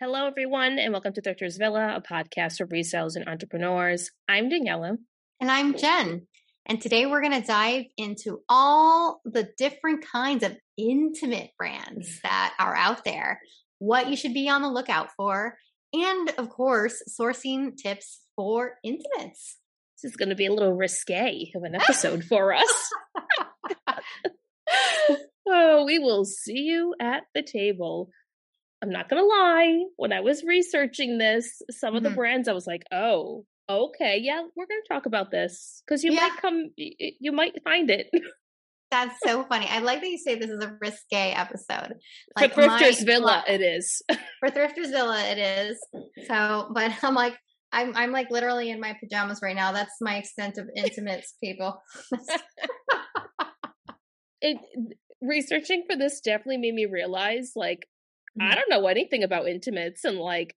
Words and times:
Hello, 0.00 0.28
everyone, 0.28 0.78
and 0.78 0.92
welcome 0.92 1.12
to 1.14 1.20
Thrifters 1.20 1.58
Villa, 1.58 1.96
a 1.96 2.00
podcast 2.00 2.58
for 2.58 2.68
resales 2.68 3.16
and 3.16 3.28
entrepreneurs. 3.28 4.12
I'm 4.28 4.48
Daniela. 4.48 4.96
And 5.40 5.50
I'm 5.50 5.76
Jen. 5.76 6.28
And 6.66 6.80
today 6.80 7.04
we're 7.06 7.20
going 7.20 7.42
to 7.42 7.44
dive 7.44 7.86
into 7.96 8.38
all 8.48 9.20
the 9.24 9.48
different 9.58 10.06
kinds 10.06 10.44
of 10.44 10.56
intimate 10.76 11.50
brands 11.58 12.08
mm. 12.08 12.22
that 12.22 12.54
are 12.60 12.76
out 12.76 13.04
there, 13.04 13.40
what 13.80 14.08
you 14.08 14.14
should 14.14 14.34
be 14.34 14.48
on 14.48 14.62
the 14.62 14.70
lookout 14.70 15.08
for, 15.16 15.56
and 15.92 16.30
of 16.38 16.48
course, 16.48 17.02
sourcing 17.20 17.76
tips 17.76 18.20
for 18.36 18.74
intimates. 18.84 19.56
This 20.00 20.12
is 20.12 20.16
going 20.16 20.28
to 20.28 20.36
be 20.36 20.46
a 20.46 20.52
little 20.52 20.76
risque 20.76 21.50
of 21.56 21.64
an 21.64 21.74
episode 21.80 22.22
for 22.22 22.54
us. 22.54 22.90
oh, 25.48 25.84
we 25.84 25.98
will 25.98 26.24
see 26.24 26.60
you 26.60 26.94
at 27.00 27.24
the 27.34 27.42
table. 27.42 28.10
I'm 28.82 28.90
not 28.90 29.08
going 29.08 29.22
to 29.22 29.26
lie. 29.26 29.84
When 29.96 30.12
I 30.12 30.20
was 30.20 30.44
researching 30.44 31.18
this, 31.18 31.62
some 31.70 31.96
of 31.96 32.02
the 32.02 32.10
mm-hmm. 32.10 32.16
brands, 32.16 32.48
I 32.48 32.52
was 32.52 32.66
like, 32.66 32.84
oh, 32.92 33.44
okay, 33.68 34.18
yeah, 34.22 34.42
we're 34.56 34.66
going 34.66 34.80
to 34.86 34.94
talk 34.94 35.06
about 35.06 35.30
this 35.30 35.82
because 35.86 36.04
you 36.04 36.12
yeah. 36.12 36.20
might 36.20 36.36
come, 36.40 36.70
you 36.76 37.32
might 37.32 37.54
find 37.64 37.90
it. 37.90 38.08
That's 38.90 39.18
so 39.22 39.44
funny. 39.44 39.66
I 39.68 39.80
like 39.80 40.00
that 40.00 40.08
you 40.08 40.16
say 40.18 40.36
this 40.36 40.50
is 40.50 40.64
a 40.64 40.76
risque 40.80 41.32
episode. 41.32 41.94
Like 42.36 42.54
for 42.54 42.62
Thrifters 42.62 43.04
Villa, 43.04 43.44
it 43.46 43.60
is. 43.60 44.00
For 44.40 44.48
Thrifters 44.48 44.90
Villa, 44.90 45.22
it 45.24 45.36
is. 45.36 45.78
So, 46.26 46.70
but 46.72 46.92
I'm 47.02 47.14
like, 47.14 47.36
I'm 47.70 47.94
I'm 47.94 48.12
like 48.12 48.30
literally 48.30 48.70
in 48.70 48.80
my 48.80 48.96
pajamas 48.98 49.40
right 49.42 49.54
now. 49.54 49.72
That's 49.72 49.92
my 50.00 50.16
extent 50.16 50.56
of 50.56 50.70
intimates, 50.74 51.34
people. 51.42 51.82
it 54.40 54.56
researching 55.20 55.84
for 55.88 55.96
this 55.96 56.20
definitely 56.20 56.58
made 56.58 56.74
me 56.74 56.86
realize 56.86 57.52
like 57.56 57.80
mm-hmm. 57.80 57.97
I 58.40 58.54
don't 58.54 58.70
know 58.70 58.86
anything 58.86 59.22
about 59.22 59.48
intimates 59.48 60.04
and 60.04 60.18
like 60.18 60.54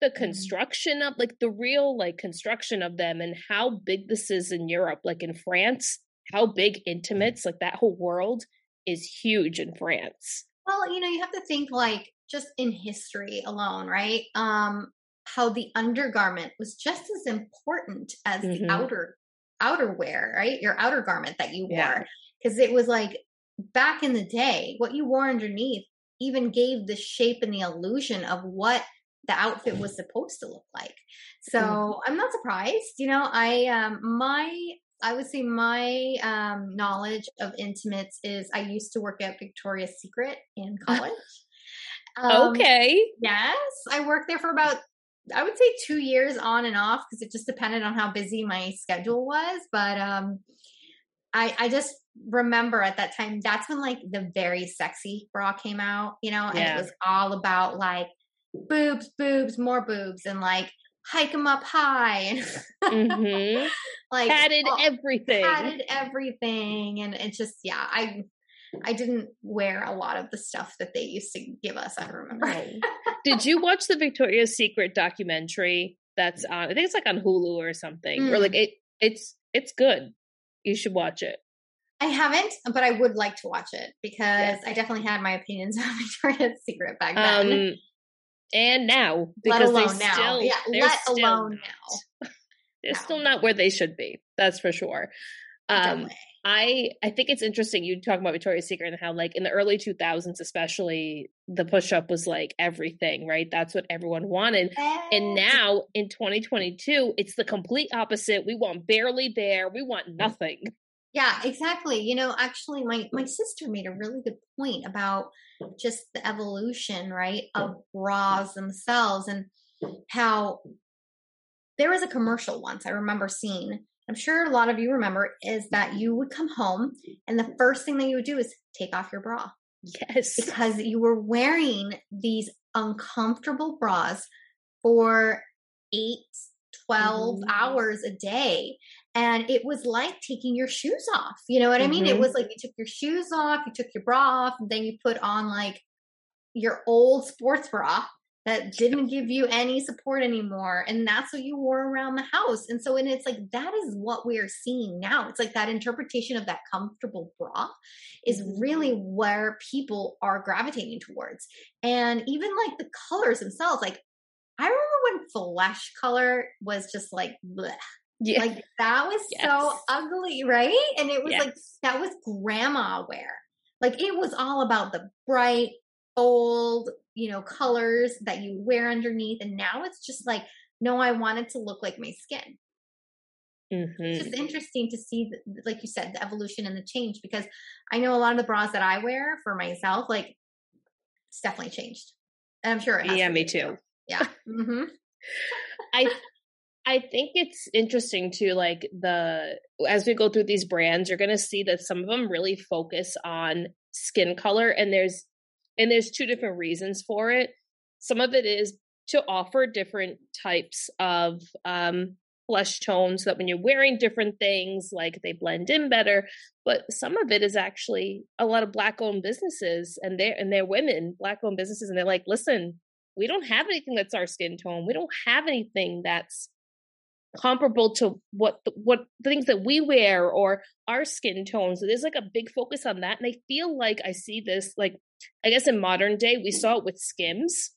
the 0.00 0.08
mm-hmm. 0.08 0.24
construction 0.24 1.02
of 1.02 1.14
like 1.18 1.38
the 1.40 1.50
real 1.50 1.96
like 1.96 2.18
construction 2.18 2.82
of 2.82 2.96
them 2.96 3.20
and 3.20 3.36
how 3.48 3.70
big 3.70 4.08
this 4.08 4.30
is 4.30 4.52
in 4.52 4.68
Europe 4.68 5.00
like 5.04 5.22
in 5.22 5.34
France 5.34 5.98
how 6.32 6.46
big 6.46 6.80
intimates 6.86 7.44
like 7.44 7.58
that 7.60 7.76
whole 7.76 7.96
world 7.96 8.44
is 8.86 9.04
huge 9.22 9.58
in 9.58 9.74
France 9.76 10.44
well 10.66 10.92
you 10.92 11.00
know 11.00 11.08
you 11.08 11.20
have 11.20 11.32
to 11.32 11.44
think 11.46 11.70
like 11.70 12.10
just 12.30 12.48
in 12.58 12.70
history 12.70 13.42
alone 13.46 13.86
right 13.86 14.24
um 14.34 14.88
how 15.34 15.48
the 15.48 15.70
undergarment 15.74 16.52
was 16.58 16.74
just 16.74 17.02
as 17.02 17.32
important 17.34 18.14
as 18.24 18.42
mm-hmm. 18.42 18.66
the 18.66 18.72
outer 18.72 19.16
outerwear 19.62 20.34
right 20.34 20.60
your 20.62 20.78
outer 20.78 21.02
garment 21.02 21.36
that 21.38 21.54
you 21.54 21.66
wore 21.68 22.06
because 22.42 22.58
yeah. 22.58 22.64
it 22.64 22.72
was 22.72 22.86
like 22.86 23.18
back 23.74 24.02
in 24.02 24.12
the 24.12 24.24
day 24.24 24.76
what 24.78 24.94
you 24.94 25.04
wore 25.04 25.28
underneath 25.28 25.84
even 26.20 26.50
gave 26.50 26.86
the 26.86 26.96
shape 26.96 27.38
and 27.42 27.52
the 27.52 27.60
illusion 27.60 28.24
of 28.24 28.42
what 28.44 28.84
the 29.26 29.34
outfit 29.34 29.78
was 29.78 29.94
supposed 29.94 30.40
to 30.40 30.48
look 30.48 30.64
like. 30.74 30.94
So 31.42 31.60
mm-hmm. 31.60 32.00
I'm 32.06 32.16
not 32.16 32.32
surprised. 32.32 32.94
You 32.98 33.08
know, 33.08 33.28
I 33.30 33.66
um 33.66 34.00
my 34.02 34.52
I 35.02 35.12
would 35.12 35.26
say 35.26 35.42
my 35.42 36.16
um 36.22 36.74
knowledge 36.74 37.28
of 37.40 37.52
intimates 37.58 38.18
is 38.24 38.48
I 38.52 38.60
used 38.60 38.92
to 38.94 39.00
work 39.00 39.22
at 39.22 39.38
Victoria's 39.38 40.00
Secret 40.00 40.38
in 40.56 40.76
college. 40.86 41.12
Um, 42.16 42.50
okay. 42.50 43.00
Yes, 43.20 43.56
I 43.90 44.00
worked 44.00 44.28
there 44.28 44.38
for 44.38 44.50
about 44.50 44.78
I 45.34 45.44
would 45.44 45.58
say 45.58 45.74
2 45.86 45.98
years 45.98 46.38
on 46.38 46.64
and 46.64 46.76
off 46.76 47.02
because 47.08 47.20
it 47.20 47.30
just 47.30 47.46
depended 47.46 47.82
on 47.82 47.92
how 47.92 48.10
busy 48.10 48.44
my 48.44 48.70
schedule 48.70 49.26
was, 49.26 49.60
but 49.70 50.00
um 50.00 50.40
I 51.34 51.54
I 51.58 51.68
just 51.68 51.94
remember 52.28 52.82
at 52.82 52.96
that 52.96 53.16
time 53.16 53.40
that's 53.40 53.68
when 53.68 53.80
like 53.80 53.98
the 54.10 54.30
very 54.34 54.66
sexy 54.66 55.28
bra 55.32 55.52
came 55.52 55.80
out, 55.80 56.16
you 56.22 56.30
know, 56.30 56.48
and 56.48 56.58
yeah. 56.58 56.78
it 56.78 56.82
was 56.82 56.92
all 57.06 57.32
about 57.32 57.78
like 57.78 58.08
boobs, 58.54 59.10
boobs, 59.18 59.58
more 59.58 59.84
boobs, 59.84 60.26
and 60.26 60.40
like 60.40 60.70
hike 61.06 61.32
them 61.32 61.46
up 61.46 61.64
high 61.64 62.20
and 62.20 62.38
mm-hmm. 62.84 63.66
like 64.12 64.28
padded 64.28 64.66
all, 64.68 64.78
everything, 64.80 65.44
padded 65.44 65.82
everything, 65.88 67.00
and 67.00 67.14
it's 67.14 67.38
just 67.38 67.56
yeah, 67.62 67.84
I 67.90 68.24
I 68.84 68.92
didn't 68.92 69.30
wear 69.42 69.82
a 69.84 69.94
lot 69.94 70.16
of 70.16 70.30
the 70.30 70.38
stuff 70.38 70.74
that 70.78 70.94
they 70.94 71.02
used 71.02 71.32
to 71.32 71.40
give 71.62 71.76
us. 71.76 71.94
I 71.98 72.08
remember. 72.08 72.64
Did 73.24 73.44
you 73.44 73.60
watch 73.60 73.86
the 73.86 73.96
Victoria's 73.96 74.56
Secret 74.56 74.94
documentary? 74.94 75.96
That's 76.16 76.44
on. 76.44 76.70
I 76.70 76.74
think 76.74 76.84
it's 76.84 76.94
like 76.94 77.06
on 77.06 77.20
Hulu 77.20 77.56
or 77.56 77.72
something. 77.72 78.22
Mm. 78.22 78.32
Or 78.32 78.38
like 78.38 78.54
it. 78.54 78.70
It's 79.00 79.36
it's 79.54 79.72
good. 79.76 80.12
You 80.64 80.74
should 80.74 80.92
watch 80.92 81.22
it. 81.22 81.38
I 82.00 82.06
haven't, 82.06 82.54
but 82.72 82.84
I 82.84 82.92
would 82.92 83.16
like 83.16 83.36
to 83.36 83.48
watch 83.48 83.70
it 83.72 83.92
because 84.02 84.18
yes. 84.20 84.62
I 84.64 84.72
definitely 84.72 85.04
had 85.04 85.20
my 85.20 85.32
opinions 85.32 85.76
on 85.82 85.98
Victoria's 85.98 86.60
Secret 86.64 86.98
back 86.98 87.14
then. 87.16 87.52
Um, 87.52 87.74
and 88.54 88.86
now 88.86 89.28
because 89.42 89.60
let 89.60 89.68
alone 89.68 89.98
now. 89.98 90.12
Still, 90.12 90.42
yeah, 90.42 90.54
let 90.68 90.98
alone 91.08 91.50
not, 91.50 91.60
now. 91.60 92.28
They're 92.82 92.92
no. 92.92 93.00
still 93.00 93.18
not 93.18 93.42
where 93.42 93.54
they 93.54 93.70
should 93.70 93.96
be. 93.96 94.20
That's 94.36 94.60
for 94.60 94.72
sure. 94.72 95.10
Um, 95.68 96.08
I 96.44 96.92
I 97.02 97.10
think 97.10 97.28
it's 97.28 97.42
interesting 97.42 97.84
you 97.84 98.00
talk 98.00 98.20
about 98.20 98.32
Victoria's 98.32 98.66
Secret 98.66 98.88
and 98.88 98.98
how 98.98 99.12
like 99.12 99.34
in 99.34 99.42
the 99.42 99.50
early 99.50 99.76
2000s 99.76 100.40
especially 100.40 101.30
the 101.46 101.64
push 101.64 101.92
up 101.92 102.08
was 102.08 102.26
like 102.26 102.54
everything, 102.58 103.26
right? 103.26 103.48
That's 103.50 103.74
what 103.74 103.86
everyone 103.90 104.28
wanted. 104.28 104.72
And 105.12 105.34
now 105.34 105.84
in 105.92 106.08
2022 106.08 107.14
it's 107.18 107.34
the 107.34 107.44
complete 107.44 107.90
opposite. 107.92 108.46
We 108.46 108.54
want 108.54 108.86
barely 108.86 109.28
bare. 109.28 109.68
We 109.68 109.82
want 109.82 110.06
nothing. 110.08 110.62
Yeah, 111.14 111.40
exactly. 111.44 112.00
You 112.00 112.14
know, 112.14 112.34
actually 112.38 112.84
my 112.84 113.08
my 113.12 113.24
sister 113.24 113.68
made 113.68 113.86
a 113.86 113.92
really 113.92 114.20
good 114.22 114.36
point 114.58 114.84
about 114.86 115.30
just 115.80 116.04
the 116.14 116.26
evolution, 116.26 117.10
right, 117.10 117.44
of 117.54 117.76
bras 117.94 118.54
themselves 118.54 119.28
and 119.28 119.46
how 120.10 120.60
there 121.78 121.90
was 121.90 122.02
a 122.02 122.08
commercial 122.08 122.60
once 122.60 122.86
I 122.86 122.90
remember 122.90 123.28
seeing. 123.28 123.84
I'm 124.08 124.14
sure 124.14 124.44
a 124.44 124.50
lot 124.50 124.68
of 124.68 124.78
you 124.78 124.92
remember 124.92 125.34
is 125.42 125.68
that 125.70 125.94
you 125.94 126.14
would 126.16 126.30
come 126.30 126.48
home 126.48 126.92
and 127.26 127.38
the 127.38 127.54
first 127.58 127.84
thing 127.84 127.98
that 127.98 128.08
you 128.08 128.16
would 128.16 128.24
do 128.24 128.38
is 128.38 128.54
take 128.76 128.96
off 128.96 129.10
your 129.12 129.20
bra. 129.20 129.50
Yes. 129.82 130.34
Because 130.36 130.78
you 130.78 131.00
were 131.00 131.20
wearing 131.20 131.92
these 132.10 132.50
uncomfortable 132.74 133.76
bras 133.78 134.26
for 134.82 135.42
eight, 135.92 136.18
12 136.86 137.36
mm-hmm. 137.36 137.50
hours 137.50 138.02
a 138.02 138.10
day 138.10 138.76
and 139.14 139.48
it 139.50 139.62
was 139.64 139.84
like 139.84 140.20
taking 140.20 140.54
your 140.54 140.68
shoes 140.68 141.06
off 141.14 141.40
you 141.48 141.60
know 141.60 141.68
what 141.68 141.80
mm-hmm. 141.80 141.90
i 141.90 141.94
mean 141.94 142.06
it 142.06 142.12
mm-hmm. 142.12 142.20
was 142.20 142.34
like 142.34 142.46
you 142.46 142.56
took 142.58 142.72
your 142.76 142.86
shoes 142.86 143.28
off 143.32 143.60
you 143.66 143.72
took 143.74 143.88
your 143.94 144.04
bra 144.04 144.18
off 144.18 144.54
and 144.60 144.70
then 144.70 144.84
you 144.84 144.96
put 145.04 145.18
on 145.18 145.48
like 145.48 145.80
your 146.54 146.80
old 146.86 147.26
sports 147.26 147.68
bra 147.68 148.04
that 148.48 148.72
didn't 148.72 149.08
give 149.08 149.28
you 149.28 149.46
any 149.50 149.78
support 149.78 150.22
anymore 150.22 150.82
and 150.88 151.06
that's 151.06 151.34
what 151.34 151.42
you 151.42 151.56
wore 151.56 151.84
around 151.84 152.14
the 152.14 152.24
house 152.32 152.66
and 152.68 152.82
so 152.82 152.96
and 152.96 153.06
it's 153.06 153.26
like 153.26 153.38
that 153.52 153.74
is 153.74 153.94
what 153.94 154.26
we 154.26 154.38
are 154.38 154.48
seeing 154.48 154.98
now 154.98 155.28
it's 155.28 155.38
like 155.38 155.52
that 155.52 155.68
interpretation 155.68 156.36
of 156.36 156.46
that 156.46 156.60
comfortable 156.72 157.32
bra 157.38 157.68
is 158.26 158.40
mm-hmm. 158.40 158.58
really 158.58 158.92
where 158.92 159.58
people 159.70 160.16
are 160.22 160.42
gravitating 160.42 160.98
towards 160.98 161.46
and 161.82 162.22
even 162.26 162.50
like 162.66 162.78
the 162.78 162.88
colors 163.10 163.40
themselves 163.40 163.82
like 163.82 164.00
i 164.58 164.64
remember 164.64 164.82
when 165.04 165.28
flesh 165.28 165.92
color 166.00 166.46
was 166.62 166.90
just 166.90 167.12
like 167.12 167.36
bleh, 167.44 167.72
yeah. 168.20 168.40
Like 168.40 168.64
that 168.78 169.06
was 169.06 169.20
yes. 169.30 169.42
so 169.42 169.72
ugly, 169.88 170.44
right? 170.44 170.74
And 170.98 171.10
it 171.10 171.22
was 171.22 171.32
yes. 171.32 171.44
like 171.44 171.54
that 171.82 172.00
was 172.00 172.10
grandma 172.24 173.04
wear. 173.08 173.30
Like 173.80 174.00
it 174.00 174.16
was 174.16 174.34
all 174.34 174.62
about 174.62 174.92
the 174.92 175.10
bright, 175.26 175.70
bold, 176.16 176.90
you 177.14 177.30
know, 177.30 177.42
colors 177.42 178.14
that 178.22 178.42
you 178.42 178.60
wear 178.60 178.90
underneath. 178.90 179.40
And 179.40 179.56
now 179.56 179.84
it's 179.84 180.04
just 180.04 180.26
like, 180.26 180.42
no, 180.80 180.98
I 180.98 181.12
want 181.12 181.38
it 181.38 181.50
to 181.50 181.58
look 181.58 181.82
like 181.82 181.98
my 181.98 182.10
skin. 182.10 182.58
Mm-hmm. 183.72 184.02
It's 184.02 184.24
just 184.24 184.34
interesting 184.34 184.88
to 184.90 184.96
see, 184.96 185.30
the, 185.30 185.62
like 185.66 185.82
you 185.82 185.88
said, 185.88 186.12
the 186.14 186.24
evolution 186.24 186.66
and 186.66 186.76
the 186.76 186.82
change 186.82 187.20
because 187.22 187.44
I 187.92 187.98
know 187.98 188.14
a 188.14 188.16
lot 188.16 188.32
of 188.32 188.38
the 188.38 188.44
bras 188.44 188.72
that 188.72 188.82
I 188.82 188.98
wear 188.98 189.38
for 189.44 189.54
myself, 189.54 190.06
like 190.08 190.34
it's 191.30 191.40
definitely 191.40 191.70
changed. 191.70 192.12
And 192.64 192.72
I'm 192.72 192.80
sure 192.80 193.00
Yeah, 193.04 193.28
me 193.28 193.44
too. 193.44 193.60
too. 193.60 193.76
Yeah. 194.08 194.26
mm-hmm. 194.48 194.84
I 195.94 196.10
I 196.88 197.00
think 197.00 197.32
it's 197.34 197.68
interesting 197.74 198.30
to 198.36 198.54
like 198.54 198.88
the 198.98 199.58
as 199.86 200.06
we 200.06 200.14
go 200.14 200.30
through 200.30 200.44
these 200.44 200.64
brands, 200.64 201.10
you're 201.10 201.18
going 201.18 201.28
to 201.28 201.36
see 201.36 201.62
that 201.64 201.82
some 201.82 201.98
of 201.98 202.06
them 202.06 202.30
really 202.30 202.56
focus 202.56 203.14
on 203.22 203.66
skin 203.92 204.34
color 204.36 204.70
and 204.70 204.90
there's 204.90 205.26
and 205.76 205.90
there's 205.90 206.10
two 206.10 206.24
different 206.24 206.56
reasons 206.56 207.04
for 207.06 207.30
it. 207.30 207.50
Some 207.98 208.22
of 208.22 208.32
it 208.32 208.46
is 208.46 208.78
to 209.08 209.22
offer 209.28 209.66
different 209.66 210.16
types 210.42 210.88
of 210.98 211.42
um 211.66 212.16
flesh 212.46 212.80
tones 212.80 213.24
that 213.24 213.36
when 213.36 213.48
you're 213.48 213.60
wearing 213.60 213.98
different 213.98 214.38
things 214.38 214.88
like 214.90 215.20
they 215.22 215.32
blend 215.32 215.68
in 215.68 215.90
better 215.90 216.26
but 216.64 216.90
some 216.90 217.18
of 217.18 217.30
it 217.30 217.42
is 217.42 217.56
actually 217.56 218.24
a 218.38 218.46
lot 218.46 218.62
of 218.62 218.72
black 218.72 219.02
owned 219.02 219.22
businesses 219.22 219.98
and 220.00 220.18
they're 220.18 220.34
and 220.38 220.50
they're 220.50 220.64
women 220.64 221.14
black 221.18 221.40
owned 221.44 221.58
businesses 221.58 221.90
and 221.90 221.98
they're 221.98 222.06
like 222.06 222.24
listen 222.26 222.80
we 223.18 223.26
don't 223.26 223.46
have 223.46 223.66
anything 223.66 223.94
that's 223.94 224.14
our 224.14 224.26
skin 224.26 224.56
tone 224.56 224.86
we 224.86 224.94
don't 224.94 225.12
have 225.26 225.46
anything 225.46 226.00
that's 226.02 226.48
comparable 227.36 227.94
to 227.94 228.20
what 228.32 228.60
the, 228.64 228.72
what 228.74 229.00
the 229.20 229.30
things 229.30 229.46
that 229.46 229.64
we 229.64 229.80
wear 229.80 230.28
or 230.28 230.62
our 230.86 231.04
skin 231.04 231.44
tones. 231.44 231.80
So 231.80 231.86
there's 231.86 232.02
like 232.02 232.14
a 232.16 232.30
big 232.32 232.50
focus 232.54 232.86
on 232.86 233.00
that, 233.00 233.18
and 233.20 233.26
I 233.26 233.36
feel 233.46 233.76
like 233.76 233.98
I 234.04 234.12
see 234.12 234.42
this 234.44 234.74
like 234.76 234.96
I 235.44 235.50
guess 235.50 235.66
in 235.66 235.80
modern 235.80 236.16
day 236.16 236.36
we 236.42 236.50
saw 236.50 236.78
it 236.78 236.84
with 236.84 236.98
Skims, 236.98 237.70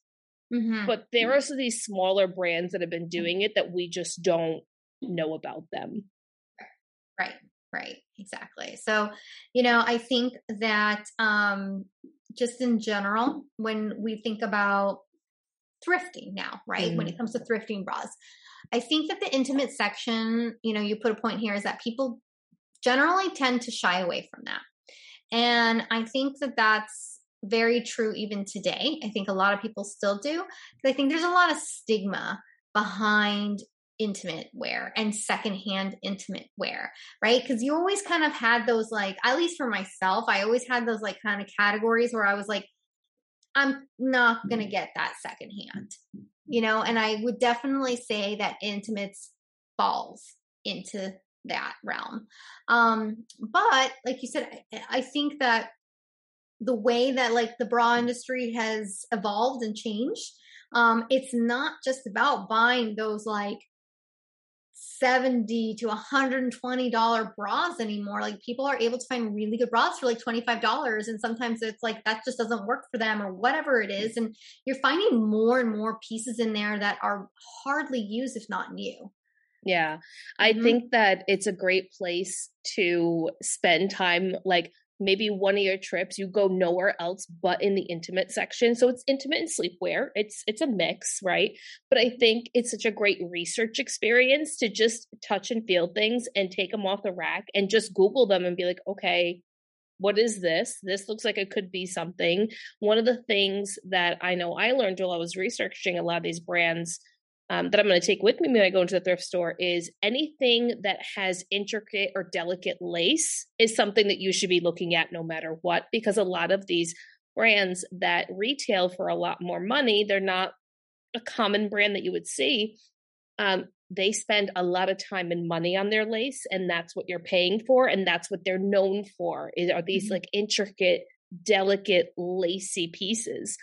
Mm-hmm. 0.53 0.85
But 0.85 1.07
there 1.13 1.31
are 1.31 1.35
also 1.35 1.55
these 1.55 1.83
smaller 1.83 2.27
brands 2.27 2.73
that 2.73 2.81
have 2.81 2.89
been 2.89 3.07
doing 3.07 3.41
it 3.41 3.53
that 3.55 3.71
we 3.71 3.89
just 3.89 4.21
don't 4.21 4.61
know 5.01 5.33
about 5.33 5.63
them. 5.71 6.05
Right, 7.19 7.35
right, 7.71 7.97
exactly. 8.19 8.77
So, 8.83 9.09
you 9.53 9.63
know, 9.63 9.81
I 9.85 9.97
think 9.97 10.33
that 10.59 11.05
um, 11.19 11.85
just 12.37 12.61
in 12.61 12.79
general, 12.79 13.45
when 13.57 13.93
we 13.99 14.21
think 14.21 14.41
about 14.41 14.99
thrifting 15.87 16.33
now, 16.33 16.61
right, 16.67 16.89
mm-hmm. 16.89 16.97
when 16.97 17.07
it 17.07 17.17
comes 17.17 17.31
to 17.33 17.39
thrifting 17.39 17.85
bras, 17.85 18.09
I 18.73 18.79
think 18.79 19.09
that 19.09 19.19
the 19.19 19.33
intimate 19.33 19.71
section, 19.71 20.55
you 20.63 20.73
know, 20.73 20.81
you 20.81 20.95
put 20.95 21.11
a 21.11 21.21
point 21.21 21.39
here 21.39 21.53
is 21.53 21.63
that 21.63 21.81
people 21.81 22.19
generally 22.83 23.29
tend 23.29 23.61
to 23.61 23.71
shy 23.71 23.99
away 23.99 24.29
from 24.33 24.43
that. 24.45 24.61
And 25.31 25.87
I 25.91 26.03
think 26.03 26.39
that 26.39 26.55
that's 26.57 27.19
very 27.43 27.81
true 27.81 28.13
even 28.15 28.45
today. 28.45 28.99
I 29.03 29.09
think 29.09 29.27
a 29.27 29.33
lot 29.33 29.53
of 29.53 29.61
people 29.61 29.83
still 29.83 30.19
do. 30.19 30.43
I 30.85 30.93
think 30.93 31.09
there's 31.09 31.23
a 31.23 31.29
lot 31.29 31.51
of 31.51 31.57
stigma 31.57 32.41
behind 32.73 33.59
intimate 33.99 34.47
wear 34.53 34.91
and 34.97 35.15
secondhand 35.15 35.95
intimate 36.01 36.47
wear, 36.57 36.91
right? 37.23 37.41
Because 37.41 37.61
you 37.61 37.75
always 37.75 38.01
kind 38.01 38.23
of 38.23 38.31
had 38.31 38.65
those, 38.65 38.89
like, 38.91 39.17
at 39.23 39.37
least 39.37 39.57
for 39.57 39.69
myself, 39.69 40.25
I 40.27 40.41
always 40.41 40.67
had 40.67 40.87
those, 40.87 41.01
like, 41.01 41.19
kind 41.23 41.41
of 41.41 41.47
categories 41.59 42.11
where 42.11 42.25
I 42.25 42.33
was 42.33 42.47
like, 42.47 42.65
I'm 43.53 43.87
not 43.99 44.47
going 44.49 44.59
to 44.59 44.65
mm-hmm. 44.65 44.71
get 44.71 44.89
that 44.95 45.13
secondhand, 45.21 45.91
you 46.51 46.61
know? 46.61 46.83
And 46.83 46.99
I 46.99 47.15
would 47.23 47.39
definitely 47.39 47.95
say 47.95 48.35
that 48.35 48.57
intimates 48.61 49.31
falls 49.77 50.35
into 50.65 51.13
that 51.45 51.73
realm. 51.83 52.27
Um, 52.67 53.23
but 53.39 53.91
like 54.05 54.21
you 54.21 54.27
said, 54.27 54.49
I, 54.73 54.81
I 54.89 55.01
think 55.01 55.39
that 55.39 55.69
the 56.59 56.75
way 56.75 57.13
that 57.13 57.33
like 57.33 57.57
the 57.57 57.65
bra 57.65 57.97
industry 57.97 58.51
has 58.51 59.05
evolved 59.11 59.63
and 59.63 59.75
changed, 59.75 60.29
um, 60.73 61.05
it's 61.09 61.33
not 61.33 61.73
just 61.83 62.05
about 62.05 62.47
buying 62.47 62.95
those 62.95 63.25
like 63.25 63.59
70 65.01 65.75
to 65.79 65.87
120 65.87 66.89
dollar 66.91 67.33
bras 67.35 67.79
anymore 67.79 68.21
like 68.21 68.39
people 68.45 68.65
are 68.65 68.77
able 68.79 68.97
to 68.97 69.05
find 69.09 69.35
really 69.35 69.57
good 69.57 69.69
bras 69.69 69.99
for 69.99 70.05
like 70.05 70.21
25 70.21 70.61
dollars 70.61 71.07
and 71.07 71.19
sometimes 71.19 71.61
it's 71.61 71.81
like 71.81 72.03
that 72.05 72.21
just 72.23 72.37
doesn't 72.37 72.67
work 72.67 72.85
for 72.91 72.97
them 72.97 73.21
or 73.21 73.33
whatever 73.33 73.81
it 73.81 73.89
is 73.89 74.15
and 74.15 74.35
you're 74.65 74.79
finding 74.81 75.27
more 75.27 75.59
and 75.59 75.75
more 75.75 75.97
pieces 76.07 76.39
in 76.39 76.53
there 76.53 76.79
that 76.79 76.97
are 77.01 77.27
hardly 77.65 77.99
used 77.99 78.37
if 78.37 78.45
not 78.47 78.73
new 78.73 79.11
yeah. 79.63 79.97
I 80.39 80.53
mm-hmm. 80.53 80.63
think 80.63 80.91
that 80.91 81.23
it's 81.27 81.47
a 81.47 81.51
great 81.51 81.91
place 81.91 82.49
to 82.75 83.29
spend 83.41 83.91
time 83.91 84.35
like 84.43 84.71
maybe 85.01 85.29
one 85.29 85.55
of 85.55 85.63
your 85.63 85.77
trips 85.77 86.17
you 86.17 86.27
go 86.27 86.47
nowhere 86.47 86.95
else 87.01 87.25
but 87.41 87.61
in 87.61 87.75
the 87.75 87.81
intimate 87.81 88.31
section. 88.31 88.75
So 88.75 88.87
it's 88.87 89.03
intimate 89.07 89.39
and 89.39 89.49
sleepwear. 89.49 90.09
It's 90.15 90.43
it's 90.47 90.61
a 90.61 90.67
mix 90.67 91.19
right? 91.23 91.51
But 91.89 91.99
i 91.99 92.09
think 92.19 92.49
it's 92.53 92.71
such 92.71 92.85
a 92.85 92.91
great 92.91 93.19
research 93.29 93.79
experience 93.79 94.57
to 94.57 94.69
just 94.69 95.07
touch 95.27 95.51
and 95.51 95.65
feel 95.65 95.87
things 95.87 96.27
and 96.35 96.49
take 96.49 96.71
them 96.71 96.85
off 96.85 97.03
the 97.03 97.11
rack 97.11 97.45
and 97.53 97.69
just 97.69 97.93
google 97.93 98.27
them 98.27 98.45
and 98.45 98.55
be 98.55 98.65
like 98.65 98.79
okay 98.87 99.41
what 100.01 100.17
is 100.17 100.41
this? 100.41 100.79
This 100.81 101.07
looks 101.07 101.23
like 101.23 101.37
it 101.37 101.51
could 101.51 101.71
be 101.71 101.85
something. 101.85 102.49
One 102.79 102.97
of 102.97 103.05
the 103.05 103.21
things 103.23 103.77
that 103.89 104.17
i 104.21 104.35
know 104.35 104.53
i 104.53 104.71
learned 104.71 104.99
while 104.99 105.11
i 105.11 105.17
was 105.17 105.35
researching 105.35 105.97
a 105.97 106.03
lot 106.03 106.17
of 106.17 106.23
these 106.23 106.39
brands 106.39 106.99
um, 107.51 107.69
that 107.69 107.81
I'm 107.81 107.87
going 107.87 107.99
to 107.99 108.07
take 108.07 108.23
with 108.23 108.39
me 108.39 108.47
when 108.49 108.61
I 108.61 108.69
go 108.69 108.79
into 108.79 108.93
the 108.95 109.03
thrift 109.03 109.23
store 109.23 109.55
is 109.59 109.91
anything 110.01 110.79
that 110.83 110.99
has 111.17 111.43
intricate 111.51 112.11
or 112.15 112.23
delicate 112.31 112.77
lace 112.79 113.45
is 113.59 113.75
something 113.75 114.07
that 114.07 114.19
you 114.19 114.31
should 114.31 114.47
be 114.47 114.61
looking 114.61 114.95
at 114.95 115.11
no 115.11 115.21
matter 115.21 115.57
what, 115.61 115.83
because 115.91 116.15
a 116.15 116.23
lot 116.23 116.53
of 116.53 116.65
these 116.65 116.95
brands 117.35 117.83
that 117.99 118.27
retail 118.31 118.87
for 118.87 119.09
a 119.09 119.15
lot 119.15 119.41
more 119.41 119.59
money, 119.59 120.05
they're 120.07 120.21
not 120.21 120.53
a 121.13 121.19
common 121.19 121.67
brand 121.67 121.93
that 121.95 122.03
you 122.03 122.13
would 122.13 122.25
see. 122.25 122.77
Um, 123.37 123.65
they 123.89 124.13
spend 124.13 124.51
a 124.55 124.63
lot 124.63 124.89
of 124.89 124.97
time 125.09 125.33
and 125.33 125.45
money 125.45 125.75
on 125.75 125.89
their 125.89 126.05
lace, 126.05 126.45
and 126.49 126.69
that's 126.69 126.95
what 126.95 127.09
you're 127.09 127.19
paying 127.19 127.61
for, 127.67 127.85
and 127.85 128.07
that's 128.07 128.31
what 128.31 128.45
they're 128.45 128.59
known 128.59 129.03
for. 129.17 129.51
Is, 129.57 129.69
are 129.69 129.81
these 129.81 130.05
mm-hmm. 130.05 130.13
like 130.13 130.29
intricate, 130.31 131.01
delicate, 131.43 132.13
lacy 132.15 132.87
pieces? 132.93 133.57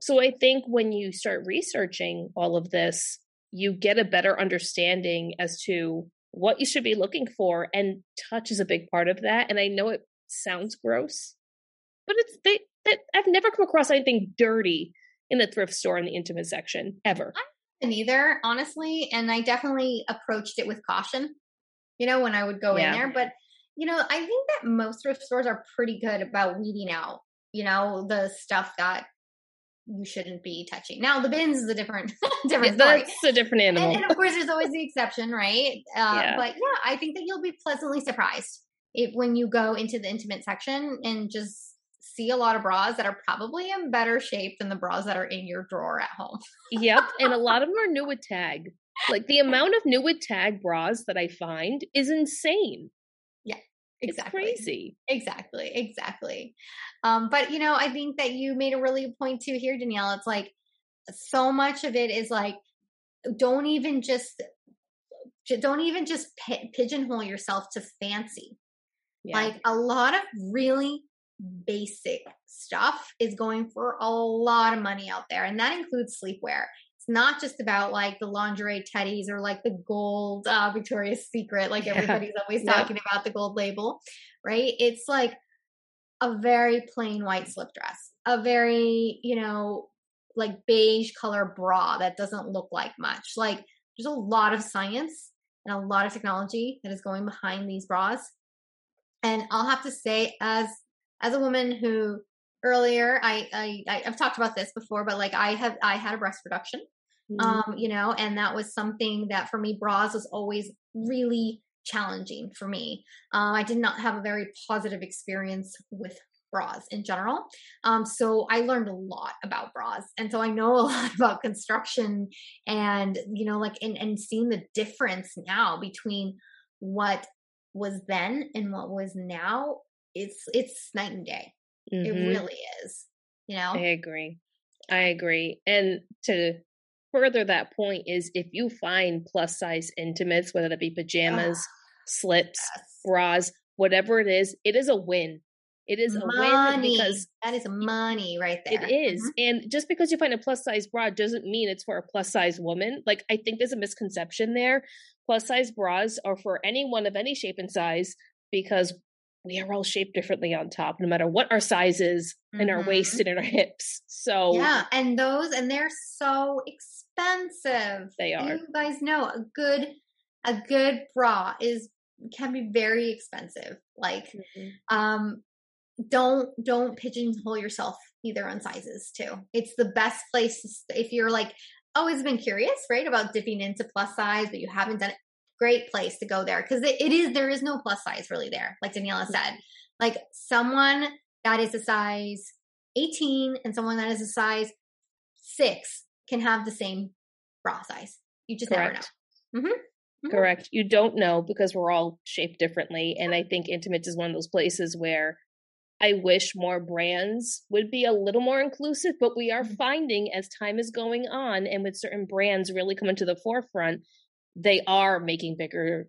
So 0.00 0.22
I 0.22 0.32
think 0.40 0.64
when 0.66 0.92
you 0.92 1.12
start 1.12 1.44
researching 1.46 2.30
all 2.34 2.56
of 2.56 2.70
this, 2.70 3.18
you 3.52 3.72
get 3.72 3.98
a 3.98 4.04
better 4.04 4.38
understanding 4.38 5.34
as 5.38 5.60
to 5.62 6.08
what 6.32 6.60
you 6.60 6.66
should 6.66 6.84
be 6.84 6.94
looking 6.94 7.26
for 7.26 7.68
and 7.72 8.02
touch 8.30 8.50
is 8.50 8.60
a 8.60 8.64
big 8.64 8.88
part 8.90 9.08
of 9.08 9.22
that 9.22 9.46
and 9.48 9.58
i 9.58 9.68
know 9.68 9.88
it 9.88 10.02
sounds 10.26 10.76
gross 10.76 11.34
but 12.06 12.16
it's 12.18 12.38
they 12.44 12.58
that 12.84 12.98
i've 13.14 13.26
never 13.26 13.50
come 13.50 13.66
across 13.66 13.90
anything 13.90 14.32
dirty 14.36 14.92
in 15.30 15.38
the 15.38 15.46
thrift 15.46 15.72
store 15.72 15.98
in 15.98 16.04
the 16.04 16.14
intimate 16.14 16.46
section 16.46 17.00
ever 17.04 17.32
I 17.82 17.86
neither 17.86 18.38
honestly 18.44 19.08
and 19.12 19.30
i 19.30 19.40
definitely 19.40 20.04
approached 20.08 20.58
it 20.58 20.66
with 20.66 20.80
caution 20.88 21.34
you 21.98 22.06
know 22.06 22.20
when 22.20 22.34
i 22.34 22.44
would 22.44 22.60
go 22.60 22.76
yeah. 22.76 22.92
in 22.92 22.98
there 22.98 23.12
but 23.12 23.32
you 23.76 23.86
know 23.86 23.98
i 23.98 24.18
think 24.18 24.48
that 24.48 24.68
most 24.68 25.02
thrift 25.02 25.22
stores 25.22 25.46
are 25.46 25.64
pretty 25.74 25.98
good 26.00 26.20
about 26.20 26.58
weeding 26.58 26.90
out 26.90 27.20
you 27.52 27.64
know 27.64 28.06
the 28.08 28.28
stuff 28.28 28.72
that 28.78 29.06
you 29.86 30.04
shouldn't 30.04 30.42
be 30.42 30.68
touching. 30.70 31.00
Now 31.00 31.20
the 31.20 31.28
bins 31.28 31.58
is 31.58 31.68
a 31.68 31.74
different 31.74 32.12
different 32.48 32.80
story. 32.80 33.00
That's 33.00 33.24
a 33.24 33.32
different 33.32 33.62
animal. 33.62 33.88
And, 33.90 34.02
and, 34.02 34.10
of 34.10 34.16
course 34.16 34.32
there's 34.32 34.48
always 34.48 34.70
the 34.70 34.82
exception, 34.82 35.30
right? 35.30 35.82
Uh, 35.96 36.20
yeah. 36.22 36.36
but 36.36 36.54
yeah, 36.54 36.78
I 36.84 36.96
think 36.96 37.16
that 37.16 37.24
you'll 37.26 37.42
be 37.42 37.54
pleasantly 37.62 38.00
surprised 38.00 38.62
if 38.94 39.10
when 39.14 39.36
you 39.36 39.48
go 39.48 39.74
into 39.74 39.98
the 39.98 40.08
intimate 40.08 40.44
section 40.44 40.98
and 41.04 41.30
just 41.30 41.74
see 42.00 42.30
a 42.30 42.36
lot 42.36 42.56
of 42.56 42.62
bras 42.62 42.96
that 42.96 43.06
are 43.06 43.18
probably 43.26 43.70
in 43.70 43.90
better 43.90 44.18
shape 44.18 44.56
than 44.58 44.70
the 44.70 44.76
bras 44.76 45.04
that 45.04 45.16
are 45.16 45.24
in 45.24 45.46
your 45.46 45.66
drawer 45.68 46.00
at 46.00 46.08
home. 46.16 46.38
yep, 46.72 47.04
and 47.20 47.32
a 47.32 47.38
lot 47.38 47.62
of 47.62 47.68
them 47.74 47.78
are 47.78 47.92
new 47.92 48.06
with 48.06 48.20
tag. 48.20 48.70
Like 49.10 49.26
the 49.26 49.38
amount 49.38 49.74
of 49.76 49.82
new 49.84 50.02
with 50.02 50.20
tag 50.20 50.62
bras 50.62 51.04
that 51.06 51.18
I 51.18 51.28
find 51.28 51.84
is 51.94 52.10
insane. 52.10 52.90
Exactly. 54.02 54.42
It's 54.42 54.60
crazy. 54.60 54.96
Exactly. 55.08 55.70
Exactly. 55.74 56.54
Um, 57.02 57.28
but 57.30 57.50
you 57.50 57.58
know, 57.58 57.74
I 57.74 57.88
think 57.88 58.18
that 58.18 58.32
you 58.32 58.54
made 58.54 58.74
a 58.74 58.80
really 58.80 59.14
point 59.18 59.42
too 59.42 59.56
here, 59.58 59.78
Danielle. 59.78 60.12
It's 60.12 60.26
like 60.26 60.52
so 61.12 61.52
much 61.52 61.84
of 61.84 61.96
it 61.96 62.10
is 62.10 62.30
like, 62.30 62.56
don't 63.36 63.66
even 63.66 64.02
just, 64.02 64.42
don't 65.60 65.80
even 65.80 66.06
just 66.06 66.28
pigeonhole 66.74 67.22
yourself 67.22 67.66
to 67.72 67.82
fancy. 68.00 68.58
Yeah. 69.24 69.40
Like 69.40 69.60
a 69.64 69.74
lot 69.74 70.14
of 70.14 70.20
really 70.52 71.02
basic 71.66 72.22
stuff 72.46 73.12
is 73.18 73.34
going 73.34 73.68
for 73.70 73.96
a 74.00 74.10
lot 74.10 74.74
of 74.76 74.82
money 74.82 75.10
out 75.10 75.24
there, 75.28 75.44
and 75.44 75.58
that 75.58 75.78
includes 75.78 76.18
sleepwear 76.22 76.64
not 77.08 77.40
just 77.40 77.60
about 77.60 77.92
like 77.92 78.18
the 78.18 78.26
lingerie 78.26 78.84
teddies 78.94 79.28
or 79.28 79.40
like 79.40 79.62
the 79.62 79.78
gold 79.86 80.46
uh, 80.48 80.70
Victoria's 80.74 81.28
Secret, 81.28 81.70
like 81.70 81.86
everybody's 81.86 82.32
always 82.48 82.64
yeah. 82.64 82.72
talking 82.72 82.98
about 83.06 83.24
the 83.24 83.30
gold 83.30 83.56
label, 83.56 84.00
right? 84.44 84.72
It's 84.78 85.04
like 85.08 85.34
a 86.20 86.38
very 86.38 86.82
plain 86.92 87.24
white 87.24 87.48
slip 87.48 87.68
dress, 87.74 88.12
a 88.26 88.42
very, 88.42 89.20
you 89.22 89.36
know, 89.36 89.88
like 90.34 90.66
beige 90.66 91.12
color 91.12 91.52
bra 91.56 91.98
that 91.98 92.16
doesn't 92.16 92.48
look 92.48 92.68
like 92.72 92.92
much. 92.98 93.32
Like 93.36 93.64
there's 93.96 94.06
a 94.06 94.10
lot 94.10 94.52
of 94.52 94.62
science 94.62 95.30
and 95.64 95.74
a 95.74 95.86
lot 95.86 96.06
of 96.06 96.12
technology 96.12 96.80
that 96.82 96.92
is 96.92 97.00
going 97.00 97.24
behind 97.24 97.68
these 97.68 97.86
bras. 97.86 98.20
And 99.22 99.44
I'll 99.50 99.68
have 99.68 99.82
to 99.84 99.90
say, 99.90 100.34
as 100.40 100.68
as 101.22 101.34
a 101.34 101.40
woman 101.40 101.72
who 101.72 102.20
earlier 102.64 103.20
I, 103.22 103.48
I 103.88 104.02
I've 104.04 104.18
talked 104.18 104.38
about 104.38 104.56
this 104.56 104.72
before, 104.72 105.04
but 105.04 105.18
like 105.18 105.34
I 105.34 105.52
have 105.52 105.76
I 105.82 105.96
had 105.96 106.14
a 106.14 106.18
breast 106.18 106.40
reduction 106.44 106.80
Mm-hmm. 107.30 107.40
Um, 107.40 107.78
you 107.78 107.88
know, 107.88 108.12
and 108.12 108.38
that 108.38 108.54
was 108.54 108.72
something 108.72 109.26
that 109.30 109.50
for 109.50 109.58
me, 109.58 109.76
bras 109.78 110.14
was 110.14 110.26
always 110.32 110.70
really 110.94 111.60
challenging 111.84 112.50
for 112.56 112.68
me. 112.68 113.04
Uh, 113.32 113.52
I 113.52 113.62
did 113.62 113.78
not 113.78 114.00
have 114.00 114.16
a 114.16 114.22
very 114.22 114.48
positive 114.68 115.02
experience 115.02 115.74
with 115.90 116.18
bras 116.52 116.86
in 116.90 117.04
general. 117.04 117.44
Um, 117.84 118.06
so 118.06 118.46
I 118.50 118.60
learned 118.60 118.88
a 118.88 118.94
lot 118.94 119.32
about 119.44 119.72
bras. 119.72 120.04
And 120.16 120.30
so 120.30 120.40
I 120.40 120.48
know 120.48 120.74
a 120.76 120.80
lot 120.88 121.14
about 121.14 121.42
construction 121.42 122.28
and, 122.66 123.18
you 123.32 123.44
know, 123.44 123.58
like, 123.58 123.76
and, 123.82 123.96
and 123.96 124.18
seeing 124.18 124.48
the 124.48 124.62
difference 124.74 125.34
now 125.46 125.78
between 125.80 126.36
what 126.78 127.26
was 127.74 128.00
then 128.08 128.50
and 128.54 128.72
what 128.72 128.90
was 128.90 129.12
now. 129.14 129.78
It's, 130.14 130.44
it's 130.54 130.90
night 130.94 131.12
and 131.12 131.26
day. 131.26 131.52
Mm-hmm. 131.92 132.06
It 132.06 132.28
really 132.28 132.56
is, 132.84 133.04
you 133.46 133.56
know? 133.56 133.72
I 133.74 133.88
agree. 133.88 134.38
I 134.90 135.08
agree. 135.08 135.60
And 135.66 136.00
to 136.24 136.54
further 137.16 137.44
that 137.44 137.74
point 137.74 138.02
is 138.06 138.30
if 138.34 138.46
you 138.52 138.68
find 138.68 139.24
plus 139.24 139.58
size 139.58 139.90
intimates, 139.96 140.52
whether 140.52 140.68
that 140.68 140.78
be 140.78 140.90
pajamas, 140.90 141.64
slips, 142.06 142.60
yes. 142.76 143.00
bras, 143.04 143.52
whatever 143.76 144.20
it 144.20 144.28
is, 144.28 144.54
it 144.64 144.76
is 144.76 144.90
a 144.90 144.96
win. 144.96 145.40
It 145.86 145.98
is 145.98 146.14
money. 146.14 146.50
a 146.50 146.70
win 146.72 146.82
because 146.82 147.26
that 147.42 147.54
is 147.54 147.66
money 147.66 148.36
right 148.38 148.58
there. 148.66 148.82
It 148.82 148.92
is. 148.92 149.22
Mm-hmm. 149.22 149.30
And 149.38 149.72
just 149.72 149.88
because 149.88 150.10
you 150.12 150.18
find 150.18 150.34
a 150.34 150.38
plus 150.38 150.62
size 150.62 150.86
bra 150.88 151.10
doesn't 151.10 151.44
mean 151.44 151.68
it's 151.70 151.84
for 151.84 151.96
a 151.96 152.02
plus 152.02 152.30
size 152.30 152.60
woman. 152.60 153.02
Like 153.06 153.24
I 153.30 153.38
think 153.38 153.58
there's 153.58 153.72
a 153.72 153.76
misconception 153.76 154.52
there. 154.52 154.84
Plus 155.24 155.46
size 155.46 155.70
bras 155.70 156.18
are 156.24 156.36
for 156.36 156.60
anyone 156.64 157.06
of 157.06 157.16
any 157.16 157.34
shape 157.34 157.56
and 157.58 157.70
size 157.70 158.14
because 158.52 158.92
we 159.46 159.60
are 159.60 159.72
all 159.72 159.84
shaped 159.84 160.14
differently 160.14 160.54
on 160.54 160.70
top, 160.70 160.96
no 161.00 161.08
matter 161.08 161.26
what 161.26 161.50
our 161.50 161.60
size 161.60 162.00
is 162.00 162.34
mm-hmm. 162.54 162.62
in 162.62 162.70
our 162.70 162.82
waist 162.82 163.18
and 163.18 163.28
in 163.28 163.38
our 163.38 163.44
hips. 163.44 164.02
So 164.06 164.54
yeah, 164.54 164.84
and 164.92 165.18
those 165.18 165.52
and 165.52 165.70
they're 165.70 165.90
so 166.16 166.60
expensive. 166.66 168.12
They 168.18 168.34
are. 168.34 168.48
You 168.48 168.66
guys 168.74 169.00
know 169.00 169.24
a 169.24 169.44
good 169.54 169.88
a 170.44 170.60
good 170.68 171.02
bra 171.14 171.54
is 171.60 171.88
can 172.36 172.52
be 172.52 172.70
very 172.72 173.10
expensive. 173.10 173.76
Like, 173.96 174.26
mm-hmm. 174.26 174.96
um, 174.96 175.42
don't 176.08 176.48
don't 176.62 176.96
pigeonhole 176.96 177.58
yourself 177.58 177.96
either 178.24 178.48
on 178.48 178.60
sizes 178.60 179.10
too. 179.16 179.38
It's 179.52 179.74
the 179.76 179.86
best 179.86 180.22
place 180.32 180.84
if 180.90 181.12
you're 181.12 181.30
like 181.30 181.52
always 181.94 182.22
been 182.22 182.38
curious, 182.38 182.78
right, 182.90 183.06
about 183.06 183.32
dipping 183.32 183.60
into 183.60 183.84
plus 183.84 184.14
size, 184.14 184.48
but 184.50 184.60
you 184.60 184.68
haven't 184.72 185.00
done 185.00 185.10
it. 185.10 185.16
Great 185.58 185.90
place 185.90 186.18
to 186.18 186.26
go 186.26 186.44
there 186.44 186.62
because 186.62 186.82
it, 186.82 187.00
it 187.00 187.12
is 187.12 187.32
there 187.32 187.48
is 187.48 187.62
no 187.62 187.78
plus 187.78 188.02
size 188.02 188.28
really 188.30 188.48
there, 188.48 188.76
like 188.82 188.94
Daniela 188.94 189.26
said. 189.26 189.36
Mm-hmm. 189.36 190.04
Like 190.04 190.18
someone 190.32 191.08
that 191.44 191.60
is 191.60 191.74
a 191.74 191.82
size 191.82 192.52
18 192.96 193.56
and 193.64 193.74
someone 193.74 193.96
that 193.96 194.10
is 194.10 194.20
a 194.20 194.26
size 194.26 194.70
six 195.36 196.04
can 196.28 196.40
have 196.40 196.64
the 196.64 196.70
same 196.70 197.10
bra 197.62 197.80
size. 197.82 198.18
You 198.46 198.58
just 198.58 198.70
Correct. 198.70 199.10
never 199.54 199.66
know. 199.66 199.70
Mm-hmm. 199.70 199.80
Mm-hmm. 200.26 200.30
Correct. 200.30 200.68
You 200.72 200.88
don't 200.88 201.16
know 201.16 201.42
because 201.42 201.74
we're 201.74 201.90
all 201.90 202.18
shaped 202.24 202.58
differently. 202.58 203.16
And 203.18 203.34
I 203.34 203.42
think 203.42 203.68
Intimates 203.68 204.08
is 204.08 204.16
one 204.16 204.30
of 204.30 204.34
those 204.34 204.48
places 204.48 204.96
where 204.98 205.38
I 206.00 206.14
wish 206.22 206.52
more 206.54 206.80
brands 206.80 207.64
would 207.70 207.90
be 207.90 208.04
a 208.04 208.12
little 208.12 208.40
more 208.40 208.60
inclusive, 208.60 209.14
but 209.18 209.36
we 209.36 209.50
are 209.50 209.62
mm-hmm. 209.62 209.74
finding 209.74 210.32
as 210.34 210.48
time 210.48 210.78
is 210.78 210.90
going 210.90 211.26
on 211.28 211.66
and 211.66 211.82
with 211.82 211.96
certain 211.96 212.26
brands 212.26 212.72
really 212.72 212.94
coming 212.94 213.16
to 213.16 213.24
the 213.24 213.36
forefront, 213.42 214.02
they 214.56 214.82
are 214.86 215.20
making 215.20 215.56
bigger 215.56 216.08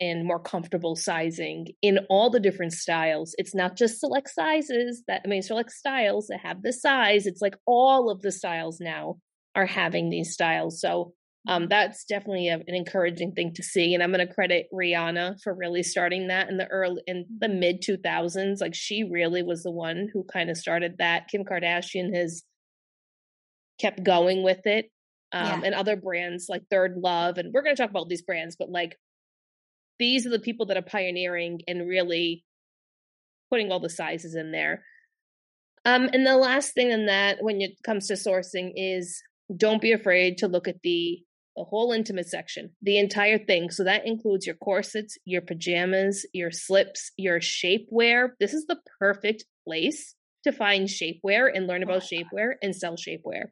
and 0.00 0.24
more 0.24 0.40
comfortable 0.40 0.96
sizing 0.96 1.66
in 1.82 1.98
all 2.08 2.30
the 2.30 2.40
different 2.40 2.72
styles. 2.72 3.34
It's 3.36 3.54
not 3.54 3.76
just 3.76 4.00
select 4.00 4.30
sizes 4.30 5.02
that 5.06 5.22
I 5.24 5.28
mean 5.28 5.42
select 5.42 5.72
styles 5.72 6.28
that 6.28 6.40
have 6.40 6.62
the 6.62 6.72
size. 6.72 7.26
It's 7.26 7.42
like 7.42 7.56
all 7.66 8.10
of 8.10 8.22
the 8.22 8.32
styles 8.32 8.80
now 8.80 9.18
are 9.54 9.66
having 9.66 10.08
these 10.08 10.32
styles. 10.32 10.80
So 10.80 11.12
um, 11.48 11.68
that's 11.68 12.04
definitely 12.04 12.48
a, 12.48 12.54
an 12.54 12.74
encouraging 12.74 13.32
thing 13.32 13.52
to 13.54 13.62
see. 13.62 13.94
And 13.94 14.02
I'm 14.02 14.12
going 14.12 14.26
to 14.26 14.32
credit 14.32 14.66
Rihanna 14.72 15.40
for 15.42 15.54
really 15.54 15.82
starting 15.82 16.28
that 16.28 16.48
in 16.48 16.58
the 16.58 16.66
early, 16.66 17.02
in 17.06 17.26
the 17.38 17.48
mid 17.48 17.82
2000s. 17.82 18.60
Like 18.60 18.74
she 18.74 19.04
really 19.04 19.42
was 19.42 19.62
the 19.62 19.70
one 19.70 20.08
who 20.12 20.24
kind 20.24 20.50
of 20.50 20.56
started 20.56 20.96
that. 20.98 21.28
Kim 21.28 21.44
Kardashian 21.44 22.14
has 22.14 22.42
kept 23.80 24.04
going 24.04 24.42
with 24.42 24.66
it. 24.66 24.90
Um, 25.32 25.60
yeah. 25.60 25.66
and 25.66 25.74
other 25.74 25.94
brands 25.94 26.46
like 26.48 26.62
Third 26.70 26.96
Love. 26.96 27.38
And 27.38 27.52
we're 27.52 27.62
going 27.62 27.76
to 27.76 27.80
talk 27.80 27.90
about 27.90 28.08
these 28.08 28.22
brands, 28.22 28.56
but 28.58 28.68
like 28.68 28.96
these 30.00 30.26
are 30.26 30.30
the 30.30 30.40
people 30.40 30.66
that 30.66 30.76
are 30.76 30.82
pioneering 30.82 31.60
and 31.68 31.88
really 31.88 32.44
putting 33.50 33.70
all 33.70 33.80
the 33.80 33.88
sizes 33.88 34.34
in 34.34 34.50
there. 34.50 34.82
Um, 35.84 36.10
and 36.12 36.26
the 36.26 36.36
last 36.36 36.74
thing 36.74 36.90
in 36.90 37.06
that, 37.06 37.38
when 37.40 37.60
it 37.60 37.72
comes 37.84 38.08
to 38.08 38.14
sourcing, 38.14 38.72
is 38.74 39.22
don't 39.56 39.80
be 39.80 39.92
afraid 39.92 40.38
to 40.38 40.48
look 40.48 40.68
at 40.68 40.82
the 40.82 41.20
the 41.56 41.64
whole 41.64 41.92
intimate 41.92 42.28
section, 42.28 42.70
the 42.80 42.98
entire 42.98 43.36
thing. 43.36 43.70
So 43.70 43.84
that 43.84 44.06
includes 44.06 44.46
your 44.46 44.54
corsets, 44.54 45.18
your 45.24 45.42
pajamas, 45.42 46.24
your 46.32 46.50
slips, 46.50 47.10
your 47.16 47.40
shapewear. 47.40 48.30
This 48.38 48.54
is 48.54 48.66
the 48.66 48.78
perfect 48.98 49.44
place 49.66 50.14
to 50.44 50.52
find 50.52 50.88
shapewear 50.88 51.50
and 51.52 51.66
learn 51.66 51.82
about 51.82 52.02
oh 52.02 52.06
shapewear 52.06 52.52
and 52.62 52.74
sell 52.74 52.94
shapewear. 52.94 53.46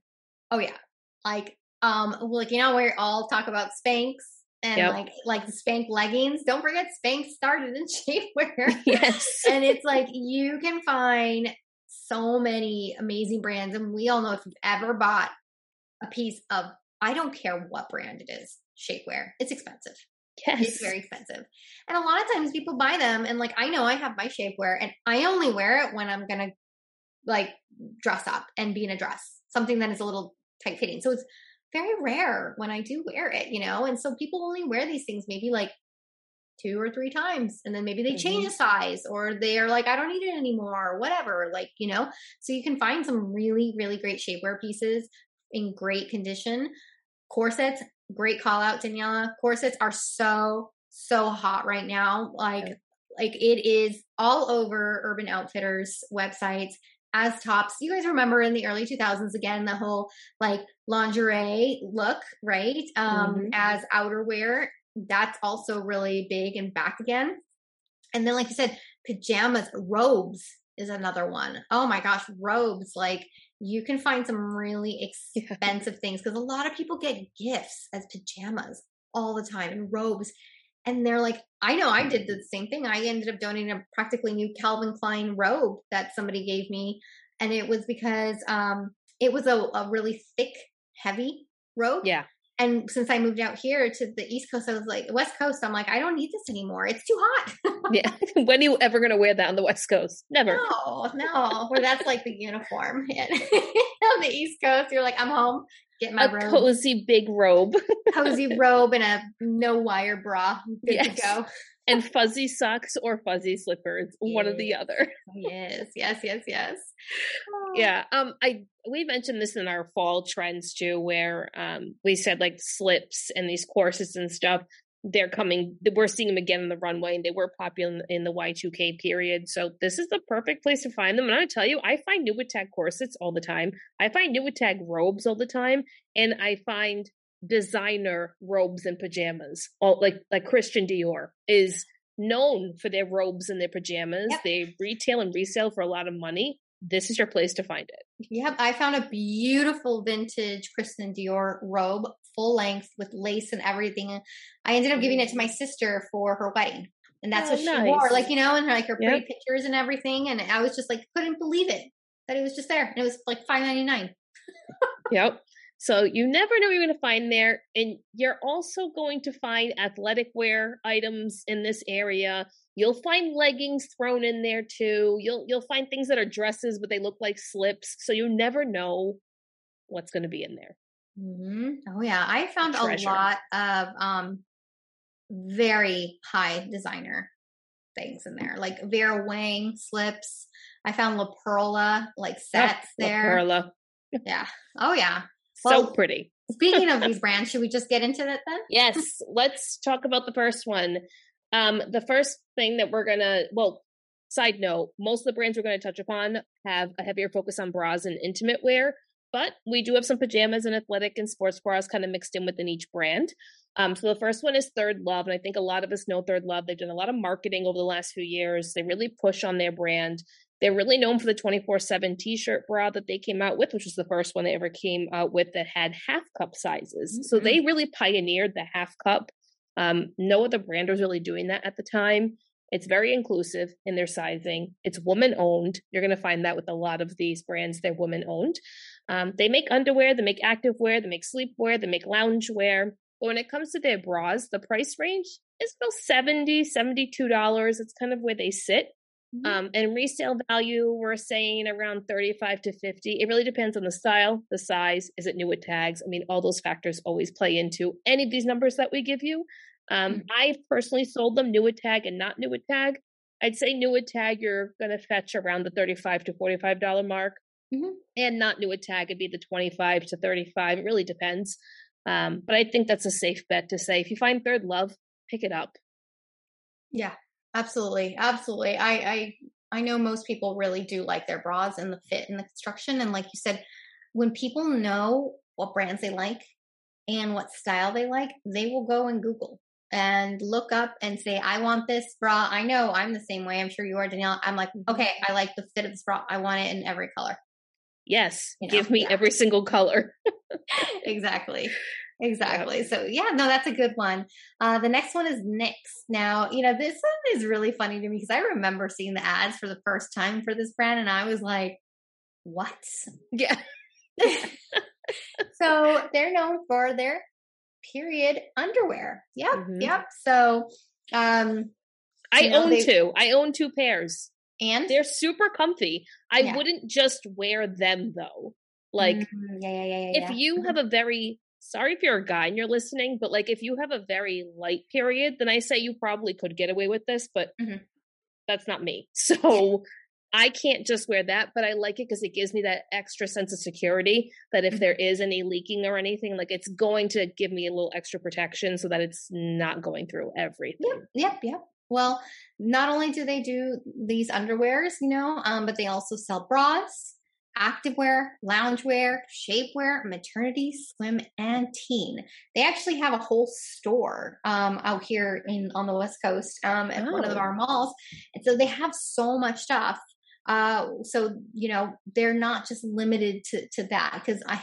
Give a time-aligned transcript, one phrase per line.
[0.50, 0.76] Oh yeah.
[1.24, 4.14] Like um like you know we all talk about Spanx
[4.62, 4.92] and yep.
[4.92, 6.42] like like the Spank leggings.
[6.44, 8.80] Don't forget Spank started in shapewear.
[8.86, 9.42] Yes.
[9.48, 11.54] and it's like you can find
[11.86, 15.30] so many amazing brands and we all know if you've ever bought
[16.02, 16.66] a piece of
[17.00, 19.30] I don't care what brand it is, shapewear.
[19.38, 19.94] It's expensive.
[20.46, 20.68] Yes.
[20.68, 21.44] It's very expensive.
[21.88, 24.26] And a lot of times people buy them and like I know I have my
[24.26, 26.50] shapewear and I only wear it when I'm gonna
[27.26, 27.50] like
[28.02, 29.40] dress up and be in a dress.
[29.50, 31.00] Something that is a little tight fitting.
[31.00, 31.24] So it's
[31.72, 33.84] very rare when I do wear it, you know?
[33.84, 35.70] And so people only wear these things maybe like
[36.60, 38.48] two or three times and then maybe they change mm-hmm.
[38.48, 42.10] a size or they're like i don't need it anymore or whatever like you know
[42.40, 45.08] so you can find some really really great shapewear pieces
[45.52, 46.70] in great condition.
[47.30, 47.82] Corsets,
[48.14, 49.32] great call out, Daniela.
[49.40, 52.32] Corsets are so, so hot right now.
[52.34, 52.76] Like,
[53.18, 56.74] like it is all over Urban Outfitters websites
[57.14, 57.76] as tops.
[57.80, 60.10] You guys remember in the early 2000s again the whole
[60.40, 62.84] like lingerie look, right?
[62.96, 63.48] Um mm-hmm.
[63.52, 64.68] as outerwear.
[64.96, 67.36] That's also really big and back again.
[68.14, 70.44] And then like you said, pajamas, robes
[70.76, 71.62] is another one.
[71.70, 73.26] Oh my gosh, robes like
[73.60, 78.06] you can find some really expensive things because a lot of people get gifts as
[78.10, 80.32] pajamas all the time and robes.
[80.88, 82.86] And they're like, I know I did the same thing.
[82.86, 86.98] I ended up donating a practically new Calvin Klein robe that somebody gave me.
[87.40, 90.54] And it was because um, it was a, a really thick,
[90.96, 92.06] heavy robe.
[92.06, 92.24] Yeah.
[92.58, 95.62] And since I moved out here to the East Coast, I was like, West Coast,
[95.62, 96.86] I'm like, I don't need this anymore.
[96.86, 97.54] It's too hot.
[97.92, 98.10] yeah.
[98.34, 100.24] When are you ever going to wear that on the West Coast?
[100.30, 100.56] Never.
[100.56, 101.66] No, no.
[101.68, 103.06] Where that's like the uniform.
[103.10, 105.66] on the East Coast, you're like, I'm home.
[106.00, 106.50] Get my a robe.
[106.50, 107.74] cozy big robe.
[108.14, 110.60] cozy robe and a no wire bra.
[110.86, 111.16] Good yes.
[111.16, 111.46] to go.
[111.86, 114.34] and fuzzy socks or fuzzy slippers, yes.
[114.34, 115.10] one or the other.
[115.34, 116.76] yes, yes, yes, yes.
[117.74, 118.04] Yeah.
[118.12, 122.56] Um I we mentioned this in our fall trends too, where um we said like
[122.58, 124.62] slips and these corsets and stuff
[125.12, 128.32] they're coming we're seeing them again in the runway and they were popular in the
[128.32, 129.48] y2k period.
[129.48, 131.26] So this is the perfect place to find them.
[131.26, 133.72] And i tell you i find new tag corsets all the time.
[134.00, 135.84] I find new tag robes all the time.
[136.16, 137.10] And i find
[137.46, 139.70] designer robes and pajamas.
[139.80, 141.84] All like like christian dior is
[142.16, 144.26] known for their robes and their pajamas.
[144.30, 144.40] Yep.
[144.44, 147.88] they retail and resell for a lot of money this is your place to find
[147.88, 148.28] it.
[148.30, 152.04] Yep, I found a beautiful vintage Christian Dior robe,
[152.34, 154.20] full length with lace and everything.
[154.64, 156.88] I ended up giving it to my sister for her wedding.
[157.22, 157.86] And that's oh, what she nice.
[157.86, 160.28] wore, like, you know, and like her pretty pictures and everything.
[160.28, 161.82] And I was just like, couldn't believe it
[162.28, 162.84] that it was just there.
[162.84, 164.10] And it was like five ninety nine.
[165.10, 165.40] yep.
[165.80, 167.62] So you never know what you're going to find there.
[167.76, 172.48] And you're also going to find athletic wear items in this area.
[172.74, 175.18] You'll find leggings thrown in there too.
[175.20, 177.96] You'll you'll find things that are dresses, but they look like slips.
[178.00, 179.14] So you never know
[179.86, 180.76] what's going to be in there.
[181.18, 181.96] Mm-hmm.
[181.96, 184.40] Oh yeah, I found a, a lot of um
[185.30, 187.30] very high designer
[187.96, 190.48] things in there, like Vera Wang slips.
[190.84, 193.22] I found La Perla like sets oh, there.
[193.22, 193.72] La Perla.
[194.26, 194.46] Yeah.
[194.76, 195.22] Oh yeah.
[195.64, 196.32] Well, so pretty.
[196.50, 198.58] speaking of these brands, should we just get into it then?
[198.70, 199.20] Yes.
[199.28, 200.98] Let's talk about the first one.
[201.52, 203.82] Um, the first thing that we're gonna well,
[204.28, 207.70] side note, most of the brands we're gonna touch upon have a heavier focus on
[207.70, 208.94] bras and intimate wear,
[209.32, 212.44] but we do have some pajamas and athletic and sports bras kind of mixed in
[212.46, 213.32] within each brand.
[213.76, 216.08] Um, so the first one is Third Love, and I think a lot of us
[216.08, 216.66] know Third Love.
[216.66, 218.72] They've done a lot of marketing over the last few years.
[218.74, 220.22] They really push on their brand.
[220.60, 223.72] They're really known for the 24 7 t shirt bra that they came out with,
[223.72, 227.14] which was the first one they ever came out with that had half cup sizes.
[227.14, 227.22] Mm-hmm.
[227.24, 229.30] So they really pioneered the half cup.
[229.76, 232.38] Um, no other brand was really doing that at the time.
[232.70, 234.74] It's very inclusive in their sizing.
[234.84, 235.80] It's woman owned.
[235.90, 238.56] You're going to find that with a lot of these brands, they're woman owned.
[239.08, 242.94] Um, they make underwear, they make active wear, they make sleepwear, they make lounge wear.
[243.20, 245.26] But when it comes to their bras, the price range
[245.60, 247.80] is about 70 $72.
[247.80, 248.88] It's kind of where they sit.
[249.34, 249.46] Mm-hmm.
[249.46, 253.18] Um, and resale value, we're saying around 35 to 50.
[253.20, 255.10] It really depends on the style, the size.
[255.18, 256.02] Is it new with tags?
[256.04, 259.22] I mean, all those factors always play into any of these numbers that we give
[259.22, 259.44] you.
[259.90, 260.20] Um, mm-hmm.
[260.30, 263.00] I personally sold them new with tag and not new with tag.
[263.42, 267.34] I'd say new with tag, you're going to fetch around the 35 to $45 mark.
[267.72, 267.90] Mm-hmm.
[268.16, 270.78] And not new with tag, it'd be the 25 to 35.
[270.78, 271.58] It really depends.
[272.06, 274.94] Um, but I think that's a safe bet to say if you find third love,
[275.28, 275.76] pick it up.
[276.90, 277.12] Yeah,
[277.58, 278.76] absolutely, absolutely.
[278.76, 279.34] I I
[279.70, 283.00] I know most people really do like their bras and the fit and the construction.
[283.00, 283.64] And like you said,
[284.12, 286.42] when people know what brands they like
[287.06, 289.60] and what style they like, they will go and Google
[289.92, 292.48] and look up and say, I want this bra.
[292.50, 293.60] I know I'm the same way.
[293.60, 294.40] I'm sure you are, Danielle.
[294.42, 294.90] I'm like, mm-hmm.
[294.94, 296.24] okay, I like the fit of this bra.
[296.28, 297.36] I want it in every color.
[298.06, 298.56] Yes.
[298.60, 299.08] You know, give me yeah.
[299.10, 300.14] every single color.
[301.04, 301.70] exactly.
[302.20, 302.84] Exactly.
[302.84, 304.26] So yeah, no, that's a good one.
[304.60, 305.74] Uh, the next one is Knix.
[306.08, 309.24] Now, you know, this one is really funny to me because I remember seeing the
[309.24, 311.78] ads for the first time for this brand and I was like,
[312.42, 312.76] what?
[313.30, 313.56] Yeah.
[315.54, 317.22] so they're known for their
[317.92, 319.24] period underwear.
[319.36, 319.52] Yep.
[319.52, 319.80] Mm-hmm.
[319.80, 320.06] Yep.
[320.24, 320.68] So
[321.12, 321.70] um
[322.32, 323.12] I know, own two.
[323.16, 324.30] I own two pairs.
[324.60, 326.04] And they're super comfy.
[326.32, 326.56] I yeah.
[326.56, 328.54] wouldn't just wear them though.
[328.92, 329.58] Like, mm-hmm.
[329.60, 330.66] yeah, yeah, yeah, yeah, if you mm-hmm.
[330.66, 333.76] have a very sorry if you're a guy and you're listening, but like if you
[333.80, 337.28] have a very light period, then I say you probably could get away with this,
[337.32, 337.76] but mm-hmm.
[338.46, 339.08] that's not me.
[339.14, 339.84] So
[340.32, 343.26] I can't just wear that, but I like it because it gives me that extra
[343.26, 344.80] sense of security that if mm-hmm.
[344.80, 348.20] there is any leaking or anything, like it's going to give me a little extra
[348.20, 350.86] protection so that it's not going through everything.
[350.86, 351.64] Yep, yep, yep.
[351.90, 352.20] Well,
[352.58, 357.14] not only do they do these underwears, you know, um, but they also sell bras,
[357.58, 362.24] activewear, loungewear, shapewear, maternity, swim, and teen.
[362.54, 366.90] They actually have a whole store um, out here in on the West Coast um,
[366.90, 367.12] at oh.
[367.12, 367.40] one of oh.
[367.40, 367.92] our malls,
[368.34, 369.98] and so they have so much stuff.
[370.46, 374.62] Uh, so you know they're not just limited to to that because I.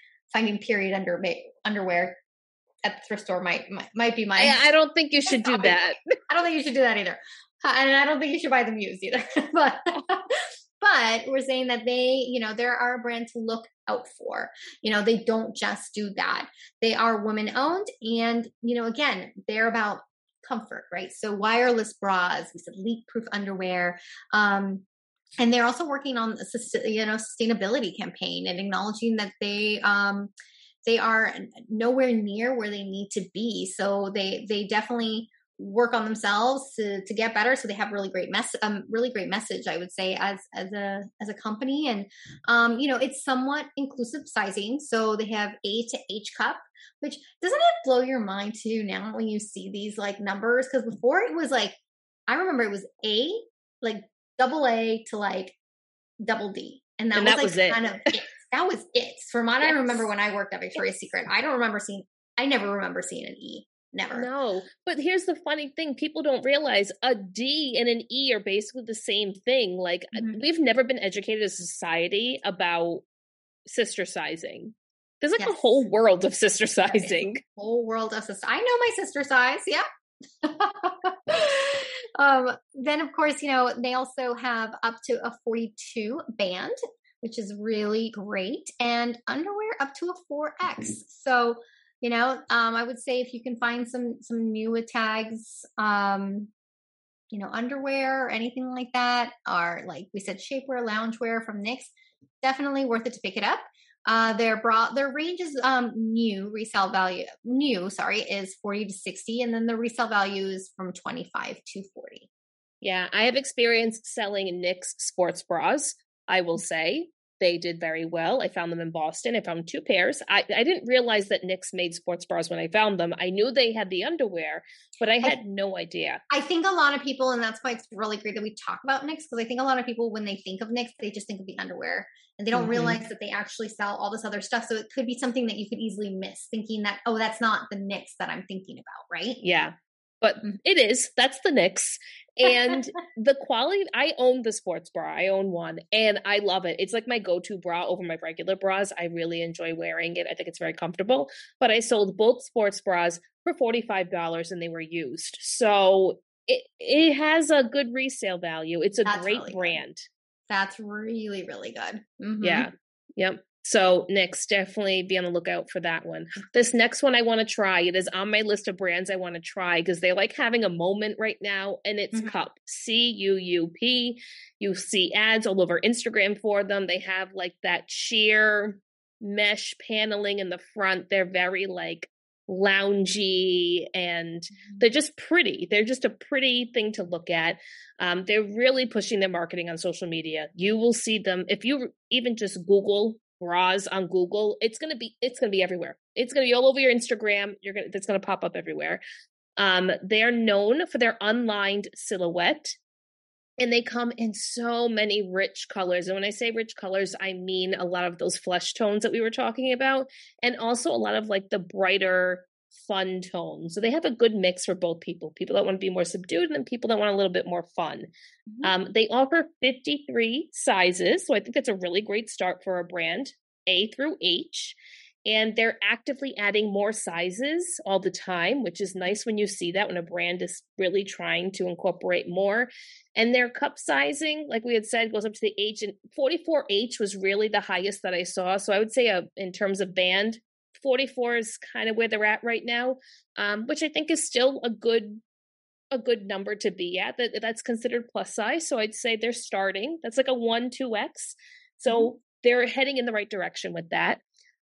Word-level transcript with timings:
finding 0.33 0.57
period 0.57 0.93
under 0.93 1.21
underwear 1.65 2.17
at 2.83 2.97
the 2.97 3.01
thrift 3.07 3.23
store 3.23 3.41
might 3.41 3.69
might, 3.69 3.89
might 3.95 4.15
be 4.15 4.25
my. 4.25 4.39
I, 4.39 4.67
I 4.67 4.71
don't 4.71 4.93
think 4.93 5.11
you 5.11 5.21
should 5.21 5.43
do 5.43 5.57
that. 5.57 5.93
I 6.29 6.33
don't 6.33 6.43
think 6.43 6.57
you 6.57 6.63
should 6.63 6.73
do 6.73 6.81
that 6.81 6.97
either, 6.97 7.17
and 7.63 7.95
I 7.95 8.05
don't 8.05 8.19
think 8.19 8.33
you 8.33 8.39
should 8.39 8.49
buy 8.49 8.63
them 8.63 8.77
used 8.77 9.03
either. 9.03 9.23
but 9.53 9.79
but 10.81 11.27
we're 11.27 11.41
saying 11.41 11.67
that 11.67 11.85
they, 11.85 12.25
you 12.27 12.39
know, 12.39 12.53
there 12.53 12.75
are 12.75 13.01
brands 13.01 13.33
to 13.33 13.39
look 13.39 13.65
out 13.87 14.07
for. 14.17 14.49
You 14.81 14.91
know, 14.91 15.03
they 15.03 15.23
don't 15.23 15.55
just 15.55 15.93
do 15.93 16.11
that. 16.15 16.49
They 16.81 16.95
are 16.95 17.23
women 17.23 17.51
owned, 17.55 17.87
and 18.01 18.47
you 18.61 18.75
know, 18.75 18.87
again, 18.87 19.31
they're 19.47 19.67
about 19.67 19.99
comfort, 20.47 20.85
right? 20.91 21.11
So 21.11 21.33
wireless 21.33 21.93
bras, 21.93 22.47
we 22.53 22.59
said 22.59 22.73
leak 22.77 23.07
proof 23.07 23.25
underwear. 23.31 23.99
Um, 24.33 24.81
and 25.39 25.53
they're 25.53 25.65
also 25.65 25.87
working 25.87 26.17
on 26.17 26.33
a 26.33 26.89
you 26.89 27.05
know 27.05 27.17
sustainability 27.17 27.97
campaign 27.97 28.47
and 28.47 28.59
acknowledging 28.59 29.15
that 29.17 29.31
they 29.39 29.79
um, 29.81 30.29
they 30.85 30.97
are 30.97 31.33
nowhere 31.69 32.11
near 32.11 32.57
where 32.57 32.69
they 32.69 32.83
need 32.83 33.09
to 33.11 33.25
be. 33.33 33.71
So 33.75 34.11
they 34.13 34.45
they 34.49 34.65
definitely 34.65 35.29
work 35.57 35.93
on 35.93 36.03
themselves 36.03 36.73
to 36.75 37.03
to 37.05 37.13
get 37.13 37.33
better. 37.33 37.55
So 37.55 37.67
they 37.67 37.75
have 37.75 37.91
really 37.91 38.09
great 38.09 38.31
mess 38.31 38.55
um 38.61 38.83
really 38.89 39.11
great 39.11 39.29
message 39.29 39.67
I 39.67 39.77
would 39.77 39.91
say 39.91 40.15
as 40.15 40.39
as 40.55 40.71
a 40.73 41.03
as 41.21 41.29
a 41.29 41.35
company 41.35 41.87
and 41.87 42.05
um 42.47 42.79
you 42.79 42.87
know 42.89 42.97
it's 42.97 43.23
somewhat 43.23 43.67
inclusive 43.77 44.23
sizing. 44.25 44.79
So 44.79 45.15
they 45.15 45.29
have 45.31 45.51
A 45.63 45.85
to 45.87 45.99
H 46.09 46.33
cup, 46.35 46.57
which 46.99 47.15
doesn't 47.41 47.57
it 47.57 47.85
blow 47.85 48.01
your 48.01 48.19
mind 48.19 48.55
too 48.61 48.83
now 48.83 49.15
when 49.15 49.27
you 49.27 49.39
see 49.39 49.69
these 49.71 49.97
like 49.97 50.19
numbers 50.19 50.67
because 50.67 50.89
before 50.89 51.19
it 51.19 51.35
was 51.35 51.51
like 51.51 51.75
I 52.27 52.35
remember 52.35 52.63
it 52.63 52.71
was 52.71 52.85
A 53.05 53.31
like 53.81 54.03
double 54.37 54.67
A 54.67 55.03
to 55.09 55.17
like 55.17 55.53
double 56.23 56.51
D. 56.51 56.81
And 56.99 57.11
that, 57.11 57.19
and 57.19 57.25
was, 57.25 57.31
that 57.31 57.37
like 57.37 57.43
was 57.45 57.57
it. 57.57 57.73
kind 57.73 57.85
of 57.87 57.93
it 58.05 58.21
that 58.51 58.67
was 58.67 58.85
it. 58.93 59.15
From 59.31 59.45
what 59.47 59.61
yes. 59.61 59.73
I 59.73 59.79
remember 59.79 60.07
when 60.07 60.19
I 60.19 60.33
worked 60.33 60.53
at 60.53 60.59
Victoria's 60.59 60.97
Secret, 60.97 61.25
I 61.29 61.41
don't 61.41 61.53
remember 61.53 61.79
seeing. 61.79 62.03
I 62.37 62.45
never 62.45 62.71
remember 62.71 63.01
seeing 63.01 63.25
an 63.25 63.35
E. 63.35 63.65
Never. 63.93 64.21
No, 64.21 64.61
but 64.85 64.97
here's 64.99 65.25
the 65.25 65.35
funny 65.35 65.69
thing: 65.69 65.95
people 65.95 66.21
don't 66.21 66.45
realize 66.45 66.91
a 67.01 67.15
D 67.15 67.77
and 67.79 67.89
an 67.89 68.03
E 68.11 68.33
are 68.33 68.39
basically 68.39 68.83
the 68.85 68.95
same 68.95 69.33
thing. 69.33 69.77
Like 69.77 70.05
mm-hmm. 70.15 70.39
we've 70.41 70.59
never 70.59 70.83
been 70.83 70.99
educated 70.99 71.43
as 71.43 71.53
a 71.53 71.65
society 71.65 72.39
about 72.43 73.01
sister 73.67 74.05
sizing. 74.05 74.73
There's 75.19 75.31
like 75.31 75.41
yes. 75.41 75.49
a 75.49 75.53
whole 75.53 75.87
world 75.87 76.25
of 76.25 76.33
sister 76.33 76.67
sizing. 76.67 77.37
Whole 77.57 77.85
world 77.85 78.13
of 78.13 78.23
sister. 78.23 78.45
I 78.47 78.57
know 78.57 78.77
my 78.79 78.89
sister 78.95 79.23
size. 79.23 79.59
Yeah. 79.67 79.83
um, 82.21 82.55
then 82.75 83.01
of 83.01 83.11
course, 83.13 83.41
you 83.41 83.49
know, 83.49 83.73
they 83.75 83.95
also 83.95 84.35
have 84.35 84.75
up 84.83 84.97
to 85.05 85.13
a 85.25 85.33
42 85.43 86.21
band, 86.29 86.75
which 87.21 87.39
is 87.39 87.55
really 87.59 88.11
great, 88.11 88.69
and 88.79 89.17
underwear 89.27 89.71
up 89.79 89.95
to 89.95 90.11
a 90.11 90.31
4X. 90.31 90.91
So, 91.07 91.55
you 91.99 92.11
know, 92.11 92.39
um, 92.49 92.75
I 92.75 92.83
would 92.83 92.99
say 92.99 93.21
if 93.21 93.33
you 93.33 93.41
can 93.41 93.55
find 93.57 93.87
some 93.87 94.17
some 94.21 94.51
new 94.51 94.79
tags, 94.87 95.65
um, 95.79 96.47
you 97.31 97.39
know, 97.39 97.49
underwear 97.51 98.25
or 98.25 98.29
anything 98.29 98.69
like 98.69 98.89
that, 98.93 99.33
or 99.49 99.83
like 99.87 100.07
we 100.13 100.19
said, 100.19 100.37
shapewear, 100.37 100.87
loungewear 100.87 101.43
from 101.43 101.63
Knix, 101.63 101.85
definitely 102.43 102.85
worth 102.85 103.07
it 103.07 103.13
to 103.13 103.21
pick 103.21 103.35
it 103.35 103.43
up. 103.43 103.59
Uh, 104.07 104.33
their 104.33 104.57
bra, 104.57 104.89
their 104.91 105.13
range 105.13 105.39
is 105.39 105.59
um 105.63 105.91
new 105.95 106.49
resale 106.49 106.89
value, 106.89 107.25
new 107.45 107.89
sorry, 107.89 108.21
is 108.21 108.55
forty 108.55 108.85
to 108.85 108.93
sixty, 108.93 109.41
and 109.41 109.53
then 109.53 109.67
the 109.67 109.77
resale 109.77 110.07
value 110.07 110.47
is 110.47 110.71
from 110.75 110.91
twenty 110.91 111.29
five 111.31 111.57
to 111.67 111.83
forty. 111.93 112.29
Yeah, 112.79 113.07
I 113.13 113.25
have 113.25 113.35
experience 113.35 114.01
selling 114.03 114.47
Knix 114.61 114.95
sports 114.97 115.43
bras. 115.43 115.93
I 116.27 116.41
will 116.41 116.57
say 116.57 117.09
they 117.39 117.57
did 117.57 117.79
very 117.79 118.05
well. 118.05 118.41
I 118.41 118.47
found 118.47 118.71
them 118.71 118.79
in 118.79 118.91
Boston. 118.91 119.35
I 119.35 119.41
found 119.41 119.67
two 119.67 119.81
pairs. 119.81 120.21
I, 120.29 120.45
I 120.55 120.63
didn't 120.63 120.87
realize 120.87 121.29
that 121.29 121.43
Knix 121.43 121.73
made 121.73 121.93
sports 121.93 122.25
bras 122.25 122.49
when 122.49 122.59
I 122.59 122.67
found 122.69 122.99
them. 122.99 123.13
I 123.19 123.29
knew 123.29 123.51
they 123.51 123.73
had 123.73 123.89
the 123.89 124.03
underwear, 124.03 124.63
but 124.99 125.09
I 125.09 125.17
had 125.17 125.39
I, 125.39 125.43
no 125.45 125.77
idea. 125.77 126.21
I 126.31 126.41
think 126.41 126.65
a 126.65 126.71
lot 126.71 126.95
of 126.95 127.01
people, 127.01 127.31
and 127.31 127.41
that's 127.41 127.59
why 127.61 127.71
it's 127.71 127.87
really 127.91 128.17
great 128.17 128.35
that 128.35 128.43
we 128.43 128.55
talk 128.55 128.79
about 128.83 129.03
Knix, 129.03 129.23
because 129.23 129.39
I 129.39 129.45
think 129.45 129.59
a 129.59 129.63
lot 129.63 129.79
of 129.79 129.85
people, 129.85 130.11
when 130.11 130.25
they 130.25 130.35
think 130.37 130.61
of 130.61 130.69
Knix, 130.69 130.89
they 130.99 131.11
just 131.11 131.27
think 131.27 131.39
of 131.39 131.47
the 131.47 131.57
underwear 131.57 132.07
and 132.41 132.47
they 132.47 132.51
don't 132.51 132.63
mm-hmm. 132.63 132.71
realize 132.71 133.07
that 133.09 133.19
they 133.21 133.29
actually 133.29 133.69
sell 133.69 133.97
all 133.97 134.09
this 134.09 134.25
other 134.25 134.41
stuff. 134.41 134.65
So 134.65 134.73
it 134.75 134.87
could 134.91 135.05
be 135.05 135.15
something 135.15 135.45
that 135.45 135.57
you 135.57 135.69
could 135.69 135.77
easily 135.77 136.09
miss, 136.09 136.47
thinking 136.49 136.81
that, 136.81 137.01
oh, 137.05 137.19
that's 137.19 137.39
not 137.39 137.67
the 137.69 137.77
Knix 137.77 138.15
that 138.17 138.29
I'm 138.29 138.45
thinking 138.47 138.79
about, 138.79 139.21
right? 139.23 139.35
Yeah 139.43 139.73
but 140.21 140.35
mm. 140.45 140.57
it 140.63 140.77
is 140.77 141.09
that's 141.17 141.39
the 141.43 141.49
Knix 141.49 141.97
and 142.37 142.89
the 143.17 143.35
quality 143.41 143.83
i 143.93 144.13
own 144.17 144.41
the 144.43 144.53
sports 144.53 144.89
bra 144.89 145.13
i 145.13 145.27
own 145.27 145.51
one 145.51 145.79
and 145.91 146.21
i 146.25 146.37
love 146.37 146.63
it 146.65 146.77
it's 146.79 146.93
like 146.93 147.07
my 147.07 147.19
go-to 147.19 147.57
bra 147.57 147.85
over 147.85 148.03
my 148.03 148.17
regular 148.23 148.55
bras 148.55 148.93
i 148.97 149.05
really 149.05 149.41
enjoy 149.41 149.73
wearing 149.75 150.15
it 150.15 150.27
i 150.29 150.33
think 150.33 150.47
it's 150.47 150.59
very 150.59 150.73
comfortable 150.73 151.29
but 151.59 151.71
i 151.71 151.79
sold 151.79 152.15
both 152.15 152.41
sports 152.43 152.79
bras 152.79 153.19
for 153.43 153.53
$45 153.53 154.51
and 154.51 154.61
they 154.61 154.69
were 154.69 154.79
used 154.79 155.37
so 155.41 156.19
it, 156.47 156.63
it 156.79 157.13
has 157.15 157.49
a 157.49 157.63
good 157.63 157.87
resale 157.91 158.37
value 158.37 158.81
it's 158.81 158.99
a 158.99 159.03
that's 159.03 159.21
great 159.21 159.39
really 159.39 159.53
brand. 159.53 159.97
That's 160.51 160.79
really 160.79 161.45
really 161.47 161.71
good 161.71 162.03
mm-hmm. 162.21 162.43
yeah 162.43 162.71
yep 163.15 163.43
so 163.63 164.05
next, 164.09 164.49
definitely 164.49 165.03
be 165.03 165.17
on 165.17 165.23
the 165.23 165.29
lookout 165.29 165.69
for 165.69 165.79
that 165.81 166.05
one. 166.05 166.27
This 166.53 166.73
next 166.73 167.03
one 167.03 167.13
I 167.13 167.21
want 167.21 167.39
to 167.39 167.45
try. 167.45 167.81
It 167.81 167.95
is 167.95 168.09
on 168.11 168.31
my 168.31 168.41
list 168.41 168.67
of 168.67 168.77
brands 168.77 169.09
I 169.09 169.17
want 169.17 169.35
to 169.35 169.41
try 169.41 169.81
because 169.81 169.99
they 169.99 170.13
like 170.13 170.35
having 170.35 170.63
a 170.63 170.69
moment 170.69 171.17
right 171.19 171.37
now, 171.41 171.77
and 171.85 171.99
it's 171.99 172.19
mm-hmm. 172.19 172.29
Cuup 172.29 172.49
C 172.65 173.11
U 173.11 173.35
U 173.35 173.71
P. 173.73 174.19
You 174.59 174.73
see 174.73 175.13
ads 175.13 175.45
all 175.45 175.61
over 175.61 175.79
Instagram 175.83 176.39
for 176.39 176.63
them. 176.63 176.87
They 176.87 176.99
have 176.99 177.33
like 177.35 177.53
that 177.61 177.83
sheer 177.87 178.79
mesh 179.21 179.75
paneling 179.87 180.39
in 180.39 180.49
the 180.49 180.59
front. 180.73 181.09
They're 181.09 181.29
very 181.29 181.67
like 181.67 182.09
loungy 182.49 183.85
and 183.93 184.41
mm-hmm. 184.41 184.77
they're 184.77 184.89
just 184.89 185.15
pretty. 185.17 185.67
They're 185.69 185.85
just 185.85 186.05
a 186.05 186.09
pretty 186.09 186.71
thing 186.73 186.93
to 186.93 187.03
look 187.03 187.29
at. 187.29 187.57
Um, 187.99 188.23
they're 188.25 188.43
really 188.43 188.85
pushing 188.85 189.19
their 189.19 189.29
marketing 189.29 189.69
on 189.69 189.77
social 189.77 190.07
media. 190.07 190.47
You 190.55 190.77
will 190.77 190.93
see 190.93 191.19
them 191.19 191.45
if 191.47 191.63
you 191.65 191.89
even 192.09 192.35
just 192.35 192.65
Google 192.65 193.15
bras 193.41 193.87
on 193.87 194.07
Google, 194.07 194.55
it's 194.61 194.77
gonna 194.77 194.95
be 194.95 195.17
it's 195.19 195.39
gonna 195.39 195.49
be 195.49 195.63
everywhere. 195.63 195.97
It's 196.15 196.31
gonna 196.31 196.45
be 196.45 196.53
all 196.53 196.67
over 196.67 196.79
your 196.79 196.93
Instagram. 196.93 197.55
You're 197.61 197.73
gonna 197.73 197.87
it's 197.91 198.05
gonna 198.05 198.19
pop 198.19 198.45
up 198.45 198.55
everywhere. 198.55 199.01
Um, 199.57 199.91
they 200.01 200.21
are 200.23 200.31
known 200.31 200.87
for 200.87 200.97
their 200.97 201.17
unlined 201.19 201.89
silhouette, 201.95 202.69
and 203.61 203.71
they 203.71 203.83
come 203.83 204.11
in 204.17 204.33
so 204.33 204.89
many 204.89 205.21
rich 205.21 205.67
colors. 205.69 206.07
And 206.07 206.15
when 206.15 206.23
I 206.23 206.31
say 206.31 206.51
rich 206.51 206.75
colors, 206.75 207.15
I 207.19 207.33
mean 207.33 207.75
a 207.75 207.85
lot 207.85 208.05
of 208.05 208.17
those 208.17 208.35
flesh 208.35 208.73
tones 208.73 209.03
that 209.03 209.11
we 209.11 209.21
were 209.21 209.29
talking 209.29 209.71
about, 209.71 210.07
and 210.41 210.57
also 210.57 210.89
a 210.89 210.97
lot 210.97 211.15
of 211.15 211.27
like 211.27 211.49
the 211.49 211.59
brighter 211.59 212.45
fun 212.87 213.21
tones. 213.21 213.75
So 213.75 213.81
they 213.81 213.91
have 213.91 214.05
a 214.05 214.11
good 214.11 214.33
mix 214.33 214.65
for 214.65 214.75
both 214.75 214.99
people 214.99 215.31
people 215.35 215.55
that 215.55 215.65
want 215.65 215.75
to 215.75 215.85
be 215.85 215.91
more 215.91 216.05
subdued 216.05 216.45
and 216.45 216.55
then 216.55 216.63
people 216.63 216.87
that 216.87 216.97
want 216.97 217.11
a 217.11 217.15
little 217.15 217.31
bit 217.31 217.45
more 217.45 217.67
fun. 217.75 218.07
Mm-hmm. 218.49 218.65
Um, 218.65 218.87
they 218.93 219.07
offer 219.07 219.45
53 219.61 220.49
sizes. 220.51 221.27
So 221.27 221.35
I 221.35 221.39
think 221.39 221.53
that's 221.53 221.69
a 221.69 221.75
really 221.75 222.01
great 222.01 222.29
start 222.29 222.63
for 222.63 222.79
a 222.79 222.83
brand, 222.83 223.31
A 223.67 223.87
through 223.91 224.17
H. 224.21 224.75
And 225.25 225.55
they're 225.55 225.77
actively 225.83 226.35
adding 226.37 226.73
more 226.73 226.91
sizes 226.91 227.79
all 227.85 227.99
the 227.99 228.09
time, 228.09 228.63
which 228.63 228.81
is 228.81 228.95
nice 228.95 229.25
when 229.25 229.37
you 229.37 229.45
see 229.45 229.71
that 229.73 229.87
when 229.87 229.97
a 229.97 230.01
brand 230.01 230.41
is 230.41 230.63
really 230.79 231.03
trying 231.03 231.51
to 231.53 231.67
incorporate 231.67 232.25
more. 232.27 232.69
And 233.15 233.33
their 233.33 233.49
cup 233.49 233.77
sizing, 233.77 234.47
like 234.49 234.65
we 234.65 234.73
had 234.73 234.85
said, 234.85 235.11
goes 235.11 235.25
up 235.25 235.33
to 235.33 235.39
the 235.41 235.53
H. 235.59 235.83
And 235.83 235.93
44H 236.17 236.99
was 236.99 237.15
really 237.15 237.49
the 237.49 237.59
highest 237.59 238.01
that 238.01 238.15
I 238.15 238.23
saw. 238.23 238.57
So 238.57 238.73
I 238.73 238.79
would 238.79 238.91
say, 238.91 239.07
a, 239.07 239.19
uh, 239.19 239.21
in 239.37 239.51
terms 239.51 239.79
of 239.79 239.93
band, 239.93 240.39
44 240.81 241.37
is 241.37 241.59
kind 241.73 241.89
of 241.89 241.95
where 241.95 242.07
they're 242.07 242.25
at 242.25 242.43
right 242.43 242.63
now, 242.65 242.97
um, 243.37 243.67
which 243.67 243.83
I 243.83 243.89
think 243.89 244.09
is 244.09 244.25
still 244.25 244.59
a 244.63 244.69
good 244.69 245.21
a 245.91 245.97
good 245.97 246.25
number 246.25 246.55
to 246.55 246.71
be 246.71 246.97
at. 246.99 247.17
That 247.17 247.39
that's 247.41 247.61
considered 247.61 248.07
plus 248.11 248.33
size. 248.33 248.67
So 248.67 248.79
I'd 248.79 248.95
say 248.95 249.17
they're 249.17 249.33
starting. 249.33 249.99
That's 250.01 250.17
like 250.17 250.29
a 250.29 250.33
one 250.33 250.69
two 250.69 250.95
x. 250.95 251.35
So 251.77 251.99
mm-hmm. 251.99 252.17
they're 252.43 252.67
heading 252.67 252.97
in 252.97 253.05
the 253.05 253.11
right 253.11 253.29
direction 253.29 253.73
with 253.73 253.89
that. 253.89 254.19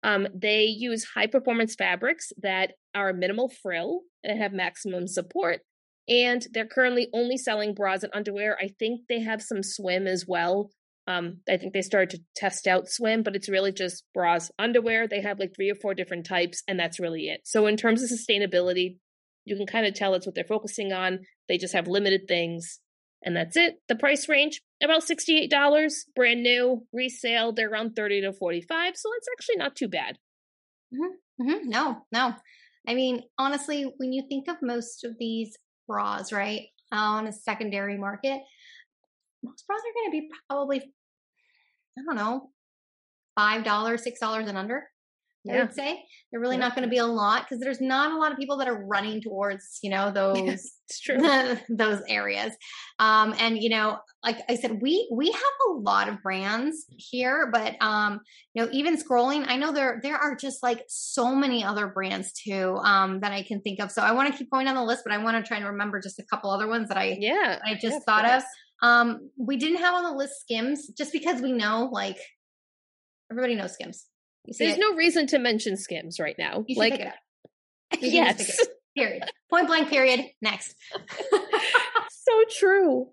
Um, 0.05 0.27
they 0.33 0.63
use 0.65 1.03
high 1.15 1.27
performance 1.27 1.75
fabrics 1.75 2.31
that 2.41 2.73
are 2.93 3.11
minimal 3.11 3.49
frill 3.49 4.01
and 4.23 4.39
have 4.39 4.53
maximum 4.53 5.07
support. 5.07 5.61
And 6.07 6.45
they're 6.53 6.67
currently 6.67 7.07
only 7.13 7.37
selling 7.37 7.73
bras 7.73 8.03
and 8.03 8.13
underwear. 8.15 8.57
I 8.61 8.69
think 8.79 9.01
they 9.09 9.21
have 9.21 9.41
some 9.41 9.63
swim 9.63 10.05
as 10.05 10.25
well, 10.27 10.69
um, 11.07 11.37
I 11.47 11.57
think 11.57 11.73
they 11.73 11.81
started 11.81 12.09
to 12.11 12.23
test 12.35 12.67
out 12.67 12.89
swim, 12.89 13.21
but 13.21 13.35
it's 13.35 13.49
really 13.49 13.71
just 13.71 14.03
bras, 14.13 14.49
underwear. 14.57 15.07
They 15.07 15.21
have 15.21 15.39
like 15.39 15.53
three 15.55 15.69
or 15.69 15.75
four 15.75 15.93
different 15.93 16.25
types, 16.25 16.63
and 16.67 16.79
that's 16.79 16.99
really 16.99 17.27
it. 17.27 17.41
So, 17.45 17.67
in 17.67 17.77
terms 17.77 18.01
of 18.01 18.09
sustainability, 18.09 18.97
you 19.45 19.55
can 19.55 19.67
kind 19.67 19.85
of 19.85 19.93
tell 19.93 20.15
it's 20.15 20.25
what 20.25 20.33
they're 20.33 20.43
focusing 20.43 20.93
on. 20.93 21.19
They 21.47 21.57
just 21.57 21.75
have 21.75 21.87
limited 21.87 22.27
things, 22.27 22.79
and 23.25 23.35
that's 23.35 23.57
it. 23.57 23.81
The 23.87 23.95
price 23.95 24.29
range 24.29 24.61
about 24.83 25.01
$68, 25.01 25.91
brand 26.15 26.43
new, 26.43 26.85
resale, 26.93 27.51
they're 27.51 27.69
around 27.69 27.95
30 27.95 28.21
to 28.21 28.33
45 28.33 28.95
So, 28.95 29.09
it's 29.17 29.27
actually 29.37 29.55
not 29.57 29.75
too 29.75 29.87
bad. 29.87 30.17
Mm-hmm. 30.93 31.43
Mm-hmm. 31.49 31.69
No, 31.69 32.05
no. 32.11 32.33
I 32.87 32.93
mean, 32.93 33.23
honestly, 33.37 33.91
when 33.97 34.13
you 34.13 34.23
think 34.29 34.47
of 34.47 34.57
most 34.61 35.03
of 35.03 35.17
these 35.19 35.57
bras, 35.87 36.31
right, 36.31 36.67
on 36.91 37.27
a 37.27 37.33
secondary 37.33 37.97
market, 37.97 38.41
most 39.43 39.65
bras 39.67 39.79
are 39.79 39.93
going 39.93 40.11
to 40.11 40.21
be 40.21 40.29
probably, 40.47 40.79
I 41.97 42.01
don't 42.05 42.15
know, 42.15 42.51
$5, 43.37 43.63
$6 43.63 44.47
and 44.47 44.57
under. 44.57 44.83
Yeah. 45.45 45.53
I 45.53 45.59
would 45.61 45.73
say 45.75 46.03
they're 46.31 46.41
really 46.41 46.55
yeah. 46.55 46.61
not 46.61 46.75
going 46.75 46.83
to 46.83 46.89
be 46.89 46.97
a 46.97 47.05
lot 47.05 47.43
because 47.43 47.59
there's 47.59 47.79
not 47.79 48.11
a 48.11 48.17
lot 48.17 48.31
of 48.31 48.37
people 48.37 48.57
that 48.57 48.67
are 48.67 48.85
running 48.85 49.21
towards, 49.21 49.79
you 49.83 49.91
know, 49.91 50.11
those 50.11 50.71
those 51.69 52.01
areas. 52.09 52.53
Um, 52.99 53.35
and 53.39 53.61
you 53.61 53.69
know, 53.69 53.99
like 54.23 54.39
I 54.49 54.55
said, 54.55 54.81
we 54.81 55.07
we 55.13 55.31
have 55.31 55.41
a 55.69 55.73
lot 55.73 56.09
of 56.09 56.21
brands 56.23 56.85
here, 56.97 57.49
but 57.53 57.75
um, 57.79 58.21
you 58.53 58.63
know, 58.63 58.69
even 58.71 58.97
scrolling, 58.97 59.45
I 59.47 59.57
know 59.57 59.71
there 59.71 59.99
there 60.01 60.17
are 60.17 60.35
just 60.35 60.63
like 60.63 60.83
so 60.87 61.35
many 61.35 61.63
other 61.63 61.87
brands 61.87 62.33
too 62.33 62.77
um, 62.77 63.19
that 63.19 63.31
I 63.31 63.43
can 63.43 63.61
think 63.61 63.79
of. 63.79 63.91
So 63.91 64.01
I 64.01 64.11
want 64.13 64.31
to 64.31 64.37
keep 64.37 64.49
going 64.49 64.67
on 64.67 64.75
the 64.75 64.83
list, 64.83 65.03
but 65.05 65.13
I 65.13 65.19
want 65.19 65.37
to 65.37 65.47
try 65.47 65.57
and 65.57 65.65
remember 65.67 65.99
just 65.99 66.19
a 66.19 66.23
couple 66.23 66.49
other 66.49 66.67
ones 66.67 66.89
that 66.89 66.97
I 66.97 67.17
yeah 67.19 67.59
I 67.63 67.73
just 67.75 67.83
yeah, 67.83 67.99
thought 68.05 68.25
of. 68.25 68.43
Um, 68.81 69.29
we 69.37 69.57
didn't 69.57 69.77
have 69.77 69.93
on 69.93 70.03
the 70.03 70.11
list 70.17 70.41
Skims 70.41 70.87
just 70.97 71.13
because 71.13 71.41
we 71.41 71.51
know 71.51 71.89
like 71.91 72.17
everybody 73.31 73.55
knows 73.55 73.73
Skims. 73.73 74.07
There's 74.57 74.75
it. 74.75 74.79
no 74.79 74.93
reason 74.93 75.27
to 75.27 75.39
mention 75.39 75.77
Skims 75.77 76.19
right 76.19 76.35
now. 76.37 76.65
Like 76.75 77.01
yes. 77.99 78.59
Period. 78.95 79.23
Point 79.49 79.67
blank 79.67 79.89
period. 79.89 80.25
Next. 80.41 80.75
so 82.09 82.31
true. 82.57 83.09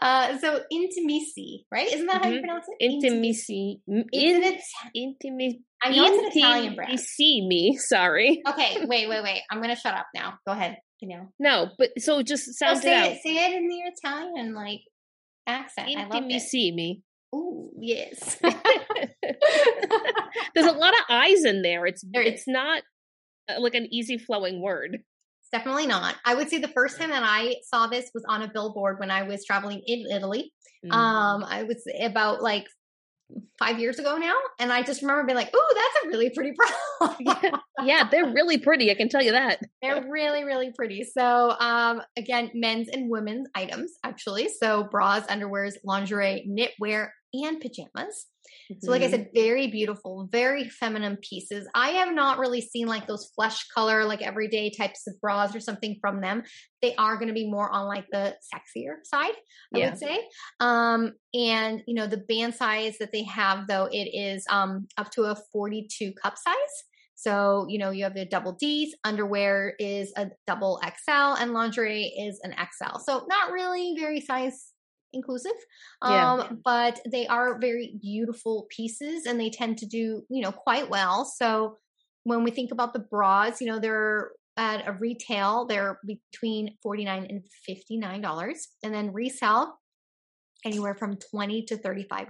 Uh, 0.00 0.38
so 0.38 0.60
intimacy, 0.70 1.66
right? 1.72 1.90
Isn't 1.92 2.06
that 2.06 2.16
mm-hmm. 2.16 2.22
how 2.22 2.28
you 2.28 2.36
mm-hmm. 2.36 2.46
pronounce 2.46 2.66
it? 2.68 2.84
Intimacy. 2.84 3.80
Intimacy. 3.88 4.62
Intimacy. 4.94 5.62
I 5.82 5.90
know 5.90 6.04
it's 6.06 6.36
an 6.36 6.38
Italian 6.38 6.74
brand. 6.74 7.00
See 7.00 7.46
me. 7.46 7.76
Sorry. 7.78 8.42
Okay. 8.46 8.84
Wait. 8.84 9.08
Wait. 9.08 9.22
Wait. 9.22 9.42
I'm 9.50 9.60
gonna 9.60 9.76
shut 9.76 9.94
up 9.94 10.06
now. 10.14 10.38
Go 10.46 10.52
ahead. 10.52 10.78
You 11.00 11.08
know. 11.08 11.28
No, 11.38 11.70
but 11.78 11.90
so 11.98 12.22
just 12.22 12.54
sound 12.58 12.80
say 12.80 12.90
it 12.90 12.94
out. 12.94 13.12
It, 13.12 13.22
say 13.22 13.36
it 13.36 13.56
in 13.56 13.70
your 13.70 13.88
Italian 13.94 14.54
like 14.54 14.80
accent. 15.46 15.90
Intimacy. 15.90 16.72
Me. 16.72 17.02
Ooh, 17.34 17.70
yes. 17.78 18.38
There's 20.54 20.66
a 20.66 20.72
lot 20.72 20.92
of 20.94 21.04
eyes 21.10 21.44
in 21.44 21.62
there. 21.62 21.86
It's 21.86 22.04
there 22.12 22.22
it's 22.22 22.46
not 22.46 22.82
uh, 23.48 23.60
like 23.60 23.74
an 23.74 23.88
easy 23.90 24.18
flowing 24.18 24.60
word. 24.60 24.94
It's 24.94 25.50
definitely 25.52 25.86
not. 25.86 26.16
I 26.24 26.34
would 26.34 26.48
say 26.48 26.58
the 26.58 26.68
first 26.68 26.98
time 26.98 27.10
that 27.10 27.22
I 27.24 27.56
saw 27.64 27.86
this 27.86 28.10
was 28.14 28.24
on 28.28 28.42
a 28.42 28.50
billboard 28.52 28.98
when 28.98 29.10
I 29.10 29.22
was 29.24 29.44
traveling 29.44 29.82
in 29.86 30.04
Italy. 30.10 30.52
Mm. 30.84 30.92
Um, 30.92 31.44
I 31.44 31.64
was 31.64 31.82
about 32.00 32.42
like 32.42 32.66
five 33.58 33.78
years 33.78 33.98
ago 33.98 34.16
now. 34.16 34.34
And 34.58 34.72
I 34.72 34.82
just 34.82 35.02
remember 35.02 35.24
being 35.24 35.36
like, 35.36 35.54
"Ooh, 35.54 35.74
that's 35.74 36.04
a 36.04 36.08
really 36.08 36.30
pretty 36.30 36.52
bra." 36.52 37.14
yeah. 37.20 37.50
yeah, 37.84 38.08
they're 38.10 38.32
really 38.32 38.58
pretty. 38.58 38.90
I 38.90 38.94
can 38.94 39.08
tell 39.08 39.22
you 39.22 39.32
that. 39.32 39.60
they're 39.82 40.04
really, 40.08 40.44
really 40.44 40.72
pretty. 40.72 41.04
So, 41.04 41.56
um, 41.58 42.02
again, 42.16 42.50
men's 42.54 42.88
and 42.88 43.10
women's 43.10 43.48
items 43.54 43.92
actually. 44.04 44.48
So, 44.48 44.84
bras, 44.84 45.26
underwears, 45.26 45.74
lingerie, 45.84 46.46
knitwear, 46.48 47.08
and 47.34 47.60
pajamas. 47.60 48.26
So, 48.78 48.92
like 48.92 49.02
I 49.02 49.08
Mhm. 49.08 49.10
said, 49.10 49.30
very 49.34 49.66
beautiful, 49.68 50.28
very 50.30 50.68
feminine 50.68 51.16
pieces. 51.16 51.66
I 51.74 51.90
have 51.90 52.14
not 52.14 52.38
really 52.38 52.60
seen 52.60 52.86
like 52.86 53.06
those 53.08 53.32
flesh 53.34 53.66
color, 53.68 54.04
like 54.04 54.22
everyday 54.22 54.70
types 54.70 55.06
of 55.08 55.14
bras 55.20 55.56
or 55.56 55.60
something 55.60 55.96
from 56.00 56.20
them. 56.20 56.44
They 56.82 56.94
are 56.96 57.16
going 57.16 57.28
to 57.28 57.34
be 57.34 57.50
more 57.50 57.70
on 57.70 57.86
like 57.86 58.06
the 58.12 58.36
sexier 58.54 58.96
side, 59.04 59.34
I 59.74 59.78
Yeah. 59.78 59.80
would 59.80 59.98
say. 59.98 60.28
Um, 60.60 61.14
and 61.34 61.82
you 61.86 61.94
know, 61.94 62.06
the 62.06 62.18
band 62.28 62.54
size 62.54 62.98
that 62.98 63.12
they 63.12 63.24
have 63.24 63.66
though, 63.66 63.88
it 63.90 64.10
is 64.14 64.44
um 64.50 64.86
up 64.96 65.10
to 65.12 65.22
a 65.24 65.36
42 65.52 66.12
cup 66.12 66.36
size. 66.38 66.84
So, 67.18 67.64
you 67.68 67.78
know, 67.78 67.90
you 67.90 68.04
have 68.04 68.14
the 68.14 68.26
double 68.26 68.52
D's, 68.52 68.94
underwear 69.02 69.74
is 69.78 70.12
a 70.18 70.28
double 70.46 70.78
XL, 70.84 71.34
and 71.40 71.54
lingerie 71.54 72.12
is 72.18 72.38
an 72.42 72.52
XL. 72.52 72.98
So, 72.98 73.24
not 73.28 73.52
really 73.52 73.94
very 73.98 74.20
size 74.20 74.72
inclusive. 75.16 75.56
Yeah. 76.04 76.32
Um, 76.32 76.60
but 76.64 77.00
they 77.10 77.26
are 77.26 77.58
very 77.58 77.98
beautiful 78.00 78.66
pieces 78.70 79.26
and 79.26 79.40
they 79.40 79.50
tend 79.50 79.78
to 79.78 79.86
do, 79.86 80.22
you 80.28 80.42
know, 80.42 80.52
quite 80.52 80.88
well. 80.88 81.24
So, 81.24 81.78
when 82.24 82.42
we 82.42 82.50
think 82.50 82.72
about 82.72 82.92
the 82.92 82.98
bras, 82.98 83.60
you 83.60 83.68
know, 83.68 83.78
they're 83.78 84.30
at 84.56 84.88
a 84.88 84.92
retail, 84.92 85.64
they're 85.66 86.00
between 86.04 86.76
49 86.82 87.26
and 87.28 87.42
$59. 87.68 88.56
And 88.82 88.94
then 88.94 89.12
resell 89.12 89.78
anywhere 90.64 90.94
from 90.94 91.18
20 91.30 91.62
to 91.66 91.76
$35. 91.76 92.26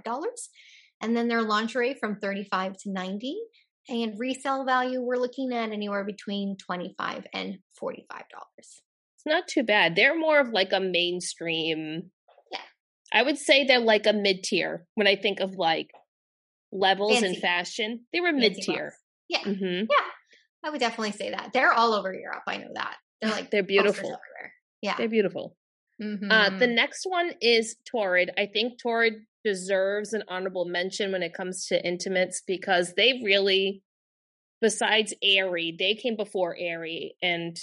And 1.01 1.15
then 1.15 1.27
their 1.27 1.41
lingerie 1.41 1.95
from 1.99 2.19
35 2.19 2.77
to 2.83 2.91
90 2.91 3.37
and 3.89 4.19
resale 4.19 4.65
value 4.65 5.01
we're 5.01 5.17
looking 5.17 5.53
at 5.53 5.71
anywhere 5.71 6.03
between 6.03 6.57
25 6.57 7.25
and 7.33 7.57
$45. 7.81 7.95
It's 8.57 8.81
not 9.25 9.47
too 9.47 9.63
bad. 9.63 9.95
They're 9.95 10.17
more 10.17 10.39
of 10.39 10.49
like 10.49 10.73
a 10.73 10.79
mainstream. 10.79 12.11
I 13.13 13.23
would 13.23 13.37
say 13.37 13.63
they're 13.63 13.79
like 13.79 14.05
a 14.05 14.13
mid 14.13 14.43
tier 14.43 14.85
when 14.95 15.07
I 15.07 15.15
think 15.15 15.39
of 15.39 15.55
like 15.55 15.89
levels 16.71 17.21
in 17.23 17.35
fashion. 17.35 18.05
They 18.11 18.19
were 18.21 18.31
mid 18.33 18.55
tier. 18.55 18.93
Yeah. 19.29 19.43
hmm 19.43 19.63
Yeah. 19.89 20.07
I 20.63 20.69
would 20.69 20.79
definitely 20.79 21.11
say 21.11 21.31
that. 21.31 21.51
They're 21.53 21.71
all 21.71 21.93
over 21.93 22.13
Europe. 22.13 22.43
I 22.47 22.57
know 22.57 22.71
that. 22.73 22.97
They're 23.21 23.31
like 23.31 23.51
They're 23.51 23.63
beautiful. 23.63 24.17
Yeah. 24.81 24.95
They're 24.97 25.09
beautiful. 25.09 25.55
Mhm. 26.01 26.31
Uh, 26.31 26.57
the 26.59 26.67
next 26.67 27.05
one 27.05 27.33
is 27.41 27.77
Torrid. 27.89 28.31
I 28.37 28.45
think 28.45 28.79
Torrid 28.79 29.13
deserves 29.43 30.13
an 30.13 30.23
honorable 30.27 30.65
mention 30.65 31.11
when 31.11 31.23
it 31.23 31.33
comes 31.33 31.65
to 31.67 31.83
intimates 31.87 32.41
because 32.45 32.93
they 32.95 33.21
really, 33.23 33.81
besides 34.61 35.13
Aerie, 35.23 35.75
they 35.77 35.95
came 35.95 36.15
before 36.15 36.55
Aerie 36.59 37.15
and 37.21 37.57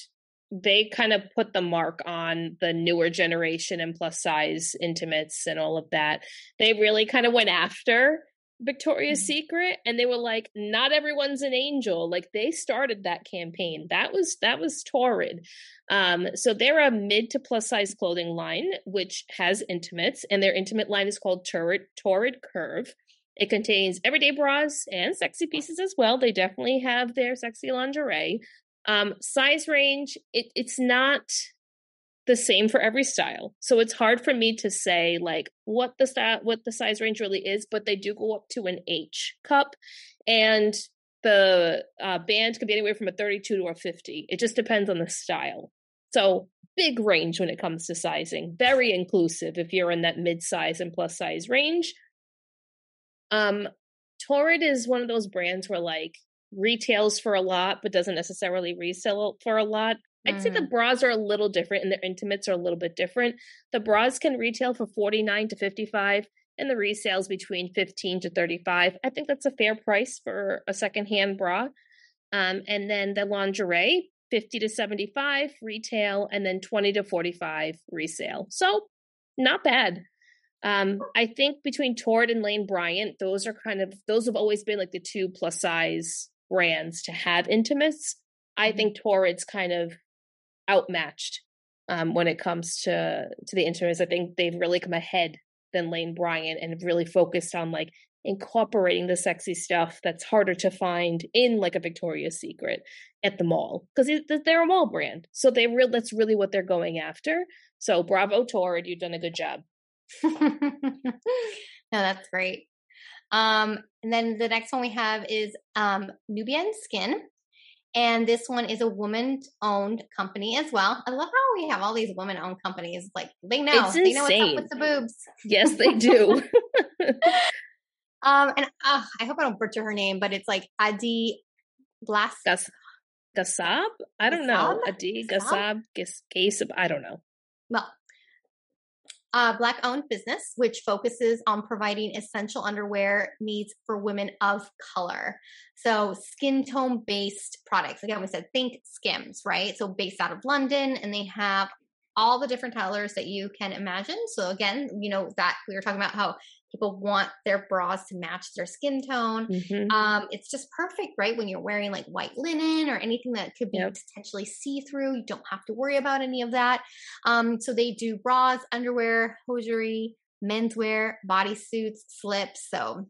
they 0.62 0.88
kind 0.94 1.12
of 1.12 1.22
put 1.34 1.52
the 1.52 1.60
mark 1.60 2.00
on 2.06 2.56
the 2.60 2.72
newer 2.72 3.10
generation 3.10 3.80
and 3.80 3.94
plus 3.94 4.22
size 4.22 4.76
intimates 4.80 5.46
and 5.46 5.58
all 5.58 5.76
of 5.76 5.90
that. 5.90 6.22
They 6.58 6.74
really 6.74 7.06
kind 7.06 7.26
of 7.26 7.32
went 7.32 7.48
after 7.48 8.22
Victoria's 8.60 9.20
Mhm. 9.20 9.26
Secret 9.26 9.78
and 9.84 9.98
they 9.98 10.06
were 10.06 10.16
like, 10.16 10.48
not 10.54 10.92
everyone's 10.92 11.42
an 11.42 11.52
angel. 11.52 12.08
Like 12.08 12.30
they 12.32 12.52
started 12.52 13.02
that 13.02 13.24
campaign. 13.28 13.88
That 13.90 14.12
was 14.12 14.36
that 14.42 14.60
was 14.60 14.84
torrid. 14.84 15.44
Um, 15.90 16.28
so 16.36 16.54
they're 16.54 16.86
a 16.86 16.90
mid 16.90 17.30
to 17.30 17.40
plus 17.40 17.66
size 17.66 17.94
clothing 17.94 18.28
line, 18.28 18.70
which 18.86 19.24
has 19.36 19.64
intimates, 19.68 20.24
and 20.30 20.40
their 20.40 20.54
intimate 20.54 20.88
line 20.88 21.08
is 21.08 21.18
called 21.18 21.46
Torrid, 21.50 21.82
Torrid 21.96 22.36
Curve. 22.42 22.94
It 23.36 23.50
contains 23.50 24.00
everyday 24.04 24.30
bras 24.30 24.86
and 24.92 25.16
sexy 25.16 25.48
pieces 25.48 25.80
as 25.80 25.94
well. 25.98 26.16
They 26.16 26.30
definitely 26.30 26.78
have 26.80 27.16
their 27.16 27.34
sexy 27.34 27.72
lingerie. 27.72 28.40
Um, 28.86 29.14
size 29.20 29.68
range, 29.68 30.18
it, 30.32 30.46
it's 30.54 30.78
not 30.78 31.22
the 32.26 32.36
same 32.36 32.68
for 32.68 32.80
every 32.80 33.04
style. 33.04 33.54
So 33.60 33.80
it's 33.80 33.92
hard 33.92 34.22
for 34.22 34.32
me 34.32 34.56
to 34.56 34.70
say 34.70 35.18
like 35.20 35.50
what 35.64 35.94
the 35.98 36.06
style 36.06 36.40
what 36.42 36.64
the 36.64 36.72
size 36.72 37.00
range 37.00 37.20
really 37.20 37.40
is, 37.40 37.66
but 37.70 37.84
they 37.84 37.96
do 37.96 38.14
go 38.14 38.34
up 38.34 38.48
to 38.52 38.64
an 38.64 38.80
H 38.88 39.34
cup 39.44 39.76
and 40.26 40.74
the 41.22 41.84
uh, 42.02 42.18
band 42.18 42.58
could 42.58 42.68
be 42.68 42.74
anywhere 42.74 42.94
from 42.94 43.08
a 43.08 43.12
32 43.12 43.56
to 43.56 43.68
a 43.68 43.74
50. 43.74 44.26
It 44.28 44.38
just 44.38 44.56
depends 44.56 44.90
on 44.90 44.98
the 44.98 45.08
style. 45.08 45.70
So 46.12 46.48
big 46.76 47.00
range 47.00 47.40
when 47.40 47.48
it 47.48 47.58
comes 47.58 47.86
to 47.86 47.94
sizing. 47.94 48.56
Very 48.58 48.92
inclusive 48.92 49.54
if 49.56 49.72
you're 49.72 49.90
in 49.90 50.02
that 50.02 50.18
mid 50.18 50.42
size 50.42 50.80
and 50.80 50.92
plus 50.92 51.16
size 51.16 51.48
range. 51.48 51.94
Um, 53.30 53.68
Torrid 54.26 54.62
is 54.62 54.88
one 54.88 55.02
of 55.02 55.08
those 55.08 55.26
brands 55.26 55.68
where 55.68 55.80
like 55.80 56.14
retails 56.56 57.18
for 57.18 57.34
a 57.34 57.40
lot, 57.40 57.80
but 57.82 57.92
doesn't 57.92 58.14
necessarily 58.14 58.74
resell 58.74 59.36
for 59.42 59.56
a 59.56 59.64
lot. 59.64 59.96
I'd 60.26 60.40
say 60.40 60.48
the 60.50 60.60
Mm. 60.60 60.70
bras 60.70 61.02
are 61.02 61.10
a 61.10 61.16
little 61.16 61.50
different 61.50 61.82
and 61.84 61.92
the 61.92 62.04
intimates 62.04 62.48
are 62.48 62.52
a 62.52 62.56
little 62.56 62.78
bit 62.78 62.96
different. 62.96 63.36
The 63.72 63.80
bras 63.80 64.18
can 64.18 64.38
retail 64.38 64.72
for 64.72 64.86
49 64.86 65.48
to 65.48 65.56
55 65.56 66.26
and 66.56 66.70
the 66.70 66.74
resales 66.74 67.28
between 67.28 67.72
15 67.74 68.20
to 68.20 68.30
35. 68.30 68.96
I 69.04 69.10
think 69.10 69.28
that's 69.28 69.44
a 69.44 69.50
fair 69.50 69.74
price 69.74 70.18
for 70.22 70.62
a 70.66 70.72
secondhand 70.72 71.36
bra. 71.36 71.68
Um, 72.32 72.62
and 72.66 72.88
then 72.88 73.14
the 73.14 73.26
lingerie, 73.26 74.10
50 74.30 74.58
to 74.60 74.68
75 74.68 75.52
retail 75.60 76.28
and 76.32 76.44
then 76.46 76.60
20 76.60 76.92
to 76.94 77.04
45 77.04 77.76
resale. 77.92 78.46
So 78.50 78.88
not 79.36 79.62
bad. 79.62 80.04
Um, 80.62 81.00
I 81.14 81.26
think 81.26 81.62
between 81.62 81.94
Torrid 81.94 82.30
and 82.30 82.40
Lane 82.42 82.66
Bryant, 82.66 83.16
those 83.20 83.46
are 83.46 83.52
kind 83.52 83.82
of 83.82 83.92
those 84.08 84.24
have 84.24 84.36
always 84.36 84.64
been 84.64 84.78
like 84.78 84.92
the 84.92 85.00
two 85.00 85.28
plus 85.28 85.60
size 85.60 86.30
brands 86.50 87.02
to 87.04 87.12
have 87.12 87.48
intimates. 87.48 88.16
I 88.56 88.72
Mhm. 88.72 88.76
think 88.76 88.96
Torrid's 88.96 89.44
kind 89.44 89.72
of 89.72 89.94
outmatched 90.70 91.42
um, 91.88 92.14
when 92.14 92.26
it 92.26 92.38
comes 92.38 92.80
to 92.82 93.28
to 93.46 93.56
the 93.56 93.64
intimates. 93.66 94.00
I 94.00 94.06
think 94.06 94.36
they've 94.36 94.54
really 94.58 94.80
come 94.80 94.92
ahead 94.94 95.36
than 95.72 95.90
Lane 95.90 96.14
Bryant 96.14 96.60
and 96.62 96.80
really 96.82 97.04
focused 97.04 97.54
on 97.54 97.70
like 97.70 97.90
incorporating 98.24 99.06
the 99.06 99.16
sexy 99.16 99.54
stuff 99.54 100.00
that's 100.02 100.24
harder 100.24 100.54
to 100.54 100.70
find 100.70 101.26
in 101.34 101.58
like 101.58 101.74
a 101.74 101.80
Victoria's 101.80 102.40
Secret 102.40 102.80
at 103.22 103.36
the 103.36 103.44
mall 103.44 103.86
because 103.94 104.10
they're 104.46 104.62
a 104.62 104.66
mall 104.66 104.86
brand. 104.86 105.28
So 105.32 105.50
they 105.50 105.66
real 105.66 105.90
that's 105.90 106.12
really 106.12 106.34
what 106.34 106.50
they're 106.52 106.62
going 106.62 106.98
after. 106.98 107.44
So 107.78 108.02
bravo 108.02 108.44
Torrid, 108.44 108.86
you've 108.86 109.00
done 109.00 109.12
a 109.14 109.18
good 109.18 109.34
job. 109.34 109.60
no, 110.22 110.80
that's 111.92 112.28
great. 112.32 112.68
Um, 113.34 113.78
and 114.02 114.12
then 114.12 114.38
the 114.38 114.48
next 114.48 114.72
one 114.72 114.80
we 114.80 114.90
have 114.90 115.26
is 115.28 115.56
um, 115.74 116.10
Nubian 116.28 116.70
Skin. 116.82 117.20
And 117.96 118.26
this 118.26 118.48
one 118.48 118.64
is 118.64 118.80
a 118.80 118.88
woman 118.88 119.40
owned 119.62 120.02
company 120.16 120.56
as 120.58 120.72
well. 120.72 121.02
I 121.06 121.10
love 121.10 121.28
how 121.28 121.62
we 121.62 121.68
have 121.68 121.80
all 121.80 121.94
these 121.94 122.12
women 122.16 122.36
owned 122.36 122.56
companies. 122.60 123.08
Like 123.14 123.30
they 123.42 123.62
know, 123.62 123.90
they 123.92 124.12
know 124.12 124.24
what's 124.24 124.40
up 124.40 124.54
with 124.56 124.68
the 124.68 124.76
boobs. 124.76 125.14
Yes, 125.44 125.74
they 125.76 125.94
do. 125.94 126.42
Um, 128.24 128.54
and 128.56 128.66
uh, 128.82 129.02
I 129.20 129.24
hope 129.26 129.36
I 129.38 129.42
don't 129.42 129.58
butcher 129.58 129.84
her 129.84 129.92
name, 129.92 130.18
but 130.18 130.32
it's 130.32 130.48
like 130.48 130.66
Adi 130.80 131.42
Blas. 132.00 132.34
Gas 132.44 132.70
Gasab? 133.36 133.84
I 134.18 134.30
don't 134.30 134.46
know. 134.46 134.80
Adi 134.88 135.26
Gasab? 135.30 135.50
Gasab 135.50 135.82
Gas 135.94 136.22
Gasab. 136.34 136.70
I 136.74 136.88
don't 136.88 137.02
know. 137.02 137.20
well, 137.68 137.86
black 139.58 139.80
owned 139.82 140.04
business 140.08 140.52
which 140.56 140.82
focuses 140.86 141.42
on 141.46 141.66
providing 141.66 142.16
essential 142.16 142.62
underwear 142.62 143.34
needs 143.40 143.74
for 143.84 143.98
women 143.98 144.30
of 144.40 144.68
color. 144.94 145.38
So, 145.74 146.14
skin 146.14 146.64
tone 146.64 147.02
based 147.06 147.58
products. 147.66 148.02
Again, 148.02 148.20
we 148.20 148.26
said 148.26 148.46
think 148.52 148.80
Skims, 148.84 149.42
right? 149.44 149.76
So, 149.76 149.88
based 149.88 150.20
out 150.20 150.32
of 150.32 150.44
London, 150.44 150.96
and 150.96 151.12
they 151.12 151.24
have 151.24 151.68
all 152.16 152.38
the 152.38 152.46
different 152.46 152.74
colors 152.74 153.14
that 153.14 153.26
you 153.26 153.50
can 153.58 153.72
imagine. 153.72 154.18
So, 154.28 154.50
again, 154.50 154.88
you 155.00 155.10
know, 155.10 155.30
that 155.36 155.56
we 155.68 155.74
were 155.74 155.82
talking 155.82 156.00
about 156.00 156.14
how 156.14 156.36
people 156.74 156.98
want 157.00 157.28
their 157.44 157.66
bras 157.68 158.08
to 158.08 158.16
match 158.18 158.48
their 158.56 158.66
skin 158.66 159.00
tone. 159.08 159.46
Mhm. 159.46 159.92
Um, 159.92 160.26
it's 160.30 160.50
just 160.50 160.68
perfect, 160.76 161.12
right? 161.16 161.36
When 161.36 161.46
you're 161.48 161.60
wearing 161.60 161.92
like 161.92 162.06
white 162.06 162.36
linen 162.36 162.88
or 162.88 162.96
anything 162.96 163.32
that 163.34 163.52
could 163.56 163.70
be 163.70 163.78
Yep. 163.78 163.94
potentially 164.08 164.44
see 164.44 164.80
through, 164.80 165.16
you 165.18 165.24
don't 165.24 165.44
have 165.50 165.64
to 165.66 165.72
worry 165.72 165.96
about 165.96 166.20
any 166.20 166.42
of 166.42 166.50
that. 166.50 166.82
Um, 167.26 167.60
so 167.60 167.72
they 167.72 167.92
do 167.92 168.16
bras, 168.16 168.60
underwear, 168.72 169.38
hosiery, 169.48 170.16
menswear, 170.42 171.14
bodysuits, 171.28 171.98
slips. 172.08 172.68
So 172.68 173.06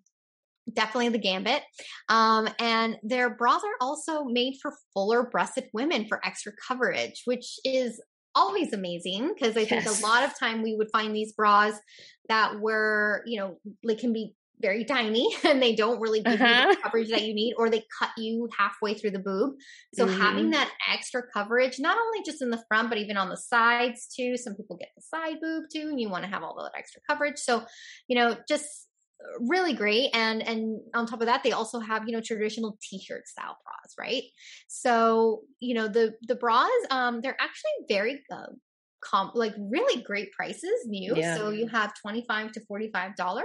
definitely 0.73 1.09
the 1.11 1.19
gambit. 1.19 1.63
Um, 2.09 2.49
and 2.59 2.97
their 3.03 3.35
bras 3.35 3.63
are 3.65 3.77
also 3.87 4.25
made 4.25 4.55
for 4.63 4.73
fuller 4.93 5.29
breasted 5.31 5.69
women 5.73 6.07
for 6.07 6.25
extra 6.25 6.53
coverage, 6.69 7.23
which 7.25 7.59
is 7.65 8.01
always 8.35 8.73
amazing 8.73 9.33
because 9.35 9.57
I 9.57 9.65
think 9.65 9.87
Yes. 9.87 9.87
a 9.87 9.93
lot 9.93 10.25
of 10.25 10.39
time 10.39 10.63
we 10.63 10.75
would 10.77 10.91
find 10.93 11.15
these 11.15 11.33
bras 11.33 11.79
that 12.29 12.61
were, 12.61 13.23
you 13.27 13.39
know, 13.39 13.59
they 13.87 13.95
can 13.95 14.13
be 14.13 14.35
very 14.61 14.85
tiny 14.85 15.29
and 15.45 15.61
they 15.61 15.75
don't 15.75 16.01
really 16.01 16.23
give 16.25 16.41
you 16.43 16.55
Uh-huh. 16.55 16.67
the 16.69 16.77
coverage 16.83 17.11
that 17.11 17.23
you 17.25 17.35
need 17.35 17.55
or 17.59 17.69
they 17.69 17.85
cut 17.99 18.11
you 18.17 18.49
halfway 18.57 18.95
through 18.95 19.11
the 19.11 19.19
boob. 19.19 19.55
So 19.93 20.07
having 20.07 20.51
Mhm. 20.51 20.51
that 20.51 20.71
extra 20.91 21.23
coverage, 21.33 21.79
not 21.79 21.99
only 21.99 22.23
just 22.25 22.41
in 22.41 22.51
the 22.51 22.63
front, 22.69 22.89
but 22.89 22.99
even 22.99 23.17
on 23.17 23.29
the 23.29 23.37
sides 23.37 24.07
too. 24.15 24.37
Some 24.37 24.55
people 24.55 24.77
get 24.77 24.91
the 24.97 25.03
side 25.03 25.37
boob 25.41 25.65
too, 25.73 25.89
and 25.89 26.01
you 26.01 26.09
want 26.09 26.25
to 26.25 26.31
have 26.31 26.43
all 26.43 26.55
that 26.63 26.79
extra 26.79 27.01
coverage. 27.09 27.39
So, 27.39 27.67
you 28.09 28.17
know, 28.17 28.37
just 28.49 28.89
really 29.41 29.73
great 29.73 30.11
and 30.15 30.47
and 30.47 30.81
on 30.95 31.07
top 31.07 31.21
of 31.21 31.27
that 31.27 31.43
they 31.43 31.53
also 31.53 31.81
have 31.81 32.03
you 32.07 32.13
know 32.13 32.21
traditional 32.21 32.79
t-shirt 32.83 33.27
style 33.27 33.57
bras 33.65 33.95
right? 33.99 34.25
So 34.69 35.43
you 35.61 35.75
know 35.75 35.89
the 35.89 36.15
the 36.23 36.35
bras 36.35 36.71
um 36.91 37.21
they're 37.21 37.37
actually 37.41 37.73
very 37.89 38.23
uh, 38.33 38.47
comp 39.05 39.35
like 39.35 39.55
really 39.59 40.03
great 40.03 40.33
prices 40.33 40.73
new. 40.87 41.15
Yeah. 41.17 41.37
so 41.37 41.51
you 41.51 41.67
have 41.69 41.93
25 42.01 42.53
to 42.53 42.61
45 42.67 43.17
dollars. 43.17 43.45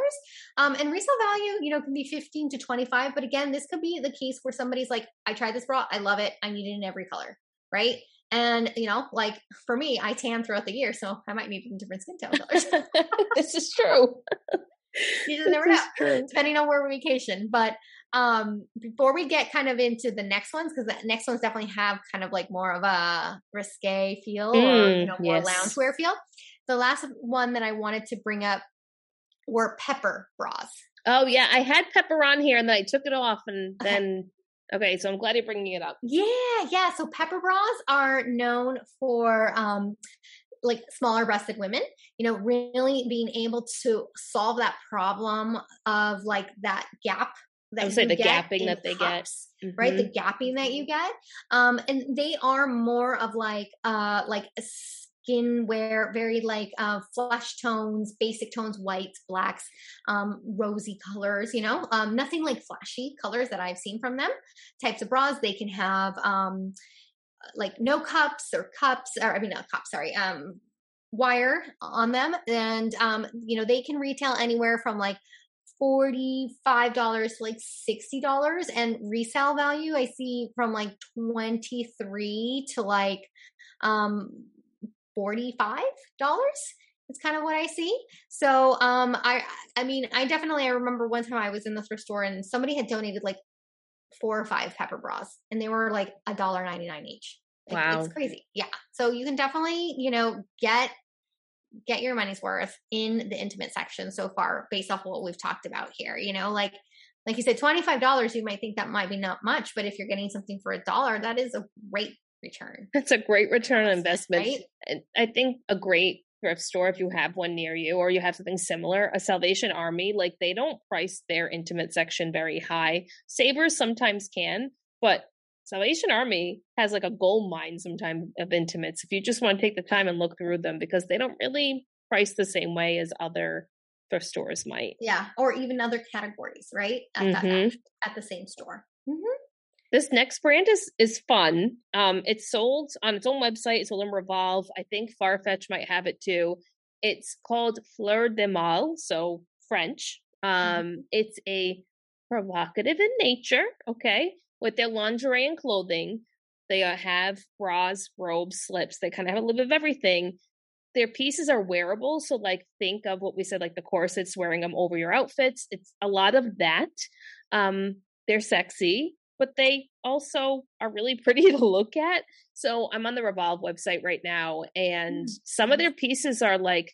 Um 0.57 0.75
and 0.75 0.91
resale 0.91 1.15
value 1.21 1.53
you 1.61 1.69
know 1.71 1.81
can 1.81 1.93
be 1.93 2.07
15 2.07 2.49
to 2.49 2.57
25 2.57 3.13
but 3.15 3.23
again 3.23 3.51
this 3.51 3.65
could 3.69 3.81
be 3.81 3.99
the 3.99 4.11
case 4.11 4.39
where 4.43 4.51
somebody's 4.51 4.89
like 4.89 5.07
i 5.25 5.33
tried 5.33 5.53
this 5.53 5.65
bra 5.65 5.85
i 5.91 5.97
love 5.97 6.19
it 6.19 6.33
i 6.43 6.49
need 6.49 6.69
it 6.69 6.75
in 6.75 6.83
every 6.83 7.05
color 7.05 7.37
right? 7.71 7.97
And 8.31 8.71
you 8.75 8.85
know 8.85 9.05
like 9.11 9.39
for 9.65 9.75
me 9.75 9.99
i 10.01 10.13
tan 10.13 10.43
throughout 10.43 10.65
the 10.65 10.73
year 10.73 10.93
so 10.93 11.17
i 11.27 11.33
might 11.33 11.49
need 11.49 11.69
different 11.77 12.03
skin 12.03 12.17
tone 12.21 12.37
colors. 12.37 12.65
This 13.35 13.55
is 13.55 13.71
true 13.71 14.21
you 15.27 15.37
just 15.37 15.49
never 15.49 15.67
know 15.67 16.21
depending 16.27 16.57
on 16.57 16.67
where 16.67 16.87
we 16.87 16.95
vacation 16.97 17.47
but 17.51 17.75
um 18.13 18.65
before 18.79 19.13
we 19.13 19.27
get 19.27 19.51
kind 19.51 19.69
of 19.69 19.77
into 19.77 20.11
the 20.11 20.23
next 20.23 20.53
ones 20.53 20.73
because 20.73 20.85
the 20.85 21.07
next 21.07 21.27
ones 21.27 21.41
definitely 21.41 21.69
have 21.69 21.99
kind 22.11 22.23
of 22.23 22.31
like 22.31 22.49
more 22.49 22.71
of 22.71 22.83
a 22.83 23.39
risque 23.53 24.19
feel 24.25 24.53
mm, 24.53 24.55
or 24.55 24.99
you 24.99 25.05
know 25.05 25.15
more 25.19 25.35
yes. 25.35 25.47
loungewear 25.47 25.93
feel. 25.95 26.13
The 26.67 26.75
last 26.75 27.05
one 27.21 27.53
that 27.53 27.63
i 27.63 27.71
wanted 27.71 28.05
to 28.07 28.17
bring 28.23 28.43
up 28.43 28.61
were 29.47 29.77
pepper 29.79 30.27
bras. 30.37 30.69
Oh 31.05 31.25
yeah 31.27 31.47
i 31.51 31.59
had 31.59 31.85
pepper 31.93 32.23
on 32.23 32.41
here 32.41 32.57
and 32.57 32.67
then 32.67 32.77
i 32.77 32.85
took 32.87 33.03
it 33.05 33.13
off 33.13 33.41
and 33.47 33.75
then 33.79 34.29
okay 34.73 34.97
so 34.97 35.09
i'm 35.09 35.17
glad 35.19 35.35
you're 35.35 35.45
bringing 35.45 35.73
it 35.73 35.83
up. 35.83 35.97
Yeah 36.01 36.23
yeah 36.71 36.91
so 36.93 37.07
pepper 37.07 37.39
bras 37.39 37.83
are 37.87 38.23
known 38.25 38.79
for 38.99 39.53
um 39.55 39.97
like 40.63 40.83
smaller 40.91 41.25
breasted 41.25 41.57
women 41.57 41.81
you 42.17 42.25
know 42.25 42.37
really 42.37 43.05
being 43.09 43.29
able 43.29 43.65
to 43.81 44.05
solve 44.15 44.57
that 44.57 44.75
problem 44.89 45.57
of 45.85 46.23
like 46.23 46.47
that 46.61 46.85
gap 47.03 47.33
that 47.71 47.81
I 47.81 47.85
would 47.85 47.93
say 47.93 48.05
the 48.05 48.17
gapping 48.17 48.65
that 48.65 48.83
they 48.83 48.95
cups, 48.95 49.49
get, 49.61 49.67
mm-hmm. 49.69 49.79
right? 49.79 49.95
The 49.95 50.09
gapping 50.09 50.55
that 50.55 50.73
you 50.73 50.85
get, 50.85 51.11
um, 51.51 51.79
and 51.87 52.17
they 52.17 52.35
are 52.41 52.67
more 52.67 53.15
of 53.17 53.35
like 53.35 53.69
uh 53.83 54.23
like 54.27 54.45
a 54.57 54.63
skin 54.63 55.67
wear, 55.67 56.11
very 56.13 56.41
like 56.41 56.71
uh 56.79 57.01
flesh 57.13 57.57
tones, 57.57 58.15
basic 58.19 58.51
tones, 58.51 58.79
whites, 58.79 59.21
blacks, 59.27 59.67
um, 60.07 60.41
rosy 60.57 60.97
colors. 61.13 61.53
You 61.53 61.61
know, 61.61 61.87
um, 61.91 62.15
nothing 62.15 62.43
like 62.43 62.63
flashy 62.63 63.15
colors 63.21 63.49
that 63.49 63.59
I've 63.59 63.77
seen 63.77 63.99
from 63.99 64.17
them. 64.17 64.31
Types 64.83 65.01
of 65.01 65.09
bras 65.09 65.37
they 65.39 65.53
can 65.53 65.69
have, 65.69 66.17
um, 66.23 66.73
like 67.55 67.79
no 67.79 67.99
cups 67.99 68.49
or 68.53 68.71
cups, 68.79 69.11
or 69.21 69.35
I 69.35 69.39
mean 69.39 69.51
not 69.51 69.69
cups, 69.69 69.91
sorry, 69.91 70.15
um 70.15 70.59
wire 71.11 71.63
on 71.81 72.11
them 72.11 72.35
and 72.47 72.93
um 72.95 73.25
you 73.33 73.57
know 73.57 73.65
they 73.65 73.81
can 73.81 73.97
retail 73.97 74.33
anywhere 74.33 74.77
from 74.77 74.99
like 74.99 75.17
$45 75.81 76.93
to 76.93 77.29
like 77.39 77.57
$60 77.57 78.65
and 78.75 78.97
resale 79.09 79.55
value 79.55 79.95
I 79.95 80.05
see 80.05 80.49
from 80.55 80.73
like 80.73 80.95
23 81.15 82.67
to 82.75 82.81
like 82.81 83.21
um 83.81 84.29
$45 85.17 85.55
it's 87.09 87.19
kind 87.19 87.35
of 87.35 87.43
what 87.43 87.55
I 87.55 87.65
see. 87.65 87.97
So 88.29 88.79
um 88.79 89.17
I 89.23 89.43
I 89.75 89.83
mean 89.83 90.07
I 90.13 90.25
definitely 90.25 90.65
I 90.65 90.69
remember 90.69 91.07
one 91.07 91.23
time 91.23 91.41
I 91.41 91.49
was 91.49 91.65
in 91.65 91.73
the 91.73 91.81
thrift 91.81 92.03
store 92.03 92.23
and 92.23 92.45
somebody 92.45 92.75
had 92.75 92.87
donated 92.87 93.23
like 93.23 93.37
four 94.19 94.39
or 94.39 94.45
five 94.45 94.75
pepper 94.75 94.97
bras 94.97 95.37
and 95.51 95.61
they 95.61 95.69
were 95.69 95.91
like 95.91 96.13
a 96.27 96.33
dollar 96.33 96.63
ninety 96.63 96.87
nine 96.87 97.05
each. 97.05 97.39
wow. 97.69 97.99
It's 97.99 98.13
crazy. 98.13 98.45
Yeah. 98.53 98.65
So 98.91 99.11
you 99.11 99.25
can 99.25 99.35
definitely, 99.35 99.95
you 99.97 100.11
know, 100.11 100.43
get 100.59 100.91
get 101.87 102.01
your 102.01 102.15
money's 102.15 102.41
worth 102.41 102.77
in 102.91 103.29
the 103.29 103.39
intimate 103.39 103.71
section 103.73 104.11
so 104.11 104.29
far 104.29 104.67
based 104.71 104.91
off 104.91 105.05
what 105.05 105.23
we've 105.23 105.39
talked 105.39 105.65
about 105.65 105.89
here 105.95 106.17
you 106.17 106.33
know 106.33 106.51
like 106.51 106.73
like 107.27 107.37
you 107.37 107.43
said 107.43 107.59
$25 107.59 108.33
you 108.33 108.43
might 108.43 108.59
think 108.59 108.77
that 108.77 108.89
might 108.89 109.09
be 109.09 109.17
not 109.17 109.39
much 109.43 109.75
but 109.75 109.85
if 109.85 109.99
you're 109.99 110.07
getting 110.07 110.29
something 110.29 110.59
for 110.63 110.71
a 110.71 110.83
dollar 110.83 111.19
that 111.19 111.37
is 111.37 111.53
a 111.53 111.63
great 111.91 112.15
return 112.41 112.87
that's 112.93 113.11
a 113.11 113.17
great 113.17 113.51
return 113.51 113.85
on 113.85 113.91
investment 113.91 114.47
right? 114.87 115.01
i 115.15 115.25
think 115.27 115.57
a 115.69 115.75
great 115.75 116.21
thrift 116.41 116.61
store 116.61 116.89
if 116.89 116.99
you 116.99 117.09
have 117.09 117.35
one 117.35 117.55
near 117.55 117.75
you 117.75 117.97
or 117.97 118.09
you 118.09 118.21
have 118.21 118.35
something 118.35 118.57
similar 118.57 119.11
a 119.13 119.19
salvation 119.19 119.71
army 119.71 120.13
like 120.15 120.35
they 120.39 120.53
don't 120.53 120.79
price 120.89 121.23
their 121.29 121.49
intimate 121.49 121.93
section 121.93 122.31
very 122.31 122.59
high 122.59 123.05
savers 123.27 123.75
sometimes 123.77 124.29
can 124.33 124.71
but 125.01 125.25
Salvation 125.65 126.09
Army 126.09 126.61
has 126.79 126.91
like 126.91 127.03
a 127.03 127.11
gold 127.11 127.51
mine 127.51 127.77
sometimes 127.77 128.29
of 128.39 128.51
intimates 128.51 129.03
if 129.03 129.11
you 129.11 129.21
just 129.21 129.39
want 129.39 129.59
to 129.59 129.61
take 129.61 129.75
the 129.75 129.83
time 129.83 130.07
and 130.07 130.17
look 130.17 130.35
through 130.35 130.57
them 130.57 130.79
because 130.79 131.05
they 131.07 131.19
don't 131.19 131.37
really 131.39 131.85
price 132.09 132.33
the 132.33 132.45
same 132.45 132.73
way 132.73 132.97
as 132.97 133.13
other 133.19 133.67
thrift 134.09 134.25
stores 134.25 134.63
might. 134.65 134.95
Yeah, 134.99 135.27
or 135.37 135.53
even 135.53 135.79
other 135.79 136.01
categories, 136.11 136.69
right? 136.73 137.01
At, 137.15 137.23
mm-hmm. 137.23 137.47
that, 137.47 137.77
at 138.05 138.15
the 138.15 138.21
same 138.21 138.47
store. 138.47 138.85
This 139.91 140.11
next 140.11 140.41
brand 140.41 140.67
is 140.69 140.91
is 140.99 141.19
fun. 141.27 141.77
Um, 141.93 142.21
it's 142.25 142.51
sold 142.51 142.91
on 143.01 143.15
its 143.15 143.25
own 143.25 143.41
website. 143.41 143.79
It's 143.79 143.89
sold 143.89 144.03
in 144.03 144.11
Revolve. 144.11 144.67
I 144.77 144.83
think 144.83 145.11
Farfetch 145.19 145.69
might 145.69 145.89
have 145.89 146.05
it 146.05 146.21
too. 146.21 146.57
It's 147.01 147.37
called 147.45 147.79
Fleur 147.95 148.29
de 148.29 148.47
Mal, 148.47 148.95
so 148.97 149.43
French. 149.67 150.21
Mm-hmm. 150.43 150.79
Um, 150.79 150.85
mm-hmm. 150.85 151.01
it's 151.11 151.39
a 151.47 151.81
provocative 152.27 152.99
in 152.99 153.09
nature. 153.19 153.63
Okay, 153.87 154.33
with 154.59 154.75
their 154.75 154.87
lingerie 154.87 155.47
and 155.47 155.57
clothing. 155.57 156.21
They 156.69 156.83
uh, 156.83 156.95
have 156.95 157.39
bras, 157.57 158.09
robes, 158.17 158.61
slips. 158.61 158.99
They 158.99 159.09
kind 159.09 159.27
of 159.27 159.33
have 159.33 159.43
a 159.43 159.45
little 159.45 159.57
bit 159.57 159.65
of 159.65 159.71
everything. 159.71 160.37
Their 160.93 161.07
pieces 161.07 161.49
are 161.49 161.61
wearable. 161.61 162.19
So, 162.19 162.35
like, 162.35 162.67
think 162.77 163.07
of 163.07 163.21
what 163.21 163.35
we 163.35 163.43
said, 163.43 163.59
like 163.59 163.73
the 163.73 163.81
corsets, 163.81 164.37
wearing 164.37 164.61
them 164.61 164.75
over 164.75 164.95
your 164.95 165.11
outfits. 165.11 165.67
It's 165.71 165.91
a 165.99 166.07
lot 166.07 166.35
of 166.35 166.59
that. 166.59 166.89
Um, 167.51 167.97
they're 168.27 168.39
sexy, 168.39 169.15
but 169.39 169.55
they 169.55 169.87
also 170.03 170.63
are 170.79 170.91
really 170.91 171.15
pretty 171.15 171.41
to 171.51 171.57
look 171.57 171.97
at. 171.97 172.23
So, 172.53 172.89
I'm 172.93 173.05
on 173.05 173.15
the 173.15 173.23
Revolve 173.23 173.61
website 173.61 174.03
right 174.03 174.21
now, 174.23 174.63
and 174.75 175.27
mm. 175.27 175.39
some 175.43 175.71
of 175.71 175.79
their 175.79 175.93
pieces 175.93 176.41
are 176.41 176.57
like 176.57 176.93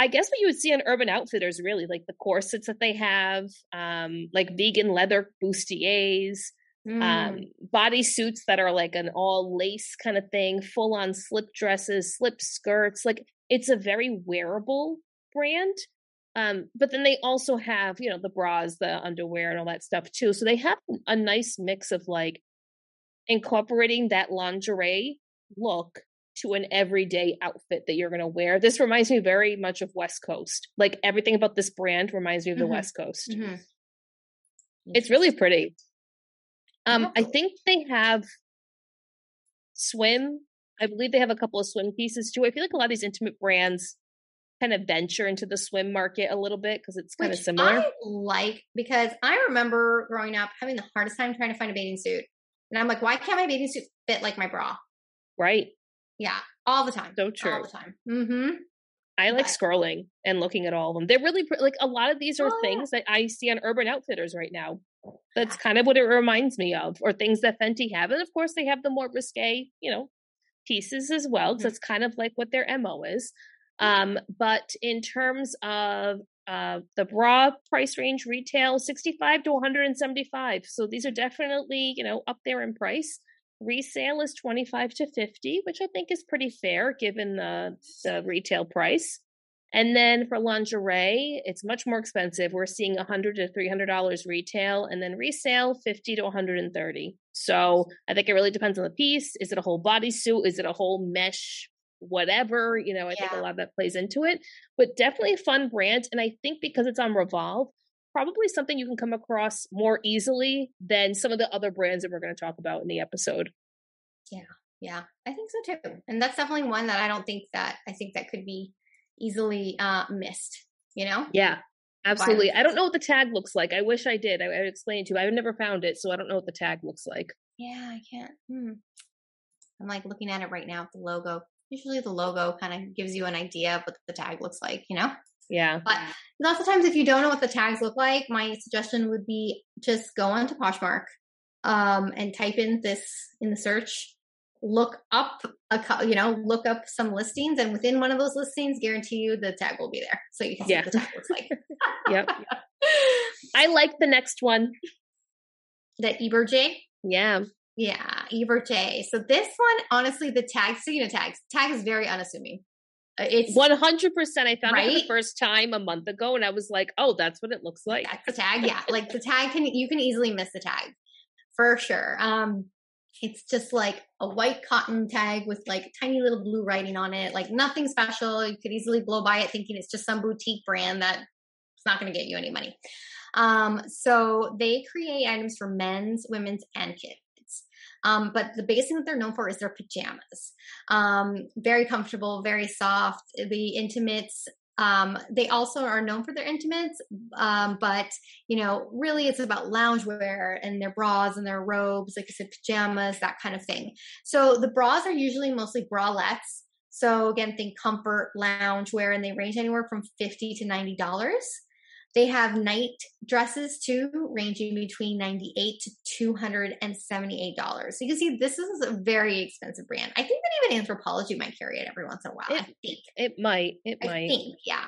I 0.00 0.06
guess 0.06 0.30
what 0.30 0.40
you 0.40 0.46
would 0.46 0.58
see 0.58 0.72
on 0.72 0.80
Urban 0.86 1.10
Outfitters, 1.10 1.60
really, 1.62 1.86
like 1.86 2.04
the 2.06 2.14
corsets 2.14 2.68
that 2.68 2.80
they 2.80 2.94
have, 2.94 3.50
um, 3.74 4.28
like 4.32 4.56
vegan 4.56 4.88
leather 4.88 5.30
bustiers, 5.44 6.38
mm. 6.88 7.02
um, 7.02 7.40
body 7.70 8.02
suits 8.02 8.44
that 8.46 8.58
are 8.58 8.72
like 8.72 8.94
an 8.94 9.10
all 9.14 9.54
lace 9.58 9.94
kind 10.02 10.16
of 10.16 10.24
thing, 10.32 10.62
full 10.62 10.94
on 10.94 11.12
slip 11.12 11.52
dresses, 11.54 12.16
slip 12.16 12.40
skirts. 12.40 13.04
Like 13.04 13.26
it's 13.50 13.68
a 13.68 13.76
very 13.76 14.18
wearable 14.24 14.96
brand. 15.34 15.76
Um, 16.34 16.70
but 16.74 16.90
then 16.90 17.02
they 17.02 17.18
also 17.22 17.58
have, 17.58 17.96
you 18.00 18.08
know, 18.08 18.18
the 18.18 18.30
bras, 18.30 18.78
the 18.80 19.04
underwear, 19.04 19.50
and 19.50 19.58
all 19.58 19.66
that 19.66 19.84
stuff 19.84 20.10
too. 20.12 20.32
So 20.32 20.46
they 20.46 20.56
have 20.56 20.78
a 21.06 21.14
nice 21.14 21.56
mix 21.58 21.92
of 21.92 22.04
like 22.08 22.40
incorporating 23.28 24.08
that 24.08 24.32
lingerie 24.32 25.18
look 25.58 26.00
to 26.42 26.54
an 26.54 26.66
everyday 26.70 27.36
outfit 27.42 27.84
that 27.86 27.94
you're 27.94 28.10
going 28.10 28.20
to 28.20 28.26
wear. 28.26 28.58
This 28.58 28.80
reminds 28.80 29.10
me 29.10 29.18
very 29.18 29.56
much 29.56 29.82
of 29.82 29.90
West 29.94 30.22
Coast. 30.24 30.68
Like 30.76 30.98
everything 31.02 31.34
about 31.34 31.56
this 31.56 31.70
brand 31.70 32.12
reminds 32.12 32.46
me 32.46 32.52
of 32.52 32.58
the 32.58 32.64
mm-hmm. 32.64 32.74
West 32.74 32.94
Coast. 32.96 33.30
Mm-hmm. 33.30 33.54
It's 34.86 35.10
really 35.10 35.32
pretty. 35.32 35.74
Um, 36.86 37.12
I 37.16 37.22
think 37.22 37.52
they 37.66 37.84
have 37.90 38.24
swim. 39.74 40.40
I 40.80 40.86
believe 40.86 41.12
they 41.12 41.18
have 41.18 41.30
a 41.30 41.36
couple 41.36 41.60
of 41.60 41.66
swim 41.66 41.92
pieces 41.92 42.32
too. 42.32 42.44
I 42.44 42.50
feel 42.50 42.62
like 42.62 42.72
a 42.72 42.76
lot 42.76 42.84
of 42.84 42.90
these 42.90 43.02
intimate 43.02 43.38
brands 43.38 43.96
kind 44.60 44.72
of 44.72 44.82
venture 44.86 45.26
into 45.26 45.46
the 45.46 45.56
swim 45.56 45.92
market 45.92 46.30
a 46.30 46.36
little 46.36 46.58
bit 46.58 46.80
because 46.80 46.96
it's 46.96 47.14
kind 47.14 47.30
Which 47.30 47.40
of 47.40 47.44
similar. 47.44 47.70
I 47.70 47.90
like 48.04 48.62
because 48.74 49.10
I 49.22 49.44
remember 49.48 50.06
growing 50.08 50.36
up 50.36 50.50
having 50.60 50.76
the 50.76 50.84
hardest 50.94 51.16
time 51.16 51.34
trying 51.34 51.52
to 51.52 51.58
find 51.58 51.70
a 51.70 51.74
bathing 51.74 51.98
suit. 51.98 52.24
And 52.70 52.78
I'm 52.78 52.86
like, 52.88 53.02
why 53.02 53.16
can't 53.16 53.38
my 53.38 53.46
bathing 53.46 53.68
suit 53.68 53.84
fit 54.06 54.22
like 54.22 54.38
my 54.38 54.46
bra? 54.46 54.76
Right. 55.38 55.68
Yeah, 56.20 56.38
all 56.66 56.84
the 56.84 56.92
time. 56.92 57.14
So 57.18 57.30
true. 57.30 57.52
All 57.52 57.62
the 57.62 57.68
time. 57.68 57.94
Mm-hmm. 58.08 58.50
I 59.18 59.30
like 59.30 59.46
scrolling 59.46 60.06
and 60.24 60.38
looking 60.38 60.66
at 60.66 60.72
all 60.72 60.90
of 60.90 60.94
them. 60.94 61.06
They're 61.06 61.18
really 61.18 61.44
like 61.58 61.74
a 61.80 61.86
lot 61.86 62.12
of 62.12 62.20
these 62.20 62.38
are 62.38 62.50
oh, 62.52 62.60
things 62.62 62.90
yeah. 62.92 63.00
that 63.00 63.12
I 63.12 63.26
see 63.26 63.50
on 63.50 63.60
Urban 63.62 63.88
Outfitters 63.88 64.34
right 64.36 64.52
now. 64.52 64.80
That's 65.34 65.56
kind 65.56 65.78
of 65.78 65.86
what 65.86 65.96
it 65.96 66.02
reminds 66.02 66.58
me 66.58 66.74
of, 66.74 66.98
or 67.00 67.12
things 67.12 67.40
that 67.40 67.56
Fenty 67.60 67.88
have, 67.94 68.12
and 68.12 68.22
of 68.22 68.32
course 68.32 68.52
they 68.54 68.66
have 68.66 68.82
the 68.82 68.90
more 68.90 69.08
risque, 69.12 69.66
you 69.80 69.90
know, 69.90 70.10
pieces 70.66 71.10
as 71.10 71.26
well. 71.28 71.54
Because 71.54 71.62
mm-hmm. 71.62 71.68
that's 71.68 71.78
kind 71.78 72.04
of 72.04 72.14
like 72.16 72.32
what 72.36 72.52
their 72.52 72.66
mo 72.78 73.02
is. 73.02 73.32
Um, 73.78 74.18
but 74.38 74.70
in 74.82 75.00
terms 75.00 75.56
of 75.62 76.20
Uh, 76.50 76.80
the 76.96 77.04
bra 77.04 77.52
price 77.70 77.96
range 77.96 78.26
retail 78.26 78.78
65 78.78 79.44
to 79.44 79.52
175. 79.52 80.66
So 80.66 80.88
these 80.90 81.06
are 81.06 81.14
definitely, 81.14 81.94
you 81.96 82.02
know, 82.02 82.22
up 82.26 82.38
there 82.44 82.60
in 82.66 82.74
price. 82.74 83.20
Resale 83.60 84.20
is 84.22 84.34
25 84.34 84.94
to 84.94 85.06
50, 85.06 85.62
which 85.64 85.78
I 85.82 85.86
think 85.88 86.10
is 86.10 86.24
pretty 86.24 86.50
fair 86.50 86.94
given 86.98 87.36
the, 87.36 87.76
the 88.04 88.22
retail 88.24 88.64
price. 88.64 89.20
And 89.72 89.94
then 89.94 90.26
for 90.26 90.38
lingerie, 90.38 91.42
it's 91.44 91.62
much 91.62 91.86
more 91.86 91.98
expensive. 91.98 92.52
We're 92.52 92.66
seeing 92.66 92.96
100 92.96 93.36
to 93.36 93.52
300 93.52 93.86
dollars 93.86 94.26
retail, 94.26 94.86
and 94.86 95.00
then 95.00 95.16
resale 95.16 95.74
50 95.74 96.16
to 96.16 96.22
130. 96.22 97.16
So 97.32 97.86
I 98.08 98.14
think 98.14 98.28
it 98.28 98.32
really 98.32 98.50
depends 98.50 98.78
on 98.78 98.84
the 98.84 98.90
piece. 98.90 99.36
Is 99.40 99.52
it 99.52 99.58
a 99.58 99.62
whole 99.62 99.80
bodysuit? 99.80 100.46
Is 100.46 100.58
it 100.58 100.66
a 100.66 100.72
whole 100.72 101.06
mesh? 101.06 101.68
Whatever 102.00 102.78
you 102.78 102.94
know, 102.94 103.08
I 103.08 103.14
yeah. 103.20 103.28
think 103.28 103.32
a 103.32 103.42
lot 103.42 103.50
of 103.52 103.56
that 103.58 103.74
plays 103.74 103.94
into 103.94 104.24
it. 104.24 104.40
But 104.76 104.96
definitely 104.96 105.34
a 105.34 105.38
fun 105.38 105.68
brand, 105.68 106.08
and 106.10 106.20
I 106.20 106.32
think 106.42 106.60
because 106.60 106.86
it's 106.86 106.98
on 106.98 107.14
Revolve, 107.14 107.68
probably 108.12 108.48
something 108.48 108.78
you 108.78 108.86
can 108.86 108.96
come 108.96 109.12
across 109.12 109.66
more 109.72 110.00
easily 110.04 110.70
than 110.80 111.14
some 111.14 111.32
of 111.32 111.38
the 111.38 111.52
other 111.54 111.70
brands 111.70 112.02
that 112.02 112.10
we're 112.10 112.20
going 112.20 112.34
to 112.34 112.44
talk 112.44 112.56
about 112.58 112.82
in 112.82 112.88
the 112.88 113.00
episode. 113.00 113.50
Yeah, 114.30 114.42
yeah, 114.80 115.02
I 115.26 115.32
think 115.32 115.50
so 115.50 115.74
too. 115.74 116.02
And 116.08 116.20
that's 116.20 116.36
definitely 116.36 116.68
one 116.68 116.86
that 116.88 117.00
I 117.00 117.08
don't 117.08 117.24
think 117.24 117.44
that 117.52 117.76
I 117.88 117.92
think 117.92 118.14
that 118.14 118.28
could 118.28 118.44
be 118.44 118.72
easily 119.18 119.76
uh, 119.78 120.04
missed, 120.10 120.64
you 120.94 121.04
know? 121.04 121.26
Yeah, 121.32 121.58
absolutely. 122.04 122.50
I 122.52 122.62
don't 122.62 122.74
know 122.74 122.84
what 122.84 122.92
the 122.92 122.98
tag 122.98 123.28
looks 123.32 123.54
like. 123.54 123.72
I 123.72 123.82
wish 123.82 124.06
I 124.06 124.16
did. 124.16 124.40
I, 124.40 124.46
I 124.46 124.60
would 124.60 124.68
explain 124.68 125.04
to 125.04 125.14
you. 125.14 125.20
I've 125.20 125.32
never 125.32 125.52
found 125.54 125.84
it, 125.84 125.98
so 125.98 126.10
I 126.10 126.16
don't 126.16 126.28
know 126.28 126.36
what 126.36 126.46
the 126.46 126.52
tag 126.52 126.80
looks 126.82 127.06
like. 127.06 127.32
Yeah, 127.58 127.90
I 127.90 128.00
can't. 128.10 128.32
Hmm. 128.50 128.72
I'm 129.80 129.86
like 129.86 130.04
looking 130.04 130.30
at 130.30 130.42
it 130.42 130.50
right 130.50 130.66
now, 130.66 130.88
the 130.92 131.00
logo. 131.00 131.42
Usually 131.70 132.00
the 132.00 132.10
logo 132.10 132.56
kind 132.60 132.74
of 132.74 132.96
gives 132.96 133.14
you 133.14 133.26
an 133.26 133.34
idea 133.34 133.76
of 133.76 133.82
what 133.82 133.96
the 134.06 134.12
tag 134.12 134.40
looks 134.40 134.58
like, 134.60 134.84
you 134.88 134.96
know? 134.96 135.12
Yeah. 135.50 135.80
But 135.84 135.98
lots 136.40 136.60
of 136.60 136.66
times, 136.66 136.84
if 136.84 136.94
you 136.94 137.04
don't 137.04 137.22
know 137.22 137.28
what 137.28 137.40
the 137.40 137.48
tags 137.48 137.80
look 137.82 137.96
like, 137.96 138.26
my 138.28 138.54
suggestion 138.60 139.10
would 139.10 139.26
be 139.26 139.62
just 139.80 140.14
go 140.16 140.26
onto 140.28 140.54
Poshmark 140.54 141.04
um, 141.64 142.12
and 142.16 142.34
type 142.34 142.56
in 142.56 142.80
this 142.82 143.02
in 143.40 143.50
the 143.50 143.56
search 143.56 144.16
look 144.62 144.98
up 145.10 145.40
a 145.70 146.06
you 146.06 146.14
know 146.14 146.36
look 146.44 146.66
up 146.66 146.82
some 146.86 147.14
listings 147.14 147.58
and 147.58 147.72
within 147.72 147.98
one 147.98 148.10
of 148.10 148.18
those 148.18 148.36
listings 148.36 148.78
guarantee 148.80 149.16
you 149.16 149.36
the 149.36 149.56
tag 149.58 149.76
will 149.78 149.90
be 149.90 150.00
there 150.00 150.20
so 150.32 150.44
you 150.44 150.56
can 150.56 150.66
see 150.66 150.74
yeah. 150.74 150.80
what 150.80 150.92
the 150.92 150.98
tag 150.98 151.08
looks 151.14 151.30
like. 151.30 151.48
Yep. 152.10 152.28
I 153.54 153.66
like 153.68 153.92
the 154.00 154.06
next 154.06 154.38
one. 154.40 154.72
The 155.98 156.08
Eberjey? 156.08 156.76
Yeah. 157.04 157.40
Yeah 157.76 158.24
Eberjey. 158.32 159.04
So 159.04 159.22
this 159.26 159.48
one 159.56 159.86
honestly 159.90 160.30
the 160.30 160.42
tag 160.42 160.76
so 160.82 160.90
you 160.90 161.02
know 161.02 161.08
tags 161.08 161.38
tag 161.50 161.70
is 161.70 161.82
very 161.82 162.06
unassuming 162.06 162.60
it's 163.20 163.56
100% 163.56 164.46
i 164.46 164.56
found 164.56 164.74
right? 164.74 164.90
it 164.90 165.02
the 165.02 165.06
first 165.06 165.38
time 165.38 165.72
a 165.72 165.78
month 165.78 166.06
ago 166.08 166.34
and 166.34 166.44
i 166.44 166.50
was 166.50 166.68
like 166.70 166.92
oh 166.98 167.14
that's 167.16 167.40
what 167.42 167.52
it 167.52 167.62
looks 167.62 167.82
like 167.86 168.04
that's 168.04 168.26
the 168.26 168.32
tag 168.32 168.64
yeah 168.64 168.80
like 168.88 169.08
the 169.10 169.18
tag 169.18 169.52
can 169.52 169.64
you 169.66 169.88
can 169.88 170.00
easily 170.00 170.32
miss 170.32 170.50
the 170.52 170.60
tag 170.60 170.92
for 171.56 171.76
sure 171.76 172.16
um 172.20 172.64
it's 173.22 173.42
just 173.42 173.72
like 173.72 174.02
a 174.20 174.28
white 174.28 174.62
cotton 174.66 175.08
tag 175.08 175.46
with 175.46 175.62
like 175.66 175.92
tiny 176.00 176.20
little 176.20 176.42
blue 176.42 176.64
writing 176.64 176.96
on 176.96 177.12
it, 177.12 177.34
like 177.34 177.50
nothing 177.50 177.88
special. 177.88 178.46
You 178.46 178.56
could 178.56 178.72
easily 178.72 179.00
blow 179.00 179.22
by 179.22 179.38
it 179.38 179.50
thinking 179.50 179.76
it's 179.76 179.90
just 179.90 180.06
some 180.06 180.22
boutique 180.22 180.64
brand 180.64 181.02
that's 181.02 181.26
not 181.84 182.00
going 182.00 182.12
to 182.12 182.18
get 182.18 182.28
you 182.28 182.36
any 182.36 182.50
money. 182.50 182.76
Um, 183.34 183.82
so 183.88 184.56
they 184.58 184.84
create 184.90 185.26
items 185.28 185.56
for 185.58 185.68
men's, 185.68 186.26
women's, 186.28 186.64
and 186.74 186.96
kids. 186.96 187.20
Um, 188.04 188.30
but 188.32 188.52
the 188.56 188.62
biggest 188.62 188.88
thing 188.88 188.96
that 188.96 189.06
they're 189.06 189.16
known 189.16 189.34
for 189.34 189.48
is 189.48 189.58
their 189.58 189.74
pajamas. 189.76 190.52
Um, 190.88 191.48
very 191.56 191.84
comfortable, 191.84 192.42
very 192.42 192.66
soft. 192.66 193.24
The 193.36 193.76
intimates 193.76 194.46
um, 194.80 195.18
they 195.30 195.46
also 195.48 195.84
are 195.84 196.00
known 196.00 196.24
for 196.24 196.32
their 196.32 196.46
intimates, 196.46 197.02
um, 197.36 197.76
but 197.80 198.10
you 198.48 198.56
know, 198.56 198.88
really, 198.94 199.28
it's 199.28 199.38
about 199.38 199.66
loungewear 199.66 200.58
and 200.62 200.80
their 200.80 200.92
bras 200.92 201.36
and 201.36 201.46
their 201.46 201.62
robes, 201.62 202.14
like 202.16 202.26
I 202.30 202.32
said, 202.32 202.48
pajamas, 202.50 203.20
that 203.20 203.36
kind 203.42 203.54
of 203.54 203.62
thing. 203.62 203.94
So 204.24 204.56
the 204.56 204.68
bras 204.68 205.04
are 205.04 205.12
usually 205.12 205.52
mostly 205.52 205.86
bralettes. 205.92 206.62
So 206.88 207.28
again, 207.28 207.56
think 207.56 207.78
comfort 207.78 208.32
loungewear, 208.36 209.14
and 209.14 209.22
they 209.22 209.32
range 209.32 209.58
anywhere 209.58 209.86
from 209.88 210.02
fifty 210.18 210.54
to 210.54 210.64
ninety 210.64 210.96
dollars. 210.96 211.46
They 212.14 212.26
have 212.26 212.56
night 212.56 213.02
dresses 213.24 213.78
too, 213.78 214.10
ranging 214.32 214.74
between 214.74 215.18
98 215.18 215.80
to 215.80 215.90
$278. 216.34 217.92
So 217.92 217.96
you 218.00 218.08
can 218.08 218.16
see 218.18 218.36
this 218.36 218.58
is 218.58 218.84
a 218.84 218.90
very 218.92 219.40
expensive 219.40 219.86
brand. 219.86 220.12
I 220.16 220.22
think 220.22 220.42
that 220.42 220.72
even 220.72 220.84
Anthropologie 220.84 221.38
might 221.38 221.56
carry 221.58 221.78
it 221.78 221.88
every 221.88 222.06
once 222.06 222.24
in 222.24 222.32
a 222.32 222.34
while. 222.34 222.46
It, 222.50 222.62
I 222.62 222.74
think 222.84 222.98
it 223.16 223.34
might. 223.38 223.76
It 223.84 223.98
I 224.02 224.06
might. 224.06 224.28
Think, 224.28 224.58
yeah. 224.66 224.86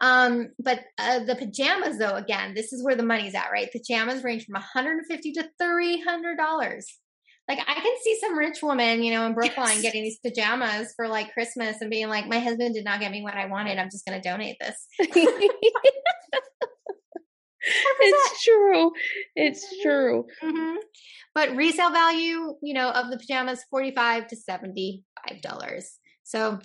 Um, 0.00 0.48
but 0.58 0.80
uh, 0.98 1.20
the 1.20 1.36
pajamas, 1.36 1.98
though, 1.98 2.16
again, 2.16 2.54
this 2.54 2.72
is 2.72 2.84
where 2.84 2.96
the 2.96 3.04
money's 3.04 3.34
at, 3.34 3.52
right? 3.52 3.70
Pajamas 3.70 4.24
range 4.24 4.46
from 4.46 4.54
150 4.54 5.32
to 5.32 5.48
$300 5.60 6.82
like 7.48 7.60
I 7.60 7.74
can 7.74 7.94
see 8.02 8.18
some 8.20 8.36
rich 8.36 8.60
woman, 8.62 9.02
you 9.02 9.12
know, 9.12 9.24
in 9.26 9.34
Brookline 9.34 9.74
yes. 9.74 9.82
getting 9.82 10.02
these 10.02 10.18
pajamas 10.18 10.92
for 10.96 11.06
like 11.06 11.32
Christmas 11.32 11.80
and 11.80 11.90
being 11.90 12.08
like, 12.08 12.26
my 12.26 12.40
husband 12.40 12.74
did 12.74 12.84
not 12.84 12.98
get 13.00 13.12
me 13.12 13.22
what 13.22 13.34
I 13.34 13.46
wanted. 13.46 13.78
I'm 13.78 13.90
just 13.90 14.04
going 14.04 14.20
to 14.20 14.28
donate 14.28 14.56
this. 14.58 14.88
it's 18.00 18.44
true. 18.44 18.92
It's 19.34 19.64
mm-hmm. 19.64 19.88
true. 19.88 20.26
Mm-hmm. 20.42 20.76
But 21.34 21.56
resale 21.56 21.90
value, 21.90 22.54
you 22.62 22.74
know, 22.74 22.90
of 22.90 23.10
the 23.10 23.18
pajamas, 23.18 23.64
45 23.70 24.28
to 24.28 24.36
$75. 24.36 25.02
So 26.24 26.58